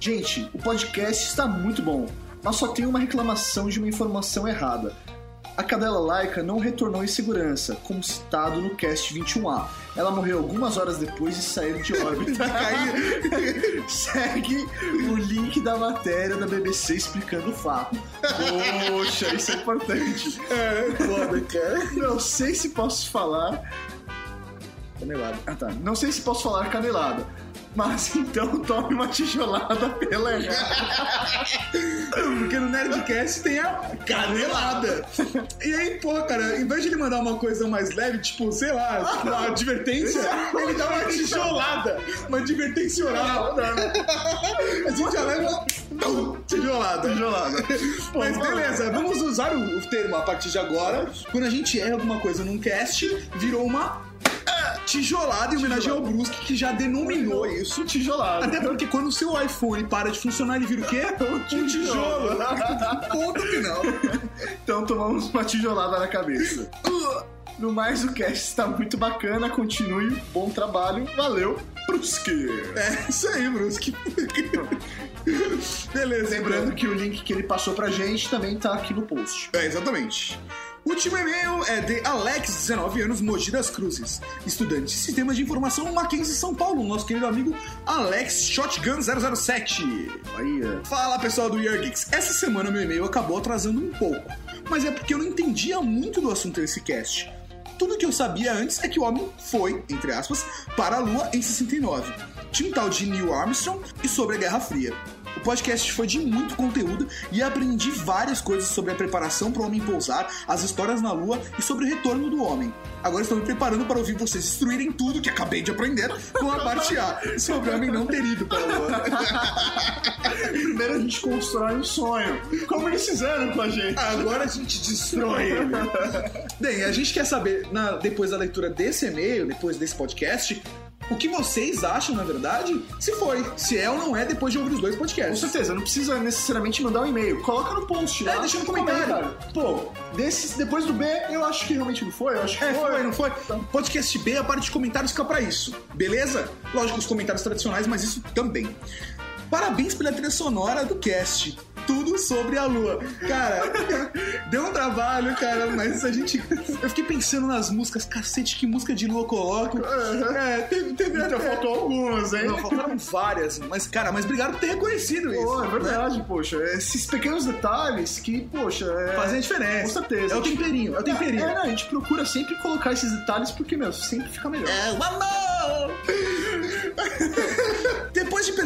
Gente, 0.00 0.48
o 0.52 0.58
podcast 0.58 1.24
está 1.24 1.46
muito 1.46 1.82
bom, 1.82 2.06
mas 2.42 2.56
só 2.56 2.68
tem 2.68 2.86
uma 2.86 2.98
reclamação 2.98 3.68
de 3.68 3.78
uma 3.78 3.88
informação 3.88 4.46
errada. 4.46 4.94
A 5.58 5.64
cadela 5.64 5.98
laica 5.98 6.40
não 6.40 6.60
retornou 6.60 7.02
em 7.02 7.08
segurança, 7.08 7.74
como 7.82 8.00
citado 8.00 8.60
no 8.62 8.76
cast 8.76 9.12
21A. 9.12 9.66
Ela 9.96 10.12
morreu 10.12 10.38
algumas 10.38 10.76
horas 10.76 10.98
depois 10.98 11.34
de 11.34 11.42
sair 11.42 11.82
de 11.82 11.94
órbita. 11.96 12.44
Segue 13.88 14.64
o 15.10 15.16
link 15.16 15.60
da 15.60 15.76
matéria 15.76 16.36
da 16.36 16.46
BBC 16.46 16.94
explicando 16.94 17.50
o 17.50 17.52
fato. 17.52 18.00
Poxa, 18.88 19.34
isso 19.34 19.50
é 19.50 19.54
importante. 19.56 20.40
É, 20.48 20.92
foda, 20.94 21.40
cara. 21.40 21.84
Não 21.92 22.20
sei 22.20 22.54
se 22.54 22.68
posso 22.68 23.10
falar 23.10 23.60
Canelado. 25.00 25.38
ah, 25.44 25.54
tá. 25.56 25.68
Não 25.82 25.96
sei 25.96 26.12
se 26.12 26.20
posso 26.20 26.44
falar 26.44 26.70
canelada. 26.70 27.26
Mas 27.78 28.16
então 28.16 28.58
tome 28.62 28.92
uma 28.92 29.06
tijolada 29.06 29.90
pela. 29.90 30.32
Porque 32.40 32.58
no 32.58 32.68
Nerdcast 32.70 33.44
tem 33.44 33.60
a 33.60 33.92
canelada. 34.04 35.06
E 35.64 35.72
aí, 35.72 36.00
pô, 36.00 36.20
cara, 36.24 36.58
em 36.58 36.66
vez 36.66 36.82
de 36.82 36.88
ele 36.88 36.96
mandar 36.96 37.20
uma 37.20 37.36
coisa 37.36 37.68
mais 37.68 37.94
leve, 37.94 38.18
tipo, 38.18 38.50
sei 38.50 38.72
lá, 38.72 39.04
tipo, 39.04 39.28
uma 39.28 39.46
advertência, 39.46 40.28
ele 40.58 40.74
dá 40.74 40.88
uma 40.88 41.04
tijolada. 41.04 42.00
Uma 42.28 42.38
advertência 42.38 43.06
oral. 43.06 43.56
A 43.56 44.90
gente 44.90 45.12
já 45.12 45.22
leva. 45.22 45.64
Tijolada. 46.48 47.10
Tijolada. 47.10 47.64
Mas 48.12 48.38
beleza, 48.38 48.90
vamos 48.90 49.22
usar 49.22 49.56
o 49.56 49.80
termo 49.82 50.16
a 50.16 50.22
partir 50.22 50.50
de 50.50 50.58
agora. 50.58 51.08
Quando 51.30 51.44
a 51.44 51.50
gente 51.50 51.78
erra 51.78 51.92
alguma 51.92 52.18
coisa 52.18 52.42
num 52.42 52.58
cast, 52.58 53.06
virou 53.36 53.64
uma 53.64 54.02
tijolada 54.88 55.54
em 55.54 55.58
homenagem 55.58 55.90
ao 55.90 56.00
Brusque, 56.00 56.46
que 56.46 56.56
já 56.56 56.72
denominou 56.72 57.46
isso. 57.46 57.84
Tijolada. 57.84 58.46
Até 58.46 58.60
porque 58.60 58.86
quando 58.86 59.08
o 59.08 59.12
seu 59.12 59.40
iPhone 59.40 59.84
para 59.84 60.10
de 60.10 60.18
funcionar, 60.18 60.56
ele 60.56 60.66
vira 60.66 60.82
o 60.82 60.86
quê? 60.86 61.02
Um 61.28 61.66
tijolo. 61.66 62.36
Ponto 63.10 63.40
final. 63.40 63.82
Então 64.62 64.86
tomamos 64.86 65.28
uma 65.28 65.44
tijolada 65.44 65.98
na 65.98 66.08
cabeça. 66.08 66.70
No 67.58 67.72
mais, 67.72 68.04
o 68.04 68.12
cast 68.12 68.48
está 68.48 68.66
muito 68.66 68.96
bacana. 68.96 69.50
Continue. 69.50 70.22
Bom 70.32 70.48
trabalho. 70.48 71.04
Valeu. 71.16 71.58
Brusque. 71.86 72.48
É 72.76 73.10
isso 73.10 73.28
aí, 73.28 73.48
Brusque. 73.50 73.94
Beleza, 75.92 76.30
Lembrando 76.30 76.74
que 76.74 76.86
o 76.86 76.94
link 76.94 77.22
que 77.22 77.32
ele 77.32 77.42
passou 77.42 77.74
pra 77.74 77.90
gente 77.90 78.30
também 78.30 78.56
tá 78.56 78.74
aqui 78.74 78.94
no 78.94 79.02
post. 79.02 79.50
É, 79.52 79.66
exatamente. 79.66 80.38
O 80.84 80.90
último 80.90 81.16
e-mail 81.16 81.64
é 81.64 81.80
de 81.80 82.00
Alex, 82.06 82.54
19 82.54 83.02
anos, 83.02 83.20
Mogi 83.20 83.50
das 83.50 83.68
Cruzes. 83.68 84.20
Estudante 84.46 84.86
de 84.86 84.92
Sistemas 84.92 85.36
de 85.36 85.42
Informação 85.42 85.92
Mackenzie 85.92 86.34
São 86.34 86.54
Paulo, 86.54 86.82
nosso 86.84 87.04
querido 87.04 87.26
amigo 87.26 87.54
Alex 87.84 88.42
Shotgun 88.44 89.00
007. 89.02 89.82
Aí, 90.36 90.62
é. 90.62 90.84
Fala 90.84 91.18
pessoal 91.18 91.50
do 91.50 91.60
Year 91.60 91.80
Geeks. 91.80 92.12
Essa 92.12 92.32
semana 92.32 92.70
meu 92.70 92.82
e-mail 92.82 93.04
acabou 93.04 93.38
atrasando 93.38 93.80
um 93.80 93.92
pouco, 93.92 94.26
mas 94.70 94.84
é 94.84 94.90
porque 94.90 95.12
eu 95.12 95.18
não 95.18 95.26
entendia 95.26 95.80
muito 95.80 96.20
do 96.20 96.30
assunto 96.30 96.60
desse 96.60 96.80
cast. 96.80 97.30
Tudo 97.78 97.96
que 97.96 98.04
eu 98.04 98.12
sabia 98.12 98.52
antes 98.52 98.82
é 98.82 98.88
que 98.88 98.98
o 98.98 99.04
homem 99.04 99.28
foi, 99.38 99.84
entre 99.88 100.12
aspas, 100.12 100.44
para 100.76 100.96
a 100.96 101.00
Lua 101.00 101.30
em 101.32 101.40
69. 101.40 102.12
Tinha 102.50 102.70
um 102.70 102.72
tal 102.72 102.88
de 102.88 103.06
Neil 103.06 103.32
Armstrong 103.32 103.80
e 104.02 104.08
sobre 104.08 104.36
a 104.36 104.38
Guerra 104.38 104.58
Fria. 104.58 104.92
O 105.38 105.40
podcast 105.40 105.92
foi 105.92 106.04
de 106.08 106.18
muito 106.18 106.56
conteúdo 106.56 107.06
e 107.30 107.40
aprendi 107.40 107.92
várias 107.92 108.40
coisas 108.40 108.68
sobre 108.70 108.90
a 108.90 108.94
preparação 108.96 109.52
para 109.52 109.62
o 109.62 109.66
homem 109.66 109.80
pousar, 109.80 110.28
as 110.48 110.64
histórias 110.64 111.00
na 111.00 111.12
Lua 111.12 111.40
e 111.56 111.62
sobre 111.62 111.84
o 111.84 111.88
retorno 111.88 112.28
do 112.28 112.42
homem. 112.42 112.74
Agora 113.04 113.22
estou 113.22 113.38
me 113.38 113.44
preparando 113.44 113.84
para 113.84 113.96
ouvir 113.98 114.14
vocês 114.14 114.42
destruírem 114.44 114.90
tudo 114.90 115.20
que 115.20 115.30
acabei 115.30 115.62
de 115.62 115.70
aprender 115.70 116.08
com 116.32 116.50
a 116.50 116.58
parte 116.64 116.98
A, 116.98 117.20
sobre 117.38 117.70
o 117.70 117.74
homem 117.76 117.88
não 117.88 118.04
ter 118.04 118.24
ido 118.24 118.46
para 118.46 118.58
a 118.58 118.66
Lua. 118.78 119.04
Primeiro 120.50 120.94
a 120.94 120.98
gente 120.98 121.20
constrói 121.20 121.76
um 121.76 121.84
sonho. 121.84 122.40
Como 122.66 122.88
eles 122.88 123.06
fizeram 123.06 123.52
com 123.52 123.62
a 123.62 123.68
gente. 123.68 123.96
Agora 123.96 124.42
a 124.42 124.46
gente 124.48 124.80
destrói 124.80 125.52
ele. 125.52 125.70
Bem, 126.58 126.82
a 126.82 126.90
gente 126.90 127.14
quer 127.14 127.24
saber, 127.24 127.68
na- 127.70 127.92
depois 127.92 128.32
da 128.32 128.36
leitura 128.36 128.68
desse 128.70 129.06
e-mail, 129.06 129.46
depois 129.46 129.76
desse 129.76 129.94
podcast, 129.94 130.60
o 131.10 131.16
que 131.16 131.28
vocês 131.28 131.82
acham, 131.84 132.14
na 132.14 132.22
verdade, 132.24 132.84
se 133.00 133.12
foi, 133.12 133.44
se 133.56 133.78
é 133.78 133.88
ou 133.90 133.96
não 133.98 134.16
é, 134.16 134.24
depois 134.24 134.52
de 134.52 134.58
ouvir 134.58 134.74
os 134.74 134.80
dois 134.80 134.94
Com 134.94 135.00
podcasts. 135.02 135.40
certeza, 135.40 135.74
não 135.74 135.82
precisa 135.82 136.18
necessariamente 136.18 136.82
mandar 136.82 137.00
um 137.02 137.06
e-mail. 137.06 137.40
Coloca 137.42 137.72
no 137.74 137.86
post 137.86 138.24
lá. 138.24 138.34
É, 138.34 138.40
deixa 138.40 138.58
no 138.58 138.64
comentário. 138.66 139.34
Pô, 139.54 139.90
desses, 140.14 140.52
depois 140.56 140.84
do 140.84 140.92
B, 140.92 141.04
eu 141.30 141.44
acho 141.44 141.66
que 141.66 141.74
realmente 141.74 142.04
não 142.04 142.12
foi. 142.12 142.34
Eu 142.36 142.42
acho 142.42 142.58
que 142.58 142.64
É, 142.64 142.74
foi. 142.74 142.90
foi, 142.90 143.02
não 143.02 143.12
foi? 143.12 143.30
Podcast 143.72 144.18
B, 144.18 144.36
a 144.36 144.44
parte 144.44 144.64
de 144.64 144.70
comentários 144.70 145.12
fica 145.12 145.24
pra 145.24 145.40
isso, 145.40 145.74
beleza? 145.94 146.48
Lógico, 146.74 146.98
os 146.98 147.06
comentários 147.06 147.42
tradicionais, 147.42 147.86
mas 147.86 148.02
isso 148.04 148.22
também. 148.34 148.74
Parabéns 149.50 149.94
pela 149.94 150.12
trilha 150.12 150.30
sonora 150.30 150.84
do 150.84 150.96
cast. 150.96 151.58
Tudo 151.88 152.18
sobre 152.18 152.58
a 152.58 152.66
lua. 152.66 153.00
Cara, 153.26 153.62
deu 154.50 154.66
um 154.66 154.72
trabalho, 154.72 155.34
cara, 155.36 155.66
mas 155.68 156.04
a 156.04 156.12
gente. 156.12 156.36
Eu 156.82 156.88
fiquei 156.90 157.02
pensando 157.04 157.46
nas 157.46 157.70
músicas, 157.70 158.04
cacete, 158.04 158.56
que 158.56 158.66
música 158.66 158.94
de 158.94 159.06
lua 159.06 159.24
coloco. 159.24 159.78
É, 160.36 160.58
teve, 160.68 160.92
teve 160.92 161.22
até- 161.22 161.38
faltou 161.38 161.74
algumas, 161.74 162.34
hein? 162.34 162.44
Não, 162.44 162.58
faltaram 162.58 162.98
várias, 162.98 163.58
mas, 163.58 163.86
cara, 163.86 164.12
mas 164.12 164.26
obrigado 164.26 164.52
por 164.52 164.60
ter 164.60 164.66
reconhecido 164.66 165.32
isso. 165.32 165.42
Pô, 165.42 165.62
é 165.62 165.66
né? 165.66 165.72
verdade, 165.72 166.24
poxa. 166.28 166.56
Esses 166.74 167.06
pequenos 167.06 167.46
detalhes 167.46 168.20
que, 168.20 168.42
poxa, 168.52 168.84
é... 168.84 169.14
Fazem 169.16 169.38
a 169.38 169.40
diferença. 169.40 169.82
Com 170.00 170.06
certeza. 170.08 170.34
É 170.34 170.36
o 170.36 170.42
temperinho, 170.42 170.94
é 170.94 171.00
o 171.00 171.02
temperinho. 171.02 171.42
É, 171.42 171.54
não, 171.54 171.62
a 171.62 171.68
gente 171.68 171.86
procura 171.86 172.26
sempre 172.26 172.54
colocar 172.56 172.92
esses 172.92 173.10
detalhes 173.12 173.50
porque, 173.50 173.78
meu, 173.78 173.94
sempre 173.94 174.28
fica 174.28 174.50
melhor. 174.50 174.68
É 174.68 174.92
o 174.92 175.02
amor! 175.02 175.94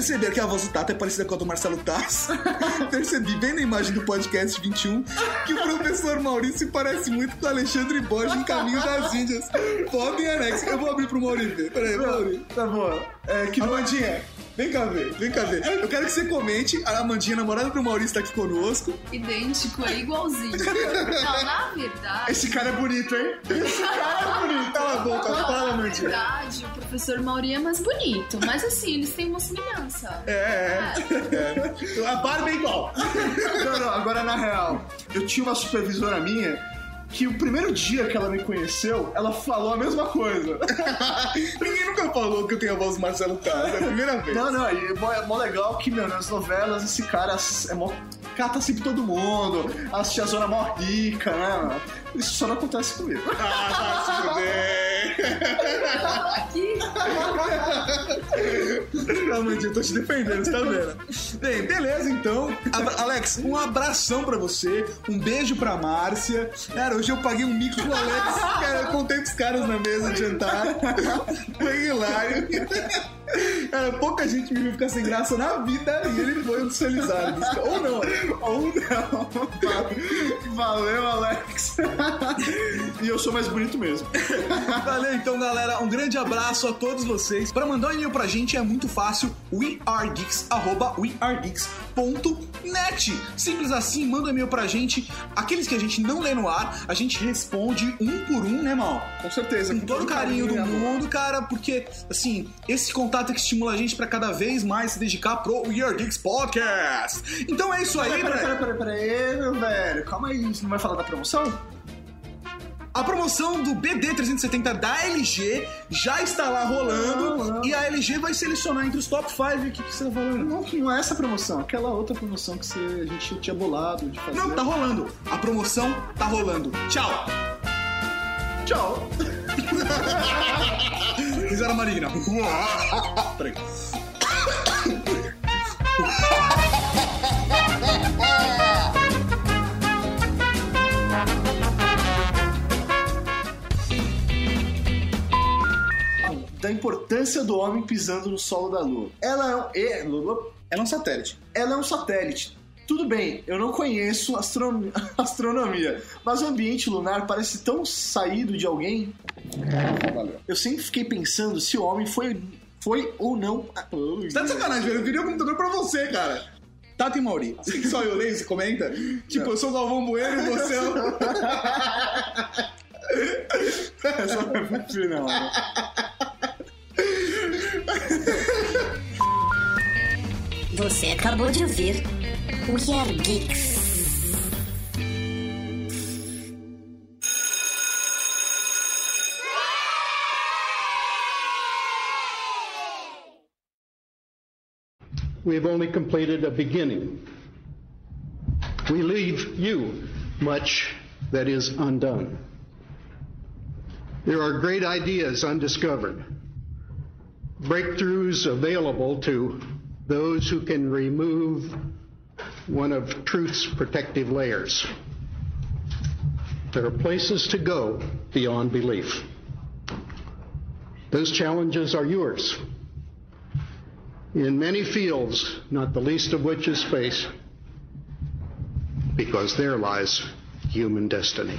Perceber 0.02 0.32
que 0.32 0.40
a 0.40 0.46
voz 0.46 0.62
do 0.62 0.68
Tato 0.70 0.90
é 0.90 0.96
parecida 0.96 1.24
com 1.24 1.36
a 1.36 1.38
do 1.38 1.46
Marcelo 1.46 1.76
Taz, 1.76 2.26
percebi 2.90 3.36
bem 3.36 3.52
na 3.52 3.60
imagem 3.60 3.92
do 3.92 4.02
podcast 4.02 4.60
21 4.60 5.04
que 5.46 5.54
o 5.54 5.62
professor 5.62 6.18
Maurício 6.18 6.68
parece 6.72 7.08
muito 7.08 7.36
com 7.36 7.46
o 7.46 7.48
Alexandre 7.48 8.00
Borges 8.00 8.34
em 8.34 8.42
Caminho 8.42 8.82
das 8.82 9.14
Índias. 9.14 9.44
Foda 9.92 10.20
em 10.20 10.26
anexo. 10.26 10.66
Eu 10.66 10.76
vou 10.76 10.90
abrir 10.90 11.06
pro 11.06 11.20
Maurício 11.20 11.54
ver. 11.54 11.70
Peraí, 11.70 11.96
Maurício. 11.96 12.44
Tá 12.52 12.66
bom. 12.66 13.00
É 13.28 13.46
que 13.46 13.60
Amandinha, 13.60 14.20
vem 14.56 14.72
cá 14.72 14.86
ver, 14.86 15.12
vem 15.12 15.30
cá 15.30 15.44
ver. 15.44 15.64
Eu 15.64 15.86
quero 15.86 16.06
que 16.06 16.10
você 16.10 16.24
comente. 16.24 16.82
A 16.84 16.98
Amandinha, 16.98 17.36
namorada 17.36 17.70
do 17.70 17.80
Maurício, 17.80 18.14
tá 18.14 18.18
aqui 18.20 18.32
conosco. 18.32 18.92
idêntico, 19.12 19.84
é 19.86 20.00
igualzinho. 20.00 20.50
Não, 20.58 21.44
na 21.44 21.70
verdade. 21.76 22.32
esse 22.32 22.48
cara 22.48 22.70
é 22.70 22.72
bonito, 22.72 23.14
hein? 23.14 23.36
Esse 23.48 23.80
cara 23.82 24.42
é 24.42 24.48
bonito. 24.48 24.72
Cala 24.72 24.94
a 24.94 25.04
boca, 25.04 25.22
fala, 25.22 25.66
na 25.68 25.74
Amandinha. 25.74 26.08
verdade, 26.08 26.64
o 26.64 26.68
professor 26.70 27.20
Mauri 27.20 27.54
é 27.54 27.58
mais 27.60 27.78
bonito. 27.78 28.40
Mas 28.44 28.64
assim, 28.64 28.94
eles 28.94 29.10
têm 29.10 29.28
uma 29.28 29.38
semelhança. 29.38 29.91
É, 30.26 30.32
é, 30.32 32.00
é. 32.00 32.06
A 32.06 32.16
barba 32.16 32.50
é 32.50 32.54
igual. 32.54 32.92
Não, 33.64 33.78
não, 33.78 33.90
agora 33.90 34.22
na 34.22 34.36
real. 34.36 34.84
Eu 35.14 35.26
tinha 35.26 35.44
uma 35.44 35.54
supervisora 35.54 36.20
minha 36.20 36.58
que 37.12 37.26
o 37.26 37.34
primeiro 37.34 37.72
dia 37.72 38.06
que 38.06 38.16
ela 38.16 38.30
me 38.30 38.42
conheceu, 38.42 39.12
ela 39.14 39.32
falou 39.32 39.74
a 39.74 39.76
mesma 39.76 40.06
coisa. 40.06 40.58
Ninguém 41.60 41.86
nunca 41.86 42.10
falou 42.10 42.48
que 42.48 42.54
eu 42.54 42.58
tenho 42.58 42.72
a 42.72 42.76
voz 42.76 42.96
do 42.96 43.02
Marcelo 43.02 43.36
Taz, 43.36 43.74
é 43.74 43.78
a 43.78 43.86
primeira 43.86 44.16
vez. 44.18 44.36
Não, 44.36 44.50
não, 44.50 44.72
e 44.72 44.86
é 44.86 44.94
mó, 44.94 45.12
é 45.12 45.26
mó 45.26 45.36
legal 45.36 45.76
que, 45.76 45.90
meu, 45.90 46.08
nas 46.08 46.30
novelas 46.30 46.82
esse 46.82 47.02
cara 47.02 47.36
é 47.68 47.74
mó. 47.74 47.92
Cata 48.34 48.62
sempre 48.62 48.82
todo 48.82 49.02
mundo, 49.02 49.70
as 49.92 50.14
tiazona 50.14 50.46
mó 50.46 50.72
rica, 50.78 51.32
né? 51.32 51.58
mano? 51.58 51.80
Isso 52.14 52.32
só 52.32 52.46
não 52.46 52.54
acontece 52.54 52.94
comigo. 52.94 53.22
Ah, 53.38 54.04
tá 54.06 54.22
se 54.22 54.28
fuder. 54.28 54.91
Aqui, 56.36 56.78
Realmente, 59.26 59.64
eu 59.66 59.72
tô 59.72 59.80
te 59.80 59.92
defendendo, 59.94 60.44
você 60.44 60.52
tá 60.52 60.58
vendo? 60.60 60.96
Bem, 61.40 61.62
beleza 61.62 62.10
então. 62.10 62.56
Abra- 62.72 62.94
Alex, 63.00 63.38
um 63.44 63.56
abração 63.56 64.24
pra 64.24 64.36
você, 64.38 64.84
um 65.08 65.18
beijo 65.18 65.56
pra 65.56 65.76
Márcia. 65.76 66.50
Cara, 66.74 66.94
hoje 66.96 67.10
eu 67.10 67.16
paguei 67.18 67.44
um 67.44 67.54
mico 67.54 67.76
pro 67.82 67.94
Alex. 67.94 68.38
Cara, 68.60 68.78
eu 68.80 68.86
contei 68.88 69.18
pros 69.18 69.32
caras 69.32 69.66
na 69.68 69.78
mesa 69.78 70.10
de 70.12 70.20
jantar. 70.20 70.66
Foi 71.58 71.86
hilário. 71.86 72.48
Cara, 73.70 73.92
pouca 73.92 74.28
gente 74.28 74.52
me 74.52 74.60
viu 74.60 74.72
ficar 74.72 74.88
sem 74.88 75.02
graça 75.02 75.36
na 75.36 75.58
vida 75.58 76.02
e 76.14 76.20
ele 76.20 76.42
foi 76.42 76.62
um 76.62 76.68
dos 76.68 76.78
felizardos. 76.78 77.46
Ou 77.58 77.80
não, 77.80 78.00
Ou 78.40 78.72
não. 78.74 80.54
Valeu, 80.54 81.06
Alex. 81.06 81.76
e 83.02 83.08
eu 83.08 83.18
sou 83.18 83.32
mais 83.32 83.48
bonito 83.48 83.78
mesmo. 83.78 84.06
Valeu 84.84 85.14
então, 85.14 85.38
galera. 85.38 85.82
Um 85.82 85.88
grande 85.88 86.18
abraço 86.18 86.68
a 86.68 86.72
todos 86.72 87.04
vocês. 87.04 87.52
Para 87.52 87.66
mandar 87.66 87.88
um 87.88 87.92
e-mail 87.92 88.10
pra 88.10 88.26
gente 88.26 88.56
é 88.56 88.62
muito 88.62 88.88
fácil. 88.88 89.34
wearegeeks, 89.52 90.48
wearegeeks.net. 91.96 93.12
Simples 93.36 93.72
assim, 93.72 94.06
manda 94.06 94.26
um 94.26 94.30
e-mail 94.30 94.48
pra 94.48 94.66
gente. 94.66 95.10
Aqueles 95.34 95.68
que 95.68 95.74
a 95.74 95.80
gente 95.80 96.00
não 96.00 96.20
lê 96.20 96.34
no 96.34 96.48
ar, 96.48 96.84
a 96.88 96.94
gente 96.94 97.22
responde 97.22 97.94
um 98.00 98.24
por 98.26 98.44
um, 98.44 98.62
né, 98.62 98.74
mal? 98.74 99.02
Com 99.20 99.30
certeza. 99.30 99.74
Com 99.74 99.80
todo 99.80 100.04
o 100.04 100.06
carinho 100.06 100.46
do 100.46 100.56
e 100.56 100.60
mundo, 100.60 101.08
cara, 101.08 101.42
porque, 101.42 101.86
assim, 102.10 102.48
esse 102.68 102.92
contato 102.92 103.30
é 103.30 103.34
que 103.34 103.40
estimula 103.40 103.72
a 103.72 103.76
gente 103.76 103.96
pra 103.96 104.06
cada 104.06 104.32
vez 104.32 104.64
mais 104.64 104.92
se 104.92 104.98
dedicar 104.98 105.36
pro 105.36 105.62
We 105.68 105.82
Are 105.82 105.96
Geeks 105.96 106.18
Podcast. 106.18 107.46
Então 107.48 107.72
é 107.72 107.82
isso 107.82 108.00
aí, 108.00 108.22
Peraí, 108.22 108.40
peraí, 108.40 108.58
peraí, 108.58 108.78
peraí, 108.78 109.36
meu 109.36 109.54
velho. 109.54 110.04
Calma 110.04 110.28
aí, 110.28 110.42
você 110.42 110.62
não 110.62 110.70
vai 110.70 110.78
falar 110.78 110.96
da 110.96 111.04
promoção? 111.04 111.44
A 112.94 113.02
promoção 113.02 113.62
do 113.62 113.74
BD370 113.74 114.74
da 114.74 115.02
LG 115.06 115.66
já 115.88 116.20
está 116.22 116.50
lá 116.50 116.66
rolando 116.66 117.38
Não, 117.38 117.44
não. 117.54 117.64
e 117.64 117.72
a 117.72 117.86
LG 117.86 118.18
vai 118.18 118.34
selecionar 118.34 118.84
entre 118.86 118.98
os 118.98 119.06
top 119.06 119.30
5. 119.30 119.42
O 119.42 119.70
que, 119.70 119.82
que 119.82 119.94
você 119.94 120.04
tá 120.04 120.10
falando? 120.10 120.44
Não, 120.44 120.60
não 120.60 120.92
é 120.92 121.00
essa 121.00 121.14
promoção, 121.14 121.60
aquela 121.60 121.88
outra 121.88 122.14
promoção 122.14 122.58
que 122.58 122.66
você, 122.66 122.78
a 122.78 123.06
gente 123.06 123.36
tinha 123.36 123.54
bolado 123.54 124.10
de 124.10 124.20
fazer. 124.20 124.38
Não, 124.38 124.50
tá 124.50 124.60
rolando. 124.62 125.08
A 125.30 125.38
promoção 125.38 125.90
tá 126.16 126.26
rolando. 126.26 126.70
Tchau. 126.90 127.24
Tchau. 128.66 129.08
Risada 131.48 131.72
maligna. 131.72 132.10
Peraí. 133.38 133.54
Da 146.62 146.70
importância 146.70 147.42
do 147.42 147.58
homem 147.58 147.82
pisando 147.82 148.30
no 148.30 148.38
solo 148.38 148.68
da 148.68 148.78
Lua. 148.78 149.10
Ela 149.20 149.50
é 149.74 150.04
um. 150.04 150.30
Ela 150.70 150.80
é 150.80 150.80
um 150.80 150.86
satélite. 150.86 151.36
Ela 151.52 151.72
é 151.72 151.76
um 151.76 151.82
satélite. 151.82 152.56
Tudo 152.86 153.04
bem, 153.04 153.42
eu 153.48 153.58
não 153.58 153.72
conheço 153.72 154.36
astronomia, 154.36 154.92
astronomia, 155.18 156.02
mas 156.24 156.40
o 156.40 156.46
ambiente 156.46 156.88
lunar 156.88 157.26
parece 157.26 157.64
tão 157.64 157.84
saído 157.84 158.56
de 158.56 158.64
alguém. 158.64 159.12
Eu 160.46 160.54
sempre 160.54 160.84
fiquei 160.84 161.04
pensando 161.04 161.60
se 161.60 161.76
o 161.76 161.82
homem 161.82 162.06
foi, 162.06 162.40
foi 162.80 163.12
ou 163.18 163.36
não. 163.36 163.66
Você 163.90 164.28
tá 164.28 164.42
de 164.42 164.50
sacanagem, 164.50 164.84
velho. 164.84 165.00
Eu 165.00 165.04
queria 165.04 165.20
o 165.20 165.24
computador 165.24 165.56
pra 165.56 165.68
você, 165.70 166.06
cara. 166.08 166.44
Tata 166.96 167.18
e 167.18 167.20
Mauri. 167.20 167.56
Assim 167.58 167.80
que 167.80 167.88
só 167.88 168.02
eu 168.04 168.14
leio, 168.14 168.36
você 168.36 168.44
comenta? 168.44 168.88
Tipo, 169.26 169.50
eu 169.50 169.56
sou 169.56 169.70
o 169.70 169.72
Galvão 169.72 170.06
Bueno 170.06 170.42
e 170.42 170.50
você 170.50 170.74
é. 170.74 170.78
Essa 174.04 174.42
não 174.42 174.56
é 174.56 174.88
final. 174.88 175.26
Você 180.82 181.12
acabou 181.12 181.48
de 181.48 181.62
ouvir 181.62 182.02
We 182.68 182.92
Are 182.98 183.12
Geeks. 183.12 183.78
We've 195.44 195.64
only 195.66 195.86
completed 195.86 196.42
a 196.42 196.50
beginning. 196.50 197.28
We 198.90 199.02
leave 199.02 199.54
you 199.56 200.02
much 200.40 200.92
that 201.30 201.46
is 201.46 201.68
undone. 201.78 202.36
There 204.26 204.42
are 204.42 204.58
great 204.58 204.82
ideas 204.82 205.44
undiscovered, 205.44 206.24
breakthroughs 207.60 208.46
available 208.46 209.20
to 209.20 209.60
those 210.06 210.48
who 210.48 210.62
can 210.62 210.90
remove 210.90 211.72
one 212.66 212.92
of 212.92 213.24
truth's 213.24 213.66
protective 213.76 214.28
layers. 214.28 214.86
There 216.72 216.86
are 216.86 216.90
places 216.90 217.48
to 217.48 217.58
go 217.58 218.00
beyond 218.32 218.72
belief. 218.72 219.22
Those 221.10 221.30
challenges 221.30 221.94
are 221.94 222.06
yours. 222.06 222.58
In 224.34 224.58
many 224.58 224.82
fields, 224.82 225.60
not 225.70 225.92
the 225.92 226.00
least 226.00 226.32
of 226.32 226.42
which 226.42 226.66
is 226.66 226.80
space, 226.80 227.26
because 229.14 229.56
there 229.58 229.76
lies 229.76 230.24
human 230.70 231.08
destiny. 231.08 231.58